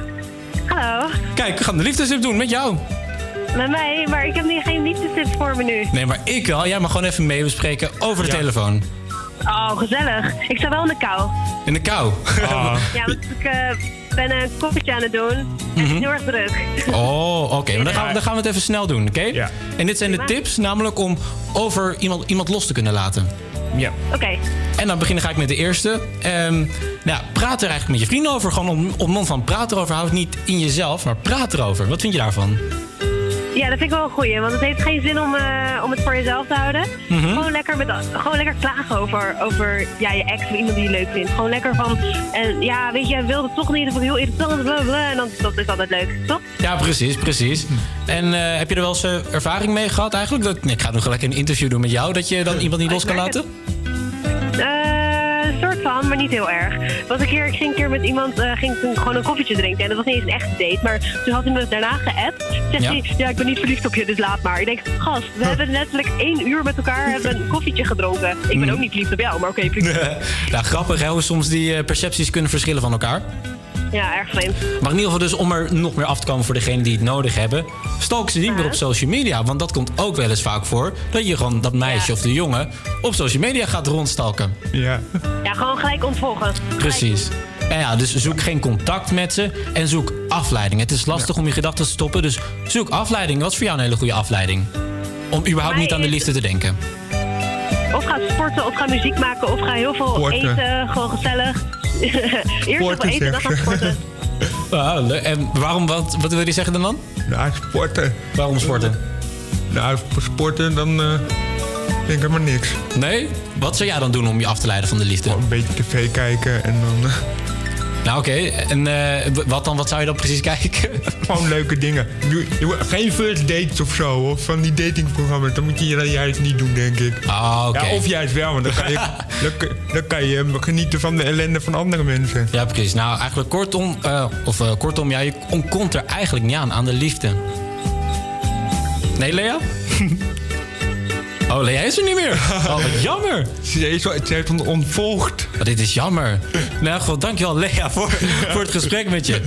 Hallo. 0.66 1.08
Kijk, 1.34 1.58
we 1.58 1.64
gaan 1.64 1.76
de 1.76 1.82
liefdestip 1.82 2.22
doen 2.22 2.36
met 2.36 2.50
jou. 2.50 2.76
Met 3.56 3.70
mij, 3.70 4.06
maar 4.10 4.26
ik 4.26 4.34
heb 4.34 4.44
nu 4.44 4.60
geen 4.60 4.82
liefdestips 4.82 5.30
voor 5.38 5.56
me 5.56 5.62
nu. 5.62 5.86
Nee, 5.92 6.06
maar 6.06 6.20
ik 6.24 6.46
wel. 6.46 6.66
Jij 6.66 6.80
mag 6.80 6.90
gewoon 6.90 7.06
even 7.06 7.26
mee 7.26 7.42
bespreken 7.42 7.90
over 7.98 8.24
de 8.24 8.30
telefoon. 8.30 8.82
Oh, 9.44 9.78
gezellig. 9.78 10.32
Ik 10.48 10.58
sta 10.58 10.68
wel 10.68 10.82
in 10.82 10.88
de 10.88 10.96
kou. 10.98 11.30
In 11.64 11.72
de 11.72 11.80
kou? 11.80 12.12
Ah. 12.42 12.78
Ja, 12.94 13.04
want 13.04 13.24
ik 13.38 13.44
eh, 13.44 13.76
ben 14.14 14.30
een 14.30 14.50
koffietje 14.58 14.92
aan 14.92 15.02
het 15.02 15.12
doen. 15.12 15.55
Het 15.80 15.90
is 15.90 15.98
heel 15.98 16.10
erg 16.10 16.22
druk. 16.22 16.64
Oh, 16.94 17.52
oké. 17.52 17.74
Maar 17.76 17.84
dan 17.84 17.94
gaan, 17.94 18.06
we, 18.06 18.12
dan 18.12 18.22
gaan 18.22 18.32
we 18.32 18.38
het 18.38 18.48
even 18.48 18.60
snel 18.60 18.86
doen, 18.86 19.08
oké? 19.08 19.48
En 19.76 19.86
dit 19.86 19.98
zijn 19.98 20.10
de 20.10 20.24
tips, 20.24 20.56
namelijk 20.56 20.98
om 20.98 21.18
over 21.52 21.96
iemand, 21.98 22.24
iemand 22.26 22.48
los 22.48 22.66
te 22.66 22.72
kunnen 22.72 22.92
laten. 22.92 23.28
Ja. 23.76 23.92
Oké. 24.14 24.38
En 24.76 24.86
dan 24.86 24.98
begin 24.98 25.20
ga 25.20 25.30
ik 25.30 25.36
met 25.36 25.48
de 25.48 25.56
eerste. 25.56 26.00
Ehm, 26.22 26.64
nou, 27.04 27.20
praat 27.32 27.62
er 27.62 27.68
eigenlijk 27.68 27.88
met 27.88 28.00
je 28.00 28.06
vrienden 28.06 28.32
over. 28.32 28.52
Gewoon 28.52 28.68
om, 28.68 28.90
op 28.98 29.08
mond 29.08 29.26
van 29.26 29.44
praat 29.44 29.72
erover. 29.72 29.94
Houd 29.94 30.04
het 30.04 30.14
niet 30.14 30.36
in 30.44 30.58
jezelf, 30.58 31.04
maar 31.04 31.16
praat 31.16 31.54
erover. 31.54 31.88
Wat 31.88 32.00
vind 32.00 32.12
je 32.12 32.18
daarvan? 32.18 32.58
Ja, 33.54 33.68
dat 33.68 33.78
vind 33.78 33.90
ik 33.90 33.96
wel 33.96 34.04
een 34.04 34.10
goeie. 34.10 34.40
Want 34.40 34.52
het 34.52 34.60
heeft 34.60 34.82
geen 34.82 35.00
zin 35.00 35.20
om, 35.20 35.34
eh, 35.34 35.42
om 35.86 35.92
het 35.92 36.02
voor 36.02 36.14
jezelf 36.16 36.46
te 36.46 36.54
houden. 36.54 36.84
Mhm. 37.08 37.28
Gewoon, 37.28 37.50
lekker 37.50 37.76
met, 37.76 37.88
gewoon 38.12 38.36
lekker 38.36 38.54
klagen 38.60 38.98
over, 38.98 39.36
over 39.40 39.86
ja, 39.98 40.12
je 40.12 40.24
ex 40.24 40.42
of 40.44 40.50
iemand 40.50 40.74
die 40.74 40.84
je 40.84 40.90
leuk 40.90 41.08
vindt. 41.12 41.30
Gewoon 41.30 41.50
lekker 41.50 41.74
van, 41.74 41.98
en 42.32 42.62
ja, 42.62 42.92
weet 42.92 43.08
je, 43.08 43.24
wilde 43.24 43.46
het 43.46 43.56
toch 43.56 43.72
niet. 43.72 43.94
Ik 43.94 44.00
heel 44.00 44.16
irritant. 44.16 44.62
Bla, 44.62 44.82
bla, 44.82 45.10
en 45.10 45.16
dan, 45.16 45.28
dat 45.40 45.58
is 45.58 45.66
altijd 45.66 45.90
leuk, 45.90 46.08
toch? 46.26 46.40
Ja, 46.58 46.76
precies, 46.76 47.16
precies. 47.16 47.66
En 48.06 48.34
eh, 48.34 48.58
heb 48.58 48.68
je 48.68 48.74
er 48.74 48.80
wel 48.80 48.90
eens 48.90 49.04
eh, 49.04 49.34
ervaring 49.34 49.72
mee 49.72 49.88
gehad 49.88 50.14
eigenlijk? 50.14 50.44
Dat, 50.44 50.64
nee, 50.64 50.74
ik 50.74 50.82
ga 50.82 50.90
nog 50.90 51.02
gelijk 51.02 51.22
een 51.22 51.32
interview 51.32 51.70
doen 51.70 51.80
met 51.80 51.90
jou. 51.90 52.12
Dat 52.12 52.28
je 52.28 52.44
dan 52.44 52.58
iemand 52.58 52.80
niet 52.80 52.90
los 52.90 53.04
kan 53.04 53.16
laten? 53.16 53.40
Eh, 53.40 53.65
maar 56.08 56.16
niet 56.16 56.30
heel 56.30 56.50
erg. 56.50 56.74
Was 57.08 57.20
een 57.20 57.26
keer, 57.26 57.46
ik 57.46 57.54
ging 57.56 57.70
een 57.70 57.76
keer 57.76 57.90
met 57.90 58.02
iemand 58.02 58.38
uh, 58.40 58.52
ging 58.56 58.76
toen 58.80 58.96
gewoon 58.98 59.16
een 59.16 59.22
koffietje 59.22 59.54
drinken. 59.56 59.82
En 59.82 59.88
dat 59.88 59.96
was 59.96 60.06
niet 60.06 60.14
eens 60.14 60.24
een 60.24 60.30
echte 60.30 60.48
date. 60.58 60.78
Maar 60.82 61.20
toen 61.24 61.34
had 61.34 61.44
hij 61.44 61.52
me 61.52 61.68
daarna 61.68 61.92
geappt. 61.92 62.44
Zegt 62.70 62.82
Ja? 62.82 62.90
hij, 62.90 63.14
ja, 63.16 63.28
ik 63.28 63.36
ben 63.36 63.46
niet 63.46 63.58
verliefd 63.58 63.86
op 63.86 63.94
je, 63.94 64.04
dus 64.06 64.18
laat 64.18 64.42
maar. 64.42 64.60
Ik 64.60 64.66
denk, 64.66 64.80
gast, 64.98 65.26
we 65.36 65.44
hebben 65.44 65.70
letterlijk 65.70 66.08
één 66.18 66.48
uur 66.48 66.62
met 66.62 66.76
elkaar 66.76 67.10
hebben 67.20 67.36
een 67.40 67.48
koffietje 67.48 67.84
gedronken. 67.84 68.30
Ik 68.30 68.48
ben 68.48 68.58
Mhm. 68.58 68.70
ook 68.70 68.78
niet 68.78 68.90
verliefd 68.90 69.12
op 69.12 69.20
jou, 69.20 69.40
maar 69.40 69.48
oké, 69.50 69.68
prima. 69.76 69.90
nou, 70.50 70.64
grappig 70.64 71.00
hè, 71.00 71.08
hoe 71.08 71.22
soms 71.22 71.48
die 71.48 71.74
eh, 71.74 71.84
percepties 71.84 72.30
kunnen 72.30 72.50
verschillen 72.50 72.82
van 72.82 72.92
elkaar. 72.92 73.22
Ja, 73.92 74.16
erg 74.16 74.30
vreemd. 74.30 74.54
Maar 74.80 74.90
in 74.90 74.96
ieder 74.96 75.12
geval 75.12 75.18
dus 75.18 75.32
om 75.32 75.52
er 75.52 75.74
nog 75.74 75.94
meer 75.94 76.04
af 76.04 76.20
te 76.20 76.26
komen 76.26 76.44
voor 76.44 76.54
degenen 76.54 76.82
die 76.82 76.92
het 76.92 77.02
nodig 77.02 77.34
hebben... 77.34 77.64
stalk 77.98 78.30
ze 78.30 78.38
niet 78.38 78.54
meer 78.54 78.64
op 78.64 78.74
social 78.74 79.10
media. 79.10 79.44
Want 79.44 79.58
dat 79.58 79.72
komt 79.72 79.90
ook 79.96 80.16
wel 80.16 80.30
eens 80.30 80.42
vaak 80.42 80.64
voor... 80.64 80.92
dat 81.10 81.26
je 81.26 81.36
gewoon 81.36 81.60
dat 81.60 81.72
meisje 81.72 82.12
of 82.12 82.20
de 82.20 82.32
jongen 82.32 82.70
op 83.02 83.14
social 83.14 83.42
media 83.42 83.66
gaat 83.66 83.86
rondstalken. 83.86 84.54
Ja. 84.72 85.00
Ja, 85.44 85.52
gewoon 85.52 85.78
gelijk 85.78 86.04
ontvolgen. 86.04 86.52
Precies. 86.76 87.28
En 87.70 87.78
ja, 87.78 87.96
dus 87.96 88.14
zoek 88.16 88.40
geen 88.40 88.60
contact 88.60 89.10
met 89.10 89.32
ze 89.32 89.50
en 89.72 89.88
zoek 89.88 90.12
afleiding. 90.28 90.80
Het 90.80 90.90
is 90.90 91.06
lastig 91.06 91.36
om 91.36 91.46
je 91.46 91.52
gedachten 91.52 91.84
te 91.84 91.90
stoppen, 91.90 92.22
dus 92.22 92.38
zoek 92.66 92.88
afleiding. 92.88 93.40
Wat 93.40 93.50
is 93.50 93.56
voor 93.56 93.66
jou 93.66 93.78
een 93.78 93.84
hele 93.84 93.96
goede 93.96 94.12
afleiding? 94.12 94.64
Om 95.30 95.46
überhaupt 95.46 95.76
niet 95.76 95.92
aan 95.92 96.00
de 96.00 96.08
liefde 96.08 96.32
te 96.32 96.40
denken. 96.40 96.76
Of 97.94 98.04
ga 98.04 98.18
sporten, 98.28 98.66
of 98.66 98.74
ga 98.74 98.86
muziek 98.86 99.18
maken, 99.18 99.52
of 99.52 99.60
ga 99.60 99.72
heel 99.72 99.94
veel 99.94 100.14
Sporten. 100.14 100.50
eten. 100.50 100.88
Gewoon 100.88 101.10
gezellig. 101.10 101.64
Eerst 102.66 103.02
eten, 103.02 103.32
dan 103.32 103.40
ga 103.40 103.56
sporten. 103.56 103.96
Ah, 104.70 105.26
en 105.26 105.48
waarom, 105.54 105.86
wat, 105.86 106.16
wat 106.20 106.32
wil 106.32 106.46
je 106.46 106.52
zeggen 106.52 106.72
dan? 106.72 106.82
dan? 106.82 106.98
Nou, 107.30 107.50
sporten. 107.54 108.14
Waarom 108.34 108.58
sporten? 108.58 108.98
Nou, 109.70 109.98
voor 110.08 110.22
sporten 110.22 110.74
dan 110.74 111.00
eh, 111.00 111.12
denk 112.06 112.22
ik 112.22 112.28
maar 112.28 112.40
niks. 112.40 112.68
Nee? 112.98 113.28
Wat 113.58 113.76
zou 113.76 113.88
jij 113.88 113.98
dan 113.98 114.10
doen 114.10 114.28
om 114.28 114.40
je 114.40 114.46
af 114.46 114.58
te 114.58 114.66
leiden 114.66 114.88
van 114.88 114.98
de 114.98 115.04
liefde? 115.04 115.30
een 115.30 115.48
beetje 115.48 115.74
tv 115.74 116.10
kijken 116.10 116.64
en 116.64 116.74
dan... 116.80 117.10
eh, 117.10 117.16
Nou 118.06 118.18
oké, 118.18 118.32
en 118.68 118.86
eh, 118.86 119.32
wat 119.46 119.64
dan? 119.64 119.76
Wat 119.76 119.88
zou 119.88 120.00
je 120.00 120.06
dan 120.06 120.14
precies 120.16 120.40
kijken? 120.52 120.90
Gewoon 121.26 121.48
leuke 121.48 121.78
dingen. 121.78 122.06
Doe- 122.30 122.46
doe- 122.60 122.76
Geen 122.78 123.12
first 123.12 123.48
dates 123.48 123.80
of 123.80 123.94
zo, 123.94 124.18
of 124.18 124.44
van 124.44 124.60
die 124.60 124.74
datingprogramma's. 124.74 125.54
Dan 125.54 125.64
moet 125.64 125.78
je 125.88 125.96
dat 125.96 126.10
juist 126.10 126.40
niet 126.40 126.58
doen, 126.58 126.74
denk 126.74 126.98
ik. 126.98 127.26
Ah, 127.26 127.66
oké. 127.68 127.86
Ja, 127.86 127.94
of 127.94 128.06
juist 128.06 128.32
wel, 128.34 128.52
want 128.52 128.64
dan 128.64 128.74
kan, 128.74 128.90
je, 128.90 128.98
dan, 129.92 130.06
kan 130.06 130.24
je 130.24 130.44
genieten 130.60 131.00
van 131.00 131.16
de 131.16 131.22
ellende 131.22 131.60
van 131.60 131.74
andere 131.74 132.02
mensen. 132.02 132.48
Ja, 132.52 132.64
precies. 132.64 132.94
Nou, 132.94 133.18
eigenlijk 133.18 133.48
kortom, 133.48 133.98
eh, 134.02 134.24
of 134.44 134.60
eh, 134.60 134.72
kortom, 134.78 135.10
ja, 135.10 135.18
je 135.18 135.32
komt 135.70 135.94
er 135.94 136.04
eigenlijk 136.04 136.44
niet 136.44 136.56
aan, 136.56 136.72
aan 136.72 136.84
de 136.84 136.92
liefde. 136.92 137.34
Nee, 139.18 139.32
Lea? 139.32 139.58
Oh, 141.56 141.62
Lea 141.62 141.82
is 141.82 141.98
er 141.98 142.04
niet 142.04 142.14
meer. 142.14 142.32
Oh, 142.66 142.74
wat 142.74 143.02
jammer. 143.02 143.46
Ze 143.62 143.88
is, 143.90 144.02
ze 144.02 144.20
heeft 144.34 144.50
ons 144.50 144.62
ontvolgd. 144.62 145.48
Oh, 145.54 145.62
dit 145.62 145.80
is 145.80 145.94
jammer. 145.94 146.38
Nou, 146.80 147.00
goed, 147.00 147.20
dankjewel 147.20 147.56
Lea 147.56 147.90
voor, 147.90 148.10
voor 148.48 148.60
het 148.60 148.70
gesprek 148.70 149.10
met 149.10 149.26
je. 149.26 149.40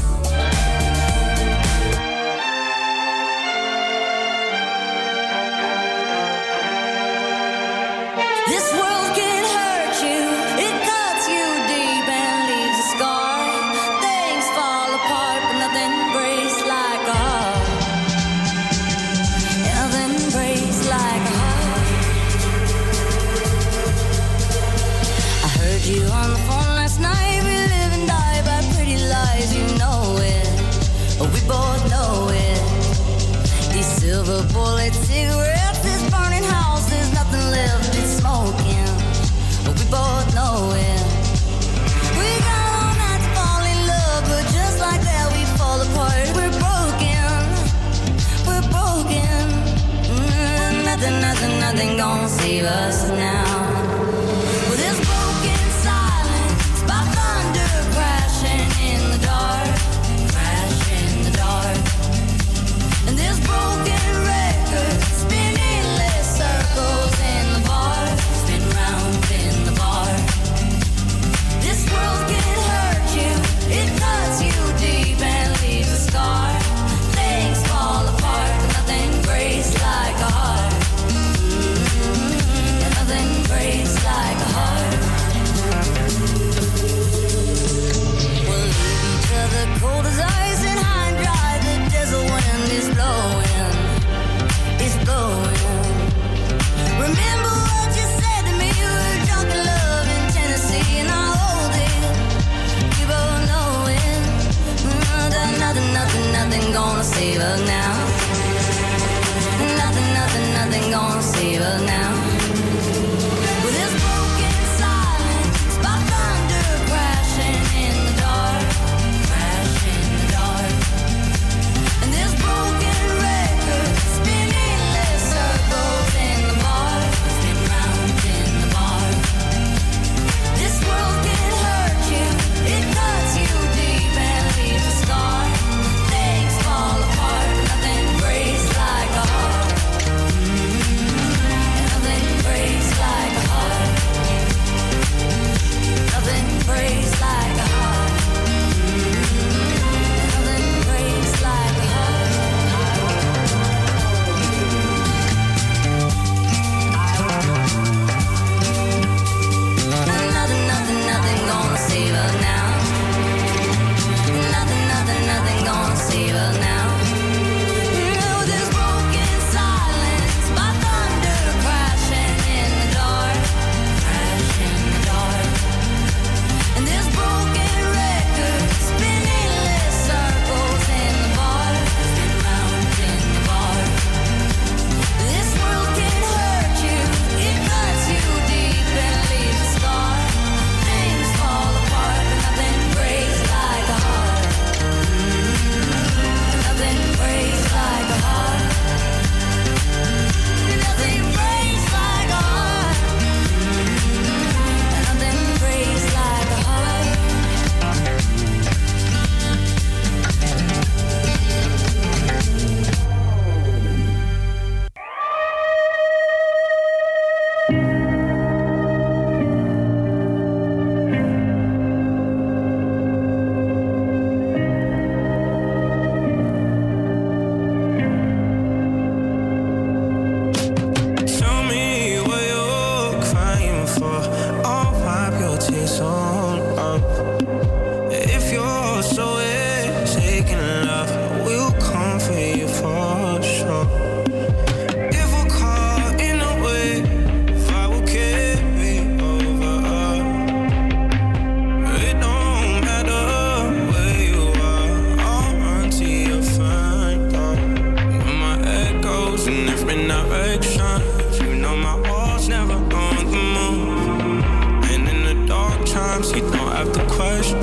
Don't 266.61 266.73
have 266.73 266.93
to 266.93 267.15
question. 267.15 267.59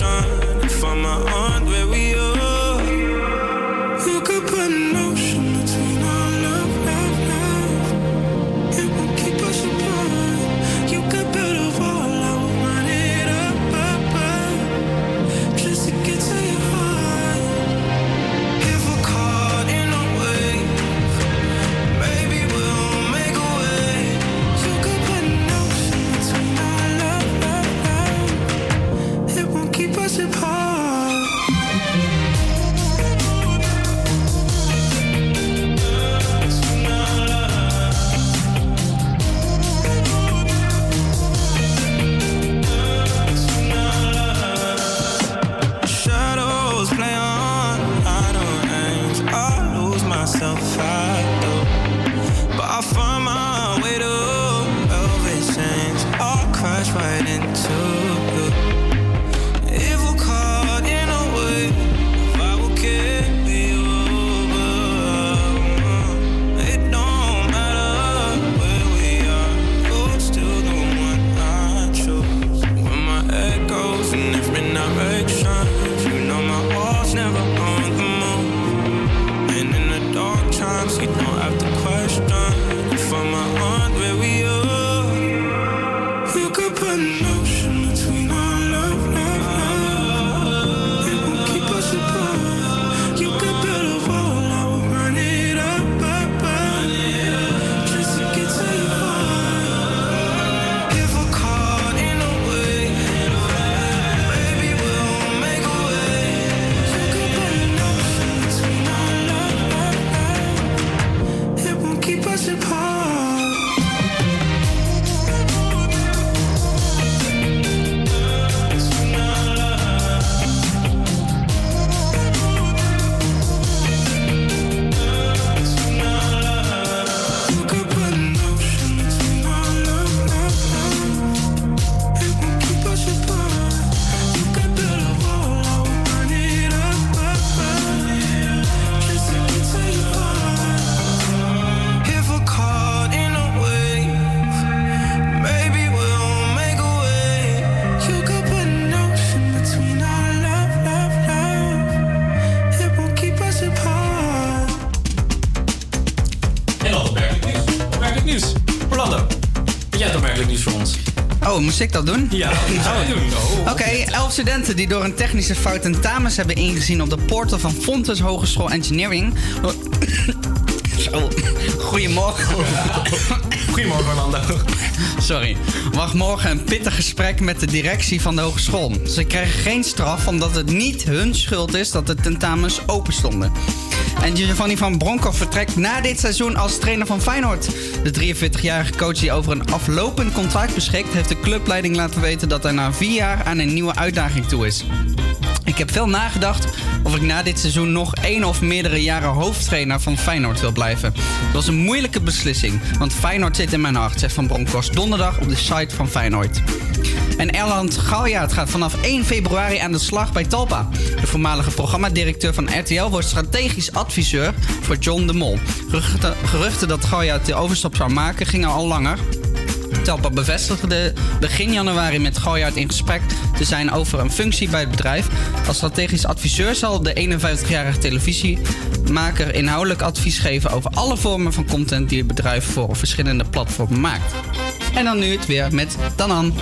If 0.64 0.84
I'm 0.84 1.06
on 1.06 1.66
where 1.66 1.88
we 1.88 2.17
moest 161.78 161.90
ik 161.90 162.06
dat 162.06 162.16
doen? 162.16 162.28
Ja, 162.32 162.50
dat 162.50 163.08
doen. 163.08 163.24
Oh. 163.64 163.72
Oké, 163.72 164.12
elf 164.12 164.32
studenten 164.32 164.76
die 164.76 164.88
door 164.88 165.04
een 165.04 165.14
technische 165.14 165.56
fout 165.56 165.82
tentamens 165.82 166.38
hebben 166.38 166.56
ingezien 166.56 167.02
op 167.02 167.10
de 167.10 167.18
portal 167.18 167.60
van 167.60 167.72
Fontes 167.72 168.20
Hogeschool 168.20 168.70
Engineering. 168.72 169.34
Zo, 171.00 171.30
goedemorgen. 171.80 172.66
Goedemorgen, 173.72 174.08
Orlando. 174.08 174.40
Sorry. 175.20 175.58
Wacht 175.92 176.14
morgen 176.14 176.52
een 176.52 176.64
pittig 176.64 176.96
gesprek 176.96 177.40
met 177.40 177.60
de 177.60 177.66
directie 177.66 178.22
van 178.22 178.36
de 178.36 178.42
hogeschool. 178.42 178.92
Ze 179.08 179.24
krijgen 179.24 179.60
geen 179.60 179.84
straf 179.84 180.28
omdat 180.28 180.56
het 180.56 180.72
niet 180.72 181.04
hun 181.04 181.36
schuld 181.36 181.74
is 181.74 181.92
dat 181.92 182.08
de 182.08 182.16
tentamens 182.16 182.80
open 182.88 183.14
stonden. 183.14 183.52
En 184.22 184.38
Giovanni 184.38 184.78
van 184.78 184.98
Bronckhorst 184.98 185.38
vertrekt 185.38 185.76
na 185.76 186.02
dit 186.02 186.20
seizoen 186.20 186.56
als 186.56 186.78
trainer 186.78 187.08
van 187.08 187.22
Feyenoord. 187.22 187.70
De 188.04 188.36
43-jarige 188.36 188.96
coach 188.98 189.20
die 189.20 189.32
over 189.32 189.52
een 189.52 189.72
aflopend 189.72 190.34
contract 190.34 190.74
beschikt... 190.74 191.14
heeft 191.14 191.30
de 191.30 191.40
clubleiding 191.40 191.96
laten 191.96 192.22
weten 192.22 192.50
dat 192.50 192.64
hij 192.64 192.72
na 192.72 192.94
vier 192.94 193.14
jaar 193.14 193.44
aan 193.44 193.60
een 193.60 193.74
nieuwe 193.74 193.96
uitdaging 193.96 194.46
toe 194.46 194.66
is. 194.66 194.86
Ik 195.64 195.78
heb 195.78 195.92
veel 195.92 196.08
nagedacht 196.08 196.68
of 197.04 197.16
ik 197.16 197.22
na 197.22 197.44
dit 197.44 197.60
seizoen 197.60 197.92
nog 197.92 198.16
één 198.16 198.44
of 198.44 198.62
meerdere 198.62 199.04
jaren 199.04 199.30
hoofdtrainer 199.30 200.00
van 200.00 200.18
Feyenoord 200.18 200.60
wil 200.60 200.72
blijven. 200.72 201.14
Het 201.18 201.54
was 201.54 201.68
een 201.68 201.76
moeilijke 201.76 202.22
beslissing, 202.22 202.82
want 203.00 203.14
Feyenoord 203.14 203.56
zit 203.56 203.74
in 203.74 203.82
mijn 203.82 203.96
hart, 203.96 204.20
zegt 204.20 204.34
Van 204.34 204.48
Bronckhorst 204.48 204.94
donderdag 204.94 205.40
op 205.40 205.50
de 205.50 205.56
site 205.56 205.96
van 205.96 206.10
Feyenoord. 206.10 206.62
En 207.38 207.52
Erland 207.52 207.98
Galjaard 207.98 208.54
gaat 208.54 208.70
vanaf 208.70 209.02
1 209.02 209.26
februari 209.26 209.78
aan 209.78 209.92
de 209.92 210.00
slag 210.00 210.32
bij 210.32 210.46
Talpa. 210.46 210.88
De 211.22 211.28
voormalige 211.28 211.72
programmadirecteur 211.72 212.54
van 212.54 212.80
RTL 212.80 213.10
wordt 213.10 213.28
strategisch 213.28 213.92
adviseur 213.92 214.54
voor 214.82 214.96
John 214.96 215.28
de 215.28 215.34
Mol. 215.34 215.58
Geruchten, 216.46 216.88
dat 216.88 217.06
Galjaard 217.06 217.46
de 217.46 217.56
overstap 217.56 217.96
zou 217.96 218.12
maken 218.14 218.46
gingen 218.46 218.70
al 218.70 218.88
langer. 218.88 219.20
Telpa 220.04 220.30
bevestigde 220.30 221.14
begin 221.40 221.74
januari 221.74 222.20
met 222.20 222.38
Galjaard 222.38 222.76
in 222.76 222.88
gesprek 222.88 223.22
te 223.58 223.64
zijn 223.64 223.92
over 223.92 224.20
een 224.20 224.32
functie 224.32 224.70
bij 224.70 224.80
het 224.80 224.90
bedrijf. 224.90 225.28
Als 225.68 225.76
strategisch 225.76 226.26
adviseur 226.26 226.76
zal 226.76 227.02
de 227.02 227.40
51-jarige 227.40 227.98
televisiemaker 227.98 229.54
inhoudelijk 229.54 230.02
advies 230.02 230.40
geven 230.40 230.72
over 230.72 230.92
alle 230.94 231.18
vormen 231.18 231.54
van 231.54 231.66
content 231.66 232.10
die 232.10 232.18
het 232.18 232.28
bedrijf 232.28 232.66
voor 232.66 232.96
verschillende 232.96 233.44
platformen 233.50 234.00
maakt. 234.00 234.34
En 234.94 235.04
dan 235.04 235.20
nu 235.20 235.32
het 235.32 235.46
weer 235.46 235.74
met 235.74 235.96
Danan. 236.16 236.54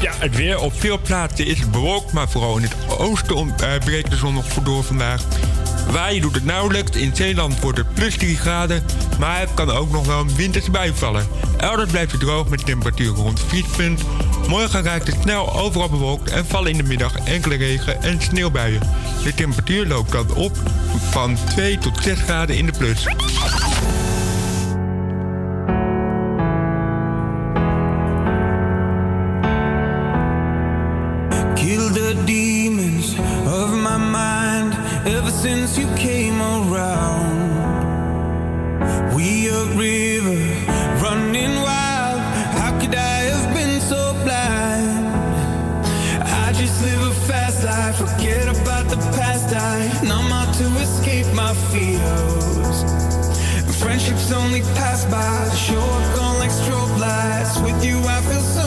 Ja, 0.00 0.12
het 0.18 0.36
weer 0.36 0.58
op 0.58 0.80
veel 0.80 0.98
plaatsen 0.98 1.46
is 1.46 1.70
bewolkt, 1.70 2.12
maar 2.12 2.28
vooral 2.28 2.56
in 2.56 2.62
het 2.62 2.98
oosten 2.98 3.54
eh, 3.56 3.78
breekt 3.84 4.10
de 4.10 4.16
zon 4.16 4.34
nog 4.34 4.46
door 4.46 4.84
vandaag. 4.84 5.22
Waaien 5.90 6.22
doet 6.22 6.34
het 6.34 6.44
nauwelijks, 6.44 6.96
in 6.96 7.16
Zeeland 7.16 7.60
wordt 7.60 7.78
het 7.78 7.94
plus 7.94 8.16
3 8.16 8.36
graden, 8.36 8.84
maar 9.18 9.40
het 9.40 9.54
kan 9.54 9.70
ook 9.70 9.90
nog 9.92 10.06
wel 10.06 10.20
een 10.20 10.36
winterse 10.36 10.70
bui 10.70 10.92
vallen. 10.94 11.26
Elders 11.56 11.90
blijft 11.90 12.12
het 12.12 12.20
droog 12.20 12.48
met 12.48 12.66
temperaturen 12.66 13.14
rond 13.14 13.38
het 13.38 13.48
vriespunt. 13.48 14.02
Morgen 14.48 14.82
raakt 14.82 15.06
het 15.06 15.16
snel 15.22 15.54
overal 15.58 15.88
bewolkt 15.88 16.30
en 16.30 16.46
vallen 16.46 16.70
in 16.70 16.76
de 16.76 16.82
middag 16.82 17.14
enkele 17.24 17.54
regen- 17.54 18.02
en 18.02 18.22
sneeuwbuien. 18.22 18.80
De 19.22 19.34
temperatuur 19.34 19.86
loopt 19.86 20.12
dan 20.12 20.34
op 20.34 20.56
van 21.10 21.38
2 21.48 21.78
tot 21.78 21.98
6 22.02 22.20
graden 22.20 22.56
in 22.56 22.66
de 22.66 22.72
plus. 22.78 23.06
Since 35.42 35.78
you 35.78 35.86
came 35.96 36.38
around. 36.38 37.48
We 39.14 39.48
a 39.48 39.64
river 39.74 40.36
running 41.02 41.54
wild. 41.62 42.20
How 42.60 42.78
could 42.78 42.94
I 42.94 43.20
have 43.32 43.54
been 43.54 43.80
so 43.80 44.12
blind? 44.22 45.06
I 46.44 46.52
just 46.52 46.82
live 46.82 47.02
a 47.12 47.14
fast 47.26 47.64
life, 47.64 47.96
forget 47.96 48.48
about 48.48 48.90
the 48.90 48.98
past. 49.16 49.54
I 49.54 49.88
numb 50.06 50.30
out 50.30 50.52
to 50.56 50.66
escape 50.84 51.32
my 51.34 51.54
fears. 51.72 52.78
Friendships 53.80 54.30
only 54.30 54.60
pass 54.78 55.06
by, 55.06 55.54
show 55.54 55.80
up 55.80 56.16
gone 56.16 56.38
like 56.38 56.50
strobe 56.50 56.98
lights. 57.00 57.58
With 57.60 57.82
you, 57.82 57.96
I 58.00 58.20
feel 58.28 58.42
something 58.42 58.59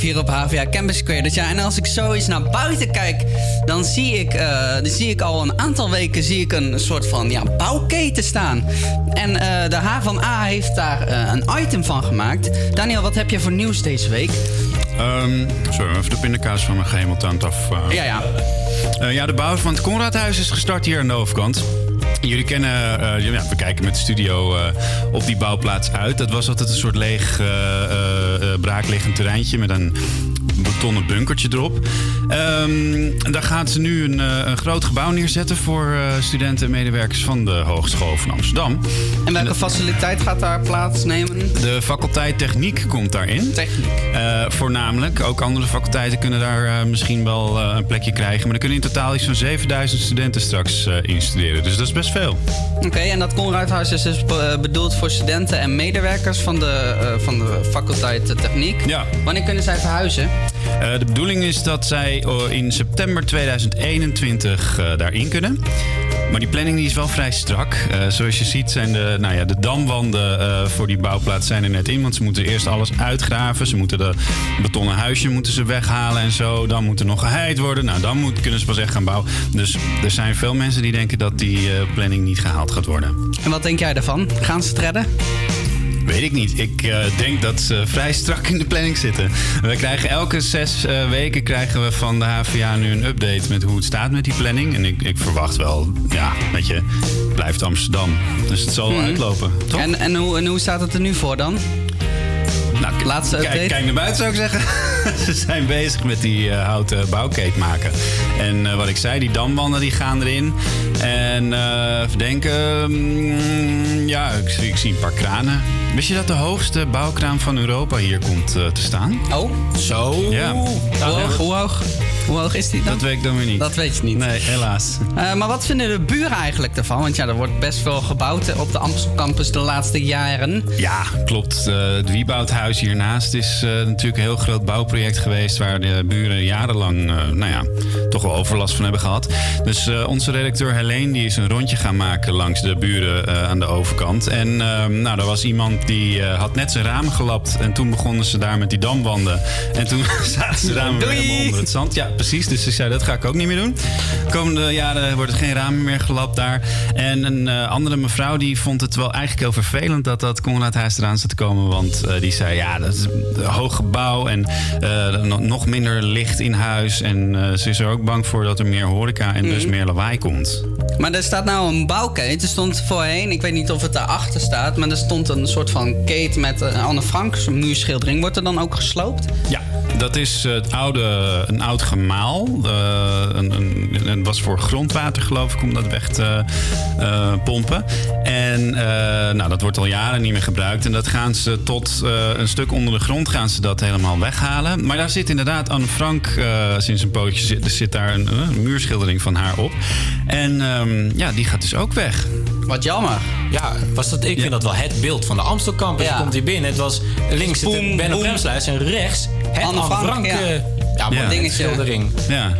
Hier 0.00 0.18
op 0.18 0.28
HVA 0.28 0.66
Campus 0.70 1.02
Credit. 1.02 1.34
Ja, 1.34 1.50
en 1.50 1.58
als 1.58 1.76
ik 1.76 1.86
zo 1.86 2.12
eens 2.12 2.26
naar 2.26 2.42
buiten 2.42 2.90
kijk, 2.90 3.24
dan 3.64 3.84
zie 3.84 4.18
ik, 4.18 4.34
eh, 4.34 4.74
dan 4.74 4.86
zie 4.86 5.08
ik 5.08 5.20
al 5.20 5.42
een 5.42 5.58
aantal 5.58 5.90
weken 5.90 6.22
zie 6.22 6.40
ik 6.40 6.52
een 6.52 6.80
soort 6.80 7.06
van 7.06 7.30
ja, 7.30 7.42
bouwketen 7.56 8.22
staan. 8.22 8.64
En 9.12 9.36
eh, 9.36 9.70
de 9.70 9.76
H 9.76 10.02
van 10.02 10.24
A 10.24 10.44
heeft 10.44 10.74
daar 10.74 11.06
eh, 11.06 11.32
een 11.32 11.44
item 11.62 11.84
van 11.84 12.04
gemaakt. 12.04 12.50
Daniel, 12.74 13.02
wat 13.02 13.14
heb 13.14 13.30
je 13.30 13.40
voor 13.40 13.52
nieuws 13.52 13.82
deze 13.82 14.08
week? 14.08 14.30
Ehm 14.98 15.48
sorry, 15.70 15.96
even 15.96 16.10
de 16.10 16.18
pindakaas 16.20 16.64
van 16.64 16.76
mijn 16.76 16.88
gehemeltand 16.88 17.44
af. 17.44 17.56
Ja, 17.90 18.04
ja. 18.04 18.22
Ja, 19.10 19.26
de 19.26 19.34
bouw 19.34 19.56
van 19.56 19.72
het 19.72 19.82
Conradhuis 19.82 20.38
is 20.38 20.50
gestart 20.50 20.84
hier 20.84 20.98
aan 20.98 21.06
de 21.06 21.12
overkant. 21.12 21.64
Jullie 22.20 22.44
kennen, 22.44 23.00
eh, 23.00 23.48
we 23.48 23.56
kijken 23.56 23.84
met 23.84 23.94
de 23.94 24.00
studio 24.00 24.56
eh, 24.56 24.64
op 25.12 25.26
die 25.26 25.36
bouwplaats 25.36 25.92
uit. 25.92 26.18
Dat 26.18 26.30
was 26.30 26.48
altijd 26.48 26.68
een 26.68 26.74
soort 26.74 26.96
leeg, 26.96 27.40
eh, 27.40 27.46
braakliggend 28.60 29.16
terreintje 29.16 29.58
met 29.58 29.70
een 29.70 29.96
betonnen 30.62 31.06
bunkertje 31.06 31.48
erop. 31.52 31.78
Ehm, 32.28 33.32
daar 33.32 33.42
gaan 33.42 33.68
ze 33.68 33.80
nu 33.80 34.04
een, 34.04 34.20
eh, 34.20 34.26
een 34.44 34.56
groot 34.56 34.84
gebouw 34.84 35.10
neerzetten 35.10 35.56
voor 35.56 35.92
eh, 35.92 36.00
studenten 36.20 36.64
en 36.66 36.70
medewerkers 36.72 37.24
van 37.24 37.44
de 37.44 37.50
Hogeschool 37.50 38.16
van 38.16 38.30
Amsterdam. 38.30 38.80
En 39.24 39.32
welke 39.32 39.54
faciliteit 39.54 40.20
gaat 40.20 40.40
daar 40.40 40.60
plaatsnemen? 40.60 41.52
De 41.52 41.78
faculteit 41.82 42.38
Techniek 42.38 42.84
komt 42.88 43.12
daarin. 43.12 43.52
Techniek. 43.52 43.86
Eh, 44.12 44.44
voornamelijk. 44.48 45.20
Ook 45.22 45.40
andere 45.40 45.66
faculteiten 45.66 46.18
kunnen 46.18 46.40
daar 46.40 46.86
misschien 46.86 47.24
wel 47.24 47.60
een 47.60 47.86
plekje 47.86 48.12
krijgen. 48.12 48.42
Maar 48.44 48.52
er 48.52 48.58
kunnen 48.58 48.76
in 48.76 48.82
totaal 48.82 49.14
iets 49.14 49.24
van 49.24 49.34
7000 49.34 50.00
studenten 50.00 50.40
straks 50.40 50.88
instuderen. 51.02 51.62
Dus 51.62 51.76
dat 51.76 51.86
is 51.86 51.92
best 51.92 52.10
veel. 52.10 52.38
Oké, 52.80 52.98
en 52.98 53.18
dat 53.18 53.34
Conradhuis 53.34 53.92
is 53.92 54.02
dus 54.02 54.24
be- 54.24 54.58
bedoeld 54.60 54.94
voor 54.94 55.10
studenten 55.10 55.60
en 55.60 55.76
medewerkers 55.76 56.38
van 56.38 56.58
de, 56.58 57.16
van 57.22 57.38
de 57.38 57.60
faculteit 57.70 58.26
Techniek. 58.26 58.86
Ja. 58.86 59.04
Wanneer 59.24 59.42
kunnen 59.42 59.62
zij 59.62 59.76
verhuizen? 59.76 60.28
Eh, 60.80 60.98
de 60.98 61.04
bedoeling 61.04 61.42
is 61.42 61.62
dat 61.62 61.86
zij 61.86 62.24
oh, 62.24 62.50
in 62.50 62.72
september 62.72 63.26
2021 63.26 64.78
eh, 64.78 64.96
daarin 64.96 65.28
kunnen. 65.28 65.58
Maar 66.30 66.40
die 66.40 66.48
planning 66.48 66.76
die 66.76 66.86
is 66.86 66.94
wel 66.94 67.08
vrij 67.08 67.30
strak. 67.30 67.74
Eh, 67.74 68.08
zoals 68.08 68.38
je 68.38 68.44
ziet 68.44 68.70
zijn 68.70 68.92
de, 68.92 69.16
nou 69.20 69.34
ja, 69.34 69.44
de 69.44 69.56
damwanden 69.60 70.40
eh, 70.40 70.66
voor 70.66 70.86
die 70.86 70.98
bouwplaats 70.98 71.46
zijn 71.46 71.64
er 71.64 71.70
net 71.70 71.88
in. 71.88 72.02
Want 72.02 72.14
ze 72.14 72.22
moeten 72.22 72.44
eerst 72.44 72.66
alles 72.66 72.90
uitgraven. 72.98 73.66
Ze 73.66 73.76
moeten 73.76 73.98
de 73.98 74.12
betonnen 74.62 74.94
huisje 74.94 75.28
moeten 75.28 75.52
ze 75.52 75.64
weghalen 75.64 76.22
en 76.22 76.32
zo. 76.32 76.66
Dan 76.66 76.84
moet 76.84 77.00
er 77.00 77.06
nog 77.06 77.20
geheid 77.20 77.58
worden. 77.58 77.84
Nou, 77.84 78.00
dan 78.00 78.18
moet, 78.18 78.40
kunnen 78.40 78.60
ze 78.60 78.66
pas 78.66 78.78
echt 78.78 78.92
gaan 78.92 79.04
bouwen. 79.04 79.30
Dus 79.50 79.76
er 80.04 80.10
zijn 80.10 80.34
veel 80.34 80.54
mensen 80.54 80.82
die 80.82 80.92
denken 80.92 81.18
dat 81.18 81.38
die 81.38 81.72
eh, 81.72 81.94
planning 81.94 82.24
niet 82.24 82.40
gehaald 82.40 82.70
gaat 82.70 82.86
worden. 82.86 83.30
En 83.44 83.50
wat 83.50 83.62
denk 83.62 83.78
jij 83.78 83.94
daarvan? 83.94 84.30
Gaan 84.40 84.62
ze 84.62 84.68
het 84.68 84.78
redden? 84.78 85.06
Weet 86.08 86.22
ik 86.22 86.32
niet. 86.32 86.58
Ik 86.58 86.82
eh, 86.82 87.18
denk 87.18 87.42
dat 87.42 87.60
ze 87.60 87.82
vrij 87.86 88.12
strak 88.12 88.46
in 88.46 88.58
de 88.58 88.64
planning 88.64 88.96
zitten. 88.96 89.30
We 89.60 89.76
krijgen 89.76 90.08
elke 90.08 90.40
zes 90.40 90.84
eh, 90.84 91.10
weken 91.10 91.42
krijgen 91.42 91.84
we 91.84 91.92
van 91.92 92.18
de 92.18 92.24
HVA 92.24 92.76
nu 92.76 92.90
een 92.90 93.04
update 93.04 93.42
met 93.48 93.62
hoe 93.62 93.76
het 93.76 93.84
staat 93.84 94.10
met 94.10 94.24
die 94.24 94.34
planning. 94.34 94.74
En 94.74 94.84
ik, 94.84 95.02
ik 95.02 95.18
verwacht 95.18 95.56
wel, 95.56 95.92
ja, 96.08 96.32
weet 96.52 96.66
je, 96.66 96.82
blijft 97.34 97.62
Amsterdam. 97.62 98.16
Dus 98.48 98.60
het 98.60 98.74
zal 98.74 98.92
wel 98.92 99.00
uitlopen. 99.00 99.52
Toch? 99.66 99.80
En, 99.80 99.98
en, 99.98 100.14
hoe, 100.14 100.36
en 100.38 100.46
hoe 100.46 100.58
staat 100.58 100.80
het 100.80 100.94
er 100.94 101.00
nu 101.00 101.14
voor 101.14 101.36
dan? 101.36 101.58
Nou, 102.80 103.04
Laatste 103.04 103.36
update? 103.36 103.56
Kijk, 103.56 103.68
kijk 103.70 103.84
naar 103.84 103.94
buiten 103.94 104.16
zou 104.16 104.28
ik 104.30 104.36
zeggen. 104.36 104.60
Ze 105.24 105.32
zijn 105.34 105.66
bezig 105.66 106.04
met 106.04 106.20
die 106.20 106.50
eh, 106.50 106.64
houten 106.66 107.08
bouwkeet 107.08 107.56
maken. 107.56 107.90
En 108.38 108.66
eh, 108.66 108.74
wat 108.76 108.88
ik 108.88 108.96
zei, 108.96 109.18
die 109.18 109.30
damwanden 109.30 109.80
die 109.80 109.90
gaan 109.90 110.20
erin. 110.22 110.54
En 111.00 111.52
eh 111.52 112.02
even 112.06 112.18
denken, 112.18 112.90
mm, 112.90 114.08
ja, 114.08 114.30
ik, 114.30 114.48
zie- 114.48 114.68
ik 114.68 114.76
zie 114.76 114.90
een 114.92 114.98
paar 114.98 115.12
kranen. 115.12 115.62
Wist 115.94 116.08
je 116.08 116.14
dat 116.14 116.26
de 116.26 116.32
hoogste 116.32 116.86
bouwkraan 116.86 117.38
van 117.40 117.56
Europa 117.58 117.96
hier 117.96 118.18
komt 118.18 118.52
te 118.52 118.70
staan? 118.82 119.20
Oh, 119.32 119.50
zo. 119.78 120.26
Ja. 120.30 120.52
Hoe 120.52 121.54
hoog, 121.54 121.82
hoe 122.28 122.38
hoog? 122.38 122.54
Is 122.54 122.70
die 122.70 122.82
dan? 122.82 122.92
Dat 122.92 123.02
weet 123.02 123.16
ik 123.16 123.22
dan 123.22 123.36
weer 123.36 123.46
niet. 123.46 123.58
Dat 123.58 123.74
weet 123.74 123.96
je 123.96 124.02
niet. 124.02 124.18
Nee, 124.18 124.40
helaas. 124.40 124.98
Eh, 125.16 125.34
maar 125.34 125.48
wat 125.48 125.66
vinden 125.66 125.88
de 125.88 126.00
buren 126.00 126.36
eigenlijk 126.36 126.76
ervan? 126.76 127.00
Want 127.00 127.16
ja, 127.16 127.26
er 127.26 127.34
wordt 127.34 127.58
best 127.58 127.78
veel 127.78 128.00
gebouwd 128.00 128.56
op 128.56 128.72
de 128.72 128.78
Amstel 128.78 129.14
Campus 129.14 129.52
de 129.52 129.58
laatste 129.58 130.04
jaren. 130.04 130.64
Ja, 130.76 131.02
klopt. 131.24 131.66
Eh, 131.66 131.92
het 131.92 132.10
Wieboudhuis 132.10 132.80
hiernaast 132.80 133.34
is 133.34 133.62
eh, 133.64 133.70
natuurlijk 133.70 134.16
een 134.16 134.22
heel 134.22 134.36
groot 134.36 134.64
bouwproject 134.64 135.18
geweest... 135.18 135.58
waar 135.58 135.80
de 135.80 136.02
buren 136.06 136.42
jarenlang, 136.42 137.06
nou 137.32 137.50
ja, 137.50 137.64
toch 138.10 138.22
wel 138.22 138.34
overlast 138.34 138.74
van 138.74 138.82
hebben 138.82 139.00
gehad. 139.00 139.28
Dus 139.64 139.90
onze 140.06 140.30
redacteur 140.30 140.74
Helene 140.74 141.12
die 141.12 141.24
is 141.24 141.36
een 141.36 141.48
rondje 141.48 141.76
gaan 141.76 141.96
maken 141.96 142.32
langs 142.32 142.62
de 142.62 142.76
buren 142.76 143.48
aan 143.48 143.58
de 143.58 143.66
overkant. 143.66 144.26
En 144.26 144.60
eh, 144.60 144.86
nou, 144.86 145.20
er 145.20 145.26
was 145.26 145.44
iemand 145.44 145.86
die 145.86 146.22
had 146.22 146.54
net 146.54 146.70
zijn 146.72 146.84
ramen 146.84 147.12
gelapt... 147.12 147.56
en 147.60 147.72
toen 147.72 147.90
begonnen 147.90 148.24
ze 148.24 148.38
daar 148.38 148.58
met 148.58 148.70
die 148.70 148.78
damwanden. 148.78 149.40
En 149.74 149.86
toen 149.86 150.04
zaten 150.36 150.58
ze 150.58 150.72
ramen 150.72 150.98
weer 150.98 151.08
helemaal 151.08 151.44
onder 151.44 151.60
het 151.60 151.68
zand. 151.68 151.94
Ja, 151.94 152.10
precies. 152.18 152.46
Dus 152.48 152.66
ik 152.66 152.72
zei, 152.72 152.90
dat 152.90 153.02
ga 153.02 153.12
ik 153.12 153.24
ook 153.24 153.34
niet 153.34 153.46
meer 153.46 153.56
doen. 153.56 153.74
De 154.24 154.30
komende 154.32 154.72
jaren 154.72 155.16
wordt 155.16 155.32
er 155.32 155.38
geen 155.38 155.52
ramen 155.54 155.82
meer 155.84 156.00
gelapt 156.00 156.36
daar. 156.36 156.60
En 156.94 157.24
een 157.24 157.48
eh, 157.48 157.68
andere 157.70 157.96
mevrouw 157.96 158.36
die 158.36 158.60
vond 158.60 158.80
het 158.80 158.94
wel 158.94 159.10
eigenlijk 159.12 159.40
heel 159.40 159.62
vervelend... 159.62 160.04
dat 160.04 160.20
dat 160.20 160.40
Conradhuis 160.40 160.98
eraan 160.98 161.18
zat 161.18 161.28
te 161.28 161.34
komen. 161.34 161.68
Want 161.68 162.04
eh, 162.04 162.20
die 162.20 162.32
zei, 162.32 162.56
ja, 162.56 162.78
dat 162.78 162.94
is 162.94 163.04
een 163.36 163.44
hoog 163.44 163.74
gebouw 163.76 164.26
en 164.26 164.44
eh, 164.80 165.22
nog- 165.22 165.66
minder 165.66 166.02
licht 166.02 166.40
in 166.40 166.52
huis. 166.52 167.00
En 167.00 167.36
ze 167.58 167.68
is 167.68 167.78
er 167.80 167.86
ook 167.86 168.04
bang 168.04 168.26
voor 168.26 168.44
dat 168.44 168.58
er 168.58 168.66
meer 168.66 168.84
horeca 168.84 169.34
en 169.34 169.42
dus 169.42 169.62
Mhm. 169.62 169.70
meer 169.70 169.84
lawaai 169.84 170.18
komt. 170.18 170.64
Maar 170.98 171.12
er 171.12 171.22
staat 171.22 171.44
nou 171.44 171.74
een 171.74 171.86
bouwketen. 171.86 172.40
Er 172.42 172.48
stond 172.48 172.82
voorheen, 172.86 173.30
ik 173.30 173.42
weet 173.42 173.52
niet 173.52 173.70
of 173.70 173.82
het 173.82 173.92
daarachter 173.92 174.40
staat... 174.40 174.76
maar 174.76 174.88
er 174.90 174.96
stond 174.96 175.28
een 175.28 175.46
soort 175.46 175.70
van 175.70 175.94
keten 176.04 176.40
met 176.40 176.60
een 176.60 176.74
Anne 176.76 177.02
Frank 177.02 177.46
muurschildering. 177.50 178.20
Wordt 178.20 178.36
er 178.36 178.44
dan 178.44 178.58
ook 178.58 178.74
gesloopt? 178.74 179.24
Ja, 179.48 179.60
Dat 179.98 180.16
is 180.16 180.42
het 180.42 180.72
oude, 180.72 181.00
een 181.46 181.60
oud 181.62 181.82
gemaal. 181.82 182.06
Eh, 182.08 183.26
een, 183.32 183.52
een, 183.52 184.18
het 184.18 184.26
was 184.26 184.40
voor 184.42 184.58
grondwater, 184.60 185.22
geloof 185.22 185.54
ik, 185.54 185.62
om 185.62 185.74
dat 185.74 185.86
weg 185.86 186.08
te 186.08 186.44
eh, 186.98 187.32
pompen. 187.44 187.84
En 188.22 188.74
eh, 188.74 189.34
nou, 189.34 189.48
dat 189.48 189.60
wordt 189.62 189.78
al 189.78 189.86
jaren 189.86 190.22
niet 190.22 190.32
meer 190.32 190.42
gebruikt. 190.42 190.84
En 190.84 190.92
dat 190.92 191.06
gaan 191.06 191.34
ze 191.34 191.62
tot 191.62 192.00
eh, 192.04 192.10
een 192.36 192.48
stuk 192.48 192.72
onder 192.72 192.92
de 192.92 193.00
grond 193.04 193.28
gaan 193.28 193.48
ze 193.48 193.60
dat 193.60 193.80
helemaal 193.80 194.18
weghalen. 194.18 194.86
Maar 194.86 194.96
daar 194.96 195.10
zit 195.10 195.30
inderdaad 195.30 195.68
Anne 195.68 195.86
Frank 195.86 196.26
eh, 196.26 196.44
sinds 196.78 197.02
een 197.02 197.10
pootje 197.10 197.46
zit, 197.46 197.64
er 197.64 197.70
zit 197.70 197.92
daar 197.92 198.14
een, 198.14 198.28
een 198.32 198.62
muurschildering 198.62 199.22
van 199.22 199.34
haar 199.34 199.56
op. 199.58 199.72
En 200.26 200.60
ehm, 200.60 201.18
ja, 201.18 201.32
die 201.32 201.44
gaat 201.44 201.60
dus 201.60 201.74
ook 201.74 201.92
weg. 201.92 202.26
Wat 202.66 202.82
jammer. 202.82 203.18
Ja, 203.50 203.72
was 203.94 204.10
dat, 204.10 204.24
ik 204.24 204.38
vind 204.40 204.50
dat 204.50 204.62
wel 204.62 204.74
het 204.74 205.00
beeld 205.00 205.24
van 205.24 205.36
de 205.36 205.42
Amstel 205.42 205.74
Campus. 205.74 206.06
Ja. 206.06 206.12
Je 206.16 206.20
komt 206.20 206.32
hier 206.32 206.42
binnen. 206.42 206.70
Het 206.70 206.78
was 206.78 207.00
links 207.30 207.58
zit 207.60 207.68
Boem, 207.68 207.96
Ben 207.96 208.12
op 208.12 208.22
en 208.22 208.78
rechts 208.78 209.28
het 209.52 209.62
Anne 209.62 209.80
Anne 209.80 209.82
Frank, 209.82 210.04
Frank. 210.04 210.26
ja. 210.26 210.40
eh, 210.40 210.77
ja, 210.98 211.10
Ja. 211.10 211.28
ja. 211.44 211.50
schildering. 211.50 212.12
Ja. 212.28 212.52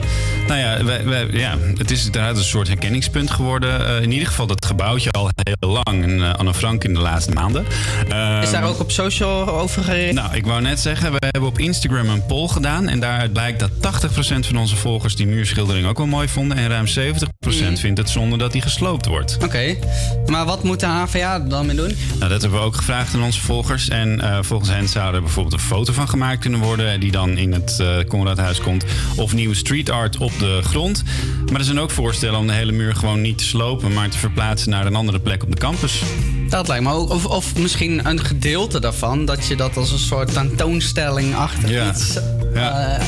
Nou 0.49 0.61
ja, 0.61 0.85
wij, 0.85 1.05
wij- 1.05 1.29
ja, 1.33 1.57
het 1.77 1.91
is 1.91 2.05
inderdaad 2.07 2.37
een 2.37 2.45
soort 2.45 2.67
herkenningspunt 2.69 3.31
geworden. 3.31 3.87
Eh, 3.97 4.03
in 4.03 4.13
ieder 4.13 4.29
geval 4.29 4.47
dat 4.47 4.65
gebouwtje 4.67 5.11
al 5.11 5.31
heel 5.43 5.71
lang. 5.71 6.03
En 6.03 6.23
eh, 6.23 6.35
Anne 6.35 6.55
Frank 6.55 6.85
in 6.85 6.95
de 6.95 7.01
laatste 7.01 7.31
maanden. 7.33 7.67
Ehm, 8.09 8.43
Is 8.43 8.51
daar 8.51 8.65
ook 8.65 8.81
op 8.81 8.91
social 8.91 9.49
over 9.49 9.85
gericht? 9.85 10.13
Nou, 10.15 10.35
ik 10.35 10.47
wou 10.47 10.61
net 10.61 10.81
zeggen, 10.81 11.13
we 11.13 11.17
hebben 11.21 11.49
op 11.51 11.59
Instagram 11.59 12.09
een 12.09 12.27
poll 12.27 12.49
gedaan. 12.49 12.89
En 12.89 13.01
daaruit 13.01 13.33
blijkt 13.33 13.61
dat 13.61 13.71
80% 13.81 14.47
van 14.47 14.57
onze 14.57 14.77
volgers 14.77 15.15
die 15.17 15.27
muurschildering 15.27 15.87
ook 15.87 15.97
wel 15.99 16.07
mooi 16.07 16.29
vonden. 16.29 16.57
En 16.57 16.69
ruim 16.69 16.87
70% 16.87 17.81
vindt 17.81 17.99
het 17.99 18.11
zonde 18.11 18.37
dat 18.37 18.53
die 18.53 18.63
gesloopt 18.63 19.07
wordt. 19.07 19.37
Oké, 19.45 19.77
maar 20.27 20.45
wat 20.45 20.63
moet 20.63 20.81
de 20.81 20.87
HVA 20.87 21.35
er 21.35 21.49
dan 21.49 21.67
mee 21.67 21.77
doen? 21.77 21.97
Nou, 22.19 22.31
dat 22.31 22.41
hebben 22.43 22.59
we 22.61 22.65
ook 22.67 22.77
gevraagd 22.77 23.15
aan 23.15 23.23
onze 23.23 23.41
volgers. 23.41 23.89
En 23.89 24.21
eh, 24.21 24.39
volgens 24.41 24.71
hen 24.71 24.89
zou 24.89 25.15
er 25.15 25.21
bijvoorbeeld 25.21 25.55
een 25.55 25.67
foto 25.67 25.93
van 25.93 26.09
gemaakt 26.09 26.41
kunnen 26.41 26.61
worden... 26.61 27.01
die 27.01 27.11
dan 27.11 27.37
in 27.39 27.53
het 27.53 27.83
Conradhuis 28.09 28.61
komt. 28.61 28.85
Of 29.17 29.35
nieuwe 29.35 29.55
street 29.55 29.91
art 29.91 30.17
op 30.17 30.33
de 30.39 30.61
grond. 30.63 31.03
Maar 31.51 31.59
er 31.61 31.65
zijn 31.67 31.81
ook 31.81 31.91
voorstellen 31.91 32.39
om 32.39 32.47
de 32.47 32.53
hele 32.53 32.73
muur 32.73 32.95
gewoon 32.95 33.21
niet 33.21 33.39
te 33.39 33.45
slopen... 33.45 33.93
maar 33.93 34.09
te 34.09 34.19
verplaatsen 34.19 34.71
naar 34.71 34.87
een 34.87 34.95
andere 34.95 35.21
plek 35.21 35.43
op 35.43 35.51
de 35.51 35.57
campus. 35.59 36.03
Dat 36.49 36.69
lijkt 36.69 36.85
me 36.85 36.93
ook. 36.93 37.11
Of, 37.11 37.25
of 37.27 37.57
misschien 37.57 38.07
een 38.09 38.25
gedeelte 38.25 38.81
daarvan. 38.81 39.25
Dat 39.25 39.47
je 39.47 39.57
dat 39.57 39.77
als 39.77 39.93
een 39.93 39.99
soort 39.99 40.33
tentoonstelling 40.33 41.35
achter 41.35 41.71
Ja. 41.71 41.91
iets... 41.91 42.19
Ja. 42.55 42.97
eh, 42.99 43.05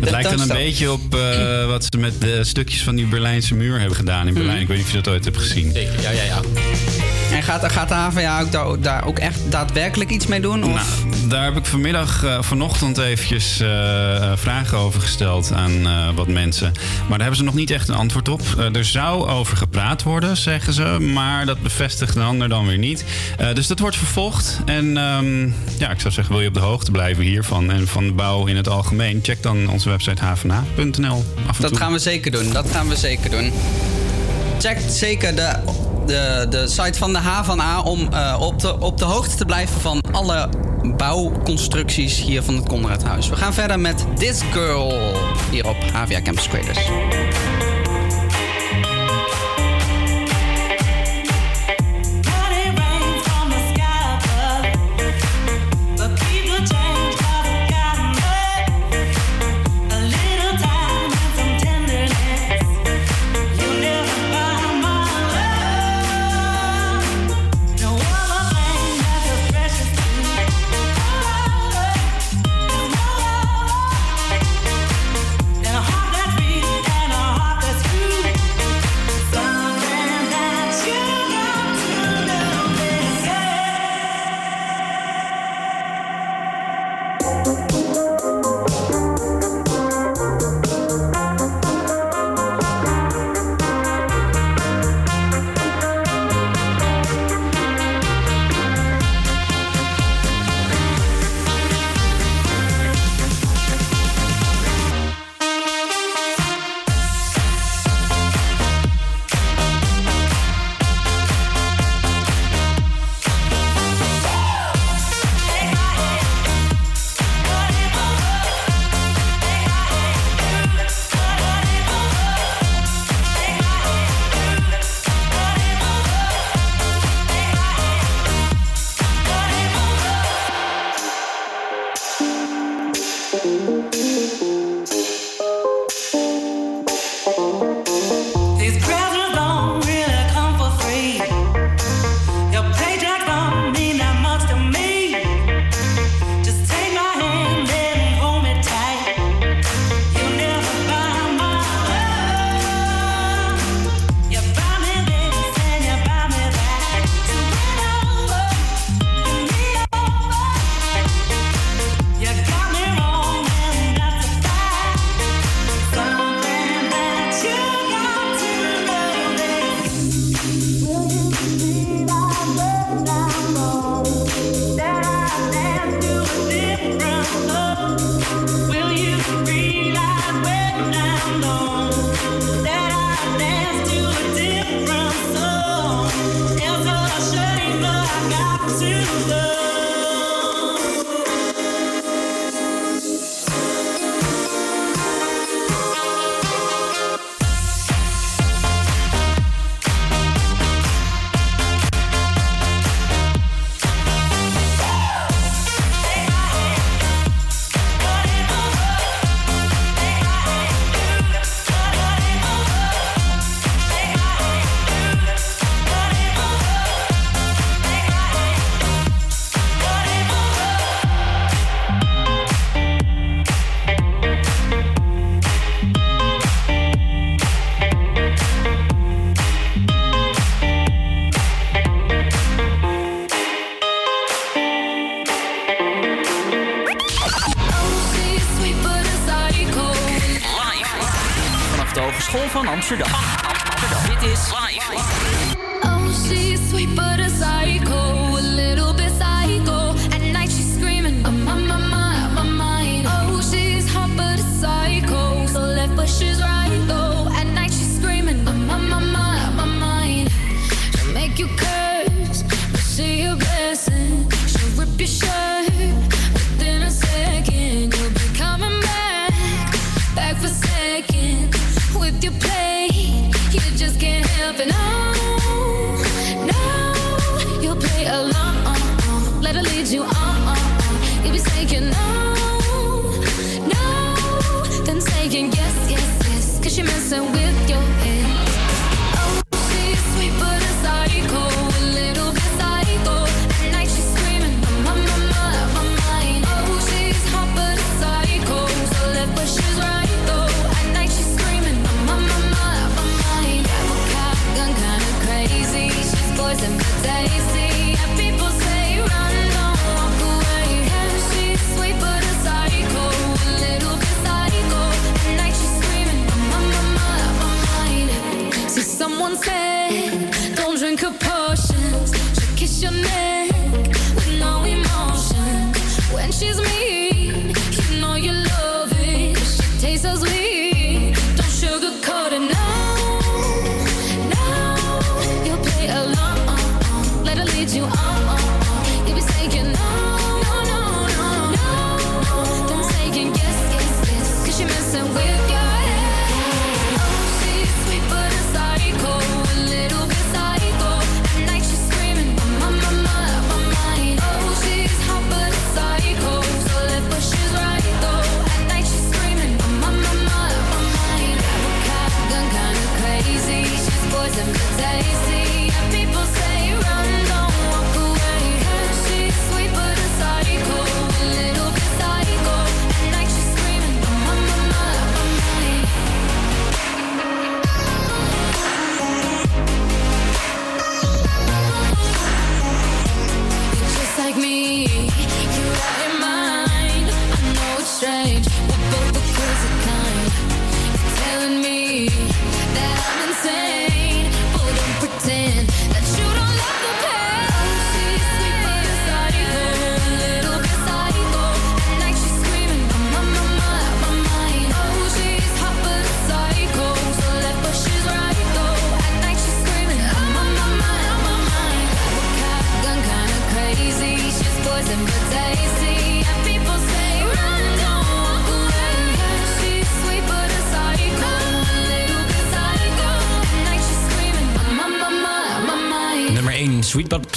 Het 0.00 0.10
lijkt 0.10 0.30
dan 0.30 0.40
een 0.40 0.48
beetje 0.48 0.92
op 0.92 1.14
eh, 1.14 1.66
wat 1.66 1.84
ze 1.90 1.98
met 1.98 2.20
de 2.20 2.44
stukjes 2.44 2.82
van 2.82 2.96
die 2.96 3.06
Berlijnse 3.06 3.54
muur 3.54 3.78
hebben 3.78 3.96
gedaan 3.96 4.26
in 4.26 4.34
Berlijn. 4.34 4.52
Mhm. 4.54 4.62
Ik 4.62 4.68
weet 4.68 4.76
niet 4.76 4.86
of 4.86 4.92
je 4.92 5.00
dat 5.00 5.12
ooit 5.12 5.24
hebt 5.24 5.36
gezien. 5.38 5.72
Zeker, 5.72 6.00
ja, 6.02 6.10
ja, 6.10 6.22
ja. 6.22 6.40
En 7.32 7.42
gaat, 7.42 7.72
gaat 7.72 7.88
de 7.88 7.94
HVA 7.94 8.40
ook 8.40 8.52
daar, 8.52 8.80
daar 8.80 9.04
ook 9.06 9.18
echt 9.18 9.40
daadwerkelijk 9.50 10.10
iets 10.10 10.26
mee 10.26 10.40
doen? 10.40 10.64
Of? 10.64 11.04
Nou, 11.04 11.28
daar 11.28 11.44
heb 11.44 11.56
ik 11.56 11.66
vanmiddag, 11.66 12.24
eh, 12.24 12.42
vanochtend 12.42 12.98
eventjes 12.98 13.60
eh, 13.60 14.16
eh, 14.16 14.32
vragen 14.36 14.78
over 14.78 15.00
gesteld 15.00 15.52
aan 15.52 15.86
eh, 15.86 16.08
wat 16.14 16.28
mensen. 16.28 16.72
Maar 16.72 17.08
daar 17.08 17.18
hebben 17.18 17.36
ze 17.36 17.42
nog 17.44 17.54
niet 17.54 17.70
echt 17.70 17.88
een 17.88 17.94
antwoord 17.94 18.28
op. 18.28 18.40
Eh, 18.58 18.76
er 18.76 18.84
zou 18.84 19.28
over 19.28 19.56
gepraat 19.56 20.02
worden, 20.02 20.36
zeggen 20.36 20.72
ze. 20.72 20.82
Maar 21.00 21.46
dat 21.46 21.62
bevestigt 21.62 22.14
de 22.14 22.20
ander 22.20 22.48
dan 22.48 22.66
weer 22.66 22.78
niet. 22.78 23.04
Eh, 23.38 23.54
dus 23.54 23.66
dat 23.66 23.78
wordt 23.78 23.96
vervolgd. 23.96 24.60
En 24.64 24.96
ehm, 24.96 25.42
ja, 25.78 25.90
ik 25.90 26.00
zou 26.00 26.12
zeggen, 26.12 26.32
wil 26.32 26.42
je 26.42 26.48
op 26.48 26.54
de 26.54 26.60
hoogte 26.60 26.90
blijven 26.90 27.24
hiervan 27.24 27.70
en 27.70 27.88
van 27.88 28.04
de 28.06 28.12
bouw 28.12 28.46
in 28.46 28.56
het 28.56 28.68
algemeen? 28.68 29.20
Check 29.22 29.42
dan 29.42 29.68
onze 29.70 29.88
website 29.88 30.24
hvna.nl. 30.24 31.24
En 31.36 31.54
Dat 31.60 31.76
gaan 31.76 31.92
we 31.92 31.98
zeker 31.98 32.30
doen. 32.30 32.52
Dat 32.52 32.70
gaan 32.70 32.88
we 32.88 32.96
zeker 32.96 33.30
doen. 33.30 33.52
Check 34.58 34.78
zeker 34.88 35.34
de, 35.34 35.56
de, 36.08 36.46
de 36.50 36.68
site 36.68 36.98
van 36.98 37.12
de 37.12 37.18
HVA 37.18 37.80
om 37.80 38.08
eh, 38.12 38.36
op, 38.40 38.60
de, 38.60 38.80
op 38.80 38.98
de 38.98 39.04
hoogte 39.04 39.36
te 39.36 39.44
blijven 39.44 39.80
van 39.80 40.00
alle 40.10 40.48
bouwconstructies 40.96 42.20
hier 42.20 42.42
van 42.42 42.54
het 42.54 42.68
Conradhuis. 42.68 43.28
We 43.28 43.36
gaan 43.36 43.54
verder 43.54 43.80
met 43.80 44.06
This 44.14 44.40
Girl 44.52 45.12
hier 45.50 45.68
op 45.68 45.76
HVA 45.92 46.22
Campus 46.22 46.48
Creators. 46.48 46.88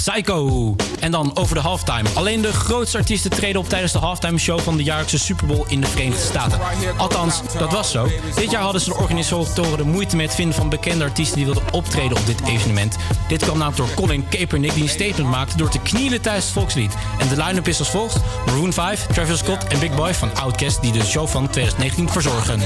Psycho. 0.04 0.74
En 1.00 1.10
dan 1.10 1.36
over 1.36 1.54
de 1.54 1.60
halftime. 1.60 2.08
Alleen 2.14 2.42
de 2.42 2.52
grootste 2.52 2.98
artiesten 2.98 3.30
treden 3.30 3.60
op 3.60 3.68
tijdens 3.68 3.92
de 3.92 3.98
halftime 3.98 4.38
show 4.38 4.60
van 4.60 4.76
de 4.76 4.82
jaarlijkse 4.82 5.18
Super 5.18 5.46
Bowl 5.46 5.64
in 5.68 5.80
de 5.80 5.86
Verenigde 5.86 6.22
Staten. 6.22 6.58
Althans, 6.96 7.40
dat 7.58 7.72
was 7.72 7.90
zo. 7.90 8.08
Dit 8.34 8.50
jaar 8.50 8.62
hadden 8.62 8.80
ze 8.80 8.88
de 8.88 8.96
organisatoren 8.96 9.76
de 9.76 9.84
moeite 9.84 10.16
met 10.16 10.34
vinden 10.34 10.54
van 10.54 10.68
bekende 10.68 11.04
artiesten 11.04 11.36
die 11.36 11.44
wilden 11.44 11.72
optreden 11.72 12.16
op 12.16 12.26
dit 12.26 12.40
evenement. 12.46 12.96
Dit 13.28 13.42
kwam 13.42 13.58
namelijk 13.58 13.76
door 13.76 14.04
Colin 14.06 14.28
Kaepernick 14.28 14.74
die 14.74 14.82
een 14.82 14.88
statement 14.88 15.28
maakte 15.28 15.56
door 15.56 15.68
te 15.68 15.78
knielen 15.78 16.20
tijdens 16.20 16.44
het 16.44 16.54
volkslied. 16.54 16.94
En 17.18 17.28
de 17.28 17.36
line-up 17.42 17.68
is 17.68 17.78
als 17.78 17.90
volgt: 17.90 18.20
Maroon 18.46 18.72
5, 18.72 19.06
Travis 19.06 19.38
Scott 19.38 19.66
en 19.66 19.78
Big 19.78 19.94
Boy 19.94 20.14
van 20.14 20.34
Outkast 20.34 20.82
die 20.82 20.92
de 20.92 21.04
show 21.04 21.28
van 21.28 21.50
2019 21.50 22.08
verzorgen. 22.08 22.60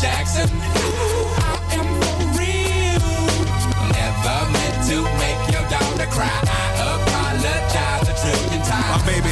Jackson. 0.00 0.48
Ooh, 0.50 1.26
I 1.38 1.54
am 1.78 1.88
for 2.02 2.18
real. 2.38 3.06
Never 3.92 4.38
meant 4.52 4.76
to 4.90 4.96
make 5.18 5.52
your 5.52 5.64
daughter 5.70 6.06
cry. 6.10 6.73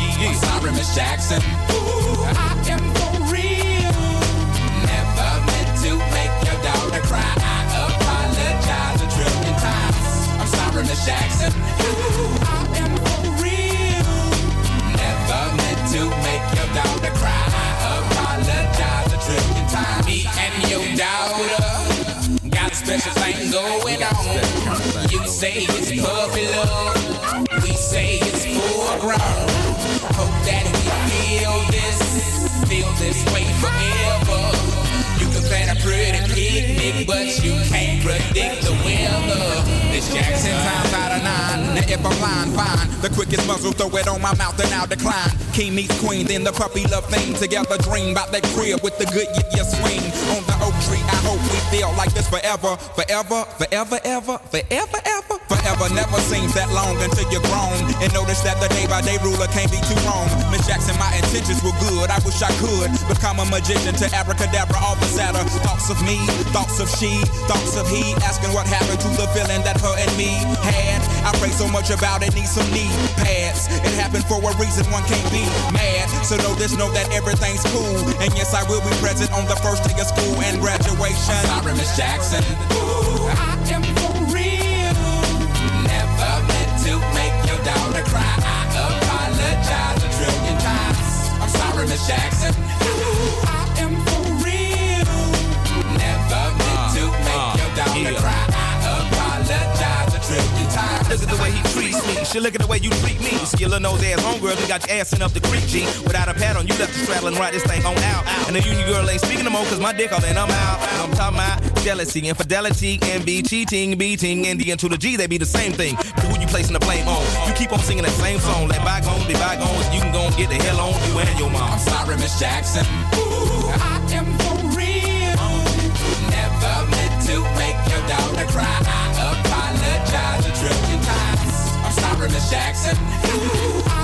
Yeah, 0.00 0.28
I'm 0.28 0.34
sorry, 0.36 0.70
Miss 0.72 0.94
Jackson. 0.94 1.42
Ooh, 1.72 2.24
I 2.24 2.54
am 2.70 2.84
for 2.94 3.12
real. 3.32 3.98
Never 4.86 5.30
meant 5.48 5.70
to 5.84 5.90
make 6.14 6.34
your 6.46 6.58
daughter 6.62 7.02
cry. 7.06 7.32
I 7.36 7.60
apologize 7.90 9.00
a 9.02 9.08
trillion 9.14 9.56
times. 9.58 10.06
I'm 10.40 10.46
sorry, 10.46 10.82
Miss 10.84 11.04
Jackson. 11.04 11.52
Ooh, 11.52 12.38
I 12.46 12.60
am 12.82 12.92
for 13.04 13.20
real. 13.42 14.08
Never 14.96 15.42
meant 15.58 15.82
to 15.94 16.00
make 16.22 16.44
your 16.56 16.68
daughter 16.78 17.12
cry. 17.20 17.44
I 17.54 18.00
apologize 18.06 19.10
a 19.12 19.18
trillion 19.26 19.66
times. 19.68 20.06
Me 20.06 20.26
and 20.44 20.54
your 20.70 20.84
daughter 20.96 22.48
got 22.50 22.72
a 22.72 22.74
special 22.74 23.12
thing 23.12 23.50
going 23.50 24.02
on. 24.02 25.10
You 25.10 25.26
say 25.26 25.66
it's 25.68 25.90
puppy 26.00 26.46
love. 26.48 27.13
We 27.52 27.72
say 27.74 28.18
it's 28.22 28.44
full 28.46 29.00
grown. 29.00 29.18
Hope 30.16 30.32
that 30.48 30.64
we 30.64 30.84
feel 31.12 31.56
this, 31.68 32.00
feel 32.68 32.90
this 32.96 33.20
way 33.32 33.44
forever. 33.60 34.40
You 35.20 35.26
can 35.28 35.42
plan 35.48 35.76
a 35.76 35.80
pretty 35.80 36.20
picnic, 36.32 37.06
but 37.06 37.26
you 37.44 37.52
can't 37.68 38.02
predict 38.02 38.64
the 38.64 38.72
weather. 38.84 39.44
This 39.92 40.12
Jackson 40.12 40.52
times 40.52 40.92
out 40.94 41.12
of 41.12 41.22
nine. 41.22 41.74
Now 41.74 41.84
if 41.84 42.04
a 42.04 42.08
line. 42.22 42.50
Fine, 42.54 43.00
the 43.00 43.10
quickest 43.10 43.46
muzzle, 43.46 43.72
throw 43.72 43.88
it 43.98 44.06
on 44.06 44.22
my 44.22 44.34
mouth 44.36 44.58
and 44.60 44.72
I'll 44.72 44.86
decline. 44.86 45.32
King 45.52 45.74
meets 45.74 45.98
queen, 46.00 46.26
then 46.26 46.44
the 46.44 46.52
puppy 46.52 46.86
love 46.86 47.06
thing. 47.10 47.34
Together 47.34 47.76
dream 47.78 48.12
about 48.12 48.32
that 48.32 48.44
crib 48.54 48.80
with 48.82 48.96
the 48.98 49.06
good 49.06 49.26
yeah, 49.34 49.58
yeah 49.58 49.64
swing. 49.64 50.04
On 50.36 50.42
the 50.46 50.56
oak 50.62 50.76
tree, 50.86 51.02
I 51.10 51.18
hope 51.26 51.42
we 51.50 51.58
feel 51.74 51.90
like 51.96 52.14
this 52.14 52.28
forever. 52.28 52.76
Forever, 52.94 53.44
forever, 53.58 53.98
ever, 54.04 54.38
forever, 54.38 55.00
ever. 55.04 55.33
Forever 55.54 55.86
never 55.94 56.18
seems 56.18 56.50
that 56.58 56.66
long 56.74 56.98
until 56.98 57.30
you're 57.30 57.44
grown. 57.46 57.78
And 58.02 58.10
notice 58.10 58.42
that 58.42 58.58
the 58.58 58.66
day 58.74 58.90
by 58.90 59.06
day 59.06 59.22
ruler 59.22 59.46
can't 59.54 59.70
be 59.70 59.78
too 59.86 59.98
wrong. 60.02 60.26
Miss 60.50 60.66
Jackson, 60.66 60.98
my 60.98 61.14
intentions 61.14 61.62
were 61.62 61.76
good. 61.78 62.10
I 62.10 62.18
wish 62.26 62.42
I 62.42 62.50
could 62.58 62.90
become 63.06 63.38
a 63.38 63.46
magician 63.46 63.94
to 64.02 64.06
abracadabra, 64.10 64.74
all 64.82 64.98
the 64.98 65.06
sadder. 65.06 65.46
Thoughts 65.62 65.94
of 65.94 65.98
me, 66.02 66.18
thoughts 66.50 66.82
of 66.82 66.90
she, 66.90 67.22
thoughts 67.46 67.78
of 67.78 67.86
he. 67.86 68.18
Asking 68.26 68.50
what 68.50 68.66
happened 68.66 68.98
to 69.06 69.10
the 69.14 69.30
feeling 69.30 69.62
that 69.62 69.78
her 69.78 69.94
and 69.94 70.10
me 70.18 70.42
had. 70.66 70.98
I 71.22 71.30
pray 71.38 71.54
so 71.54 71.70
much 71.70 71.94
about 71.94 72.26
it, 72.26 72.34
need 72.34 72.50
some 72.50 72.66
knee 72.74 72.90
pads. 73.22 73.70
It 73.70 73.94
happened 73.94 74.26
for 74.26 74.42
a 74.42 74.52
reason, 74.58 74.84
one 74.90 75.06
can't 75.06 75.30
be 75.30 75.46
mad. 75.70 76.10
So 76.26 76.34
know 76.42 76.54
this, 76.58 76.74
know 76.74 76.90
that 76.92 77.14
everything's 77.14 77.62
cool. 77.70 77.94
And 78.18 78.34
yes, 78.34 78.58
I 78.58 78.66
will 78.66 78.82
be 78.82 78.92
present 78.98 79.30
on 79.30 79.46
the 79.46 79.56
first 79.62 79.86
day 79.86 79.94
of 80.02 80.06
school 80.10 80.34
and 80.42 80.58
graduation. 80.60 81.38
I'm 81.46 81.62
sorry, 81.62 81.72
Miss 81.78 81.96
Jackson. 81.96 82.42
Ooh, 82.74 83.30
I 83.30 83.54
am 83.70 84.13
Miss 91.94 92.08
Jackson. 92.08 92.50
Ooh, 92.50 93.46
I 93.46 93.70
am 93.78 93.94
for 94.02 94.26
real. 94.42 95.14
Never 95.94 96.42
meant 96.58 96.90
to 96.90 97.06
uh, 97.06 97.22
make 97.22 97.38
uh, 97.38 97.54
your 97.54 97.70
daughter 97.78 98.18
cry. 98.18 98.42
I 98.50 98.98
apologize 99.06 100.10
a 100.10 100.20
trillion 100.26 100.68
times. 100.74 101.06
Look 101.08 101.22
at 101.22 101.30
the 101.30 101.40
way 101.40 101.52
he 101.52 101.62
treats 101.70 102.02
me. 102.04 102.24
Shit, 102.24 102.42
look 102.42 102.56
at 102.56 102.62
the 102.62 102.66
way 102.66 102.78
you 102.78 102.90
treat 102.98 103.20
me. 103.20 103.38
Skillin' 103.46 103.82
nose 103.82 104.02
ass 104.02 104.20
homegirl, 104.26 104.60
you 104.60 104.66
got 104.66 104.84
your 104.88 104.98
ass 104.98 105.12
in 105.12 105.22
up 105.22 105.30
the 105.30 105.40
creek, 105.46 105.62
G. 105.68 105.86
Without 106.02 106.26
a 106.26 106.34
pad 106.34 106.56
on, 106.56 106.66
you 106.66 106.74
left 106.82 106.94
the 106.94 106.98
straddle 107.06 107.28
and 107.28 107.38
ride 107.38 107.54
this 107.54 107.62
thing 107.62 107.86
on 107.86 107.96
out. 108.10 108.26
And 108.48 108.56
the 108.56 108.62
union 108.68 108.88
girl 108.88 109.08
ain't 109.08 109.20
speaking 109.20 109.44
no 109.44 109.50
more, 109.50 109.62
cause 109.66 109.78
my 109.78 109.92
dick 109.92 110.10
all 110.10 110.24
in, 110.24 110.36
I'm 110.36 110.50
out. 110.50 110.80
I'm 110.98 111.12
talking 111.12 111.38
about 111.38 111.73
jealousy, 111.84 112.26
infidelity, 112.26 112.98
envy, 113.02 113.42
cheating, 113.42 113.98
beating, 113.98 114.46
and 114.46 114.58
the 114.58 114.72
N 114.72 114.78
to 114.78 114.88
the 114.88 114.96
G, 114.96 115.16
they 115.16 115.26
be 115.26 115.36
the 115.36 115.44
same 115.44 115.70
thing. 115.70 115.94
But 116.16 116.24
who 116.24 116.40
you 116.40 116.46
placing 116.46 116.72
the 116.72 116.80
blame 116.80 117.06
on? 117.06 117.22
You 117.46 117.52
keep 117.52 117.72
on 117.72 117.78
singing 117.78 118.04
that 118.04 118.12
same 118.12 118.40
song. 118.40 118.68
Let 118.68 118.82
bygones 118.82 119.26
be 119.26 119.34
bygones, 119.34 119.84
you 119.92 120.00
can 120.00 120.10
go 120.10 120.20
and 120.24 120.34
get 120.34 120.48
the 120.48 120.56
hell 120.64 120.80
on 120.80 120.94
you 121.06 121.18
and 121.20 121.38
your 121.38 121.50
mom. 121.50 121.72
I'm 121.72 121.78
sorry, 121.78 122.16
Miss 122.16 122.40
Jackson. 122.40 122.86
Ooh, 123.20 123.68
I 123.68 124.00
am 124.16 124.24
for 124.40 124.56
real. 124.72 125.36
Never 126.32 126.74
meant 126.88 127.16
to 127.28 127.36
make 127.60 127.76
your 127.92 128.00
daughter 128.08 128.48
cry. 128.48 128.64
I 128.64 129.36
apologize 129.44 130.48
a 130.48 130.52
trillion 130.56 131.00
times. 131.04 131.52
I'm 131.84 131.92
sorry, 131.92 132.28
Miss 132.32 132.48
Jackson. 132.48 132.96
Ooh, 133.28 134.03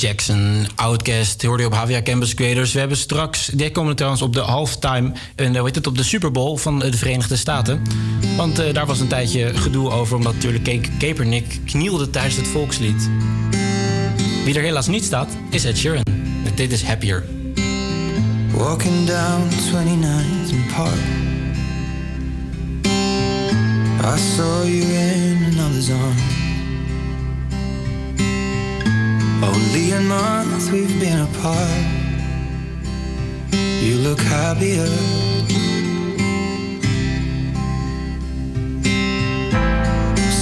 Jackson, 0.00 0.66
Outcast, 0.74 1.42
hoorde 1.42 1.62
je 1.62 1.68
op 1.68 1.74
Havia 1.74 2.02
Campus 2.02 2.34
Creators. 2.34 2.72
We 2.72 2.78
hebben 2.78 2.96
straks, 2.96 3.46
die 3.54 3.70
komen 3.70 3.96
trouwens 3.96 4.22
op 4.22 4.32
de 4.32 4.40
halftime, 4.40 5.12
en 5.34 5.56
hoe 5.56 5.66
heet 5.66 5.74
het, 5.74 5.86
op 5.86 5.96
de 5.96 6.02
Super 6.02 6.30
Bowl 6.30 6.56
van 6.56 6.78
de 6.78 6.96
Verenigde 6.96 7.36
Staten. 7.36 7.82
Want 8.36 8.58
eh, 8.58 8.74
daar 8.74 8.86
was 8.86 9.00
een 9.00 9.08
tijdje 9.08 9.54
gedoe 9.54 9.90
over, 9.90 10.16
omdat 10.16 10.34
natuurlijk 10.34 10.64
Ka- 10.64 10.88
Kaepernick 10.98 11.58
knielde 11.64 12.10
tijdens 12.10 12.36
het 12.36 12.48
volkslied. 12.48 13.08
Wie 14.44 14.54
er 14.54 14.62
helaas 14.62 14.86
niet 14.86 15.04
staat, 15.04 15.28
is 15.50 15.64
Ed 15.64 15.76
Sheeran. 15.78 16.02
Dit 16.54 16.72
is 16.72 16.82
Happier. 16.82 17.24
Walking 18.50 19.06
down 19.06 19.42
29th 19.50 20.52
and 20.52 20.74
Park. 20.76 20.98
I 24.16 24.18
saw 24.36 24.64
you 24.64 24.82
in 24.82 25.58
another's 25.58 25.90
arms. 25.90 26.39
Only 29.42 29.92
a 29.92 30.00
month 30.02 30.70
we've 30.70 31.00
been 31.00 31.20
apart. 31.20 31.84
You 33.80 33.96
look 33.96 34.20
happier. 34.20 34.86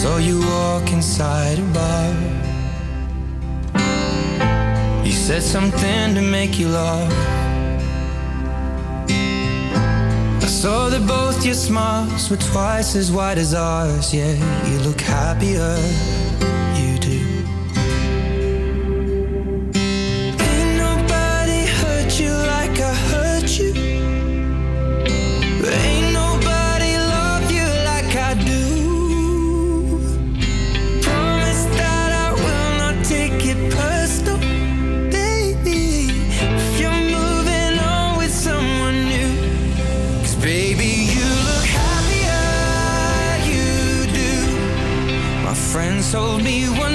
Saw 0.00 0.16
you 0.18 0.40
walk 0.40 0.90
inside 0.92 1.60
a 1.60 1.66
bar. 1.76 2.12
You 5.04 5.12
said 5.12 5.44
something 5.44 6.14
to 6.16 6.20
make 6.20 6.58
you 6.58 6.68
laugh. 6.68 7.12
I 10.42 10.46
saw 10.46 10.88
that 10.88 11.06
both 11.06 11.46
your 11.46 11.54
smiles 11.54 12.28
were 12.30 12.36
twice 12.36 12.96
as 12.96 13.12
wide 13.12 13.38
as 13.38 13.54
ours. 13.54 14.12
Yeah, 14.12 14.34
you 14.68 14.80
look 14.80 15.00
happier. 15.00 15.78
Told 46.12 46.42
me 46.42 46.66
one 46.70 46.87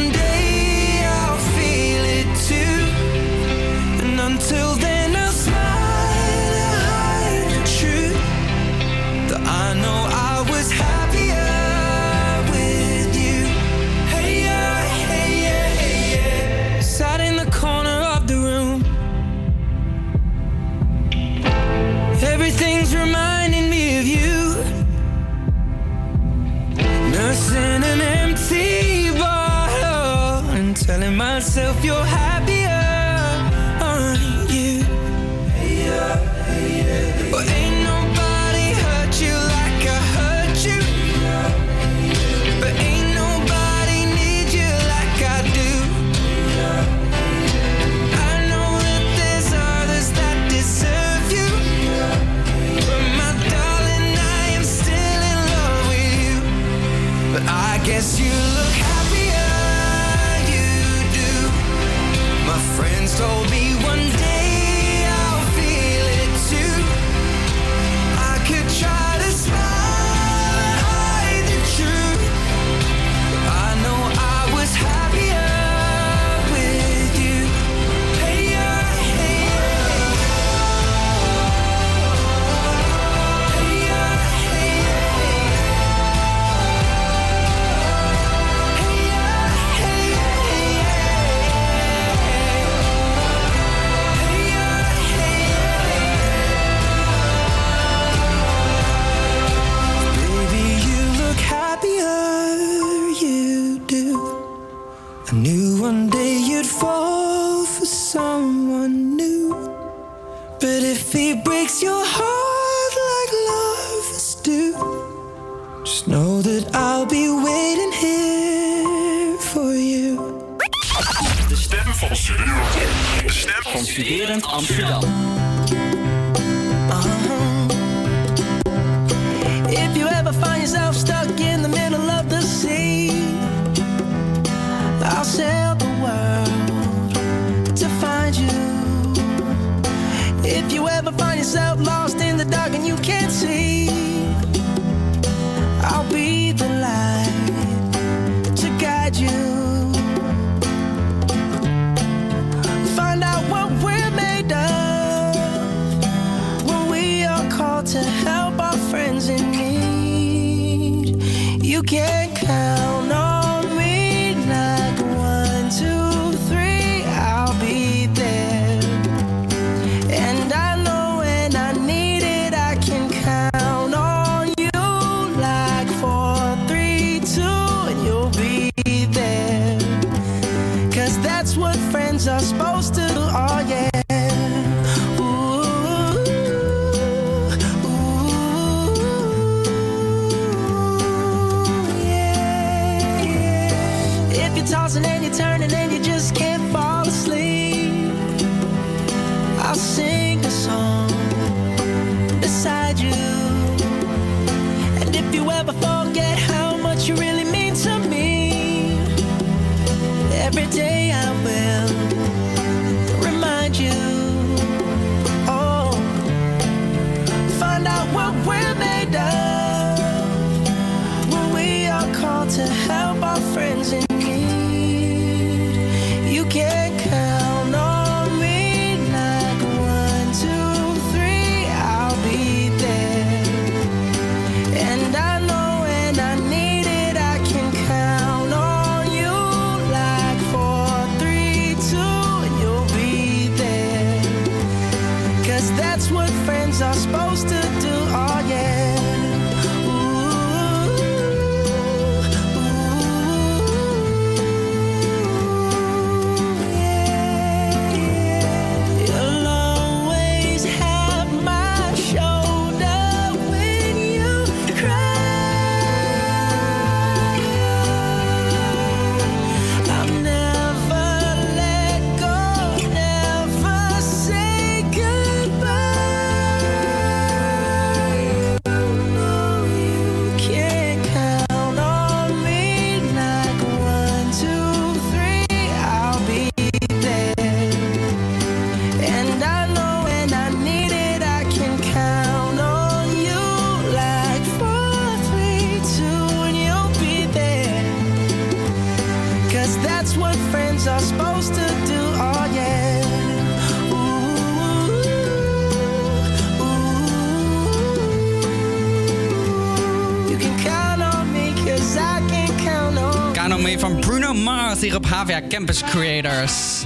Campus 315.41 315.83
Creators. 315.83 316.83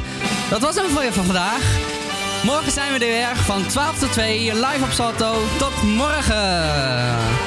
Dat 0.50 0.62
was 0.62 0.76
hem 0.76 0.90
voor 0.90 1.04
je 1.04 1.14
van 1.14 1.26
vandaag. 1.26 1.62
Morgen 2.44 2.72
zijn 2.72 2.94
we 2.94 3.06
er 3.06 3.12
weer 3.12 3.36
van 3.36 3.66
12 3.66 4.00
tot 4.00 4.12
2 4.12 4.54
live 4.54 4.84
op 4.84 4.92
Salto. 4.92 5.36
Tot 5.58 5.84
morgen! 5.84 7.47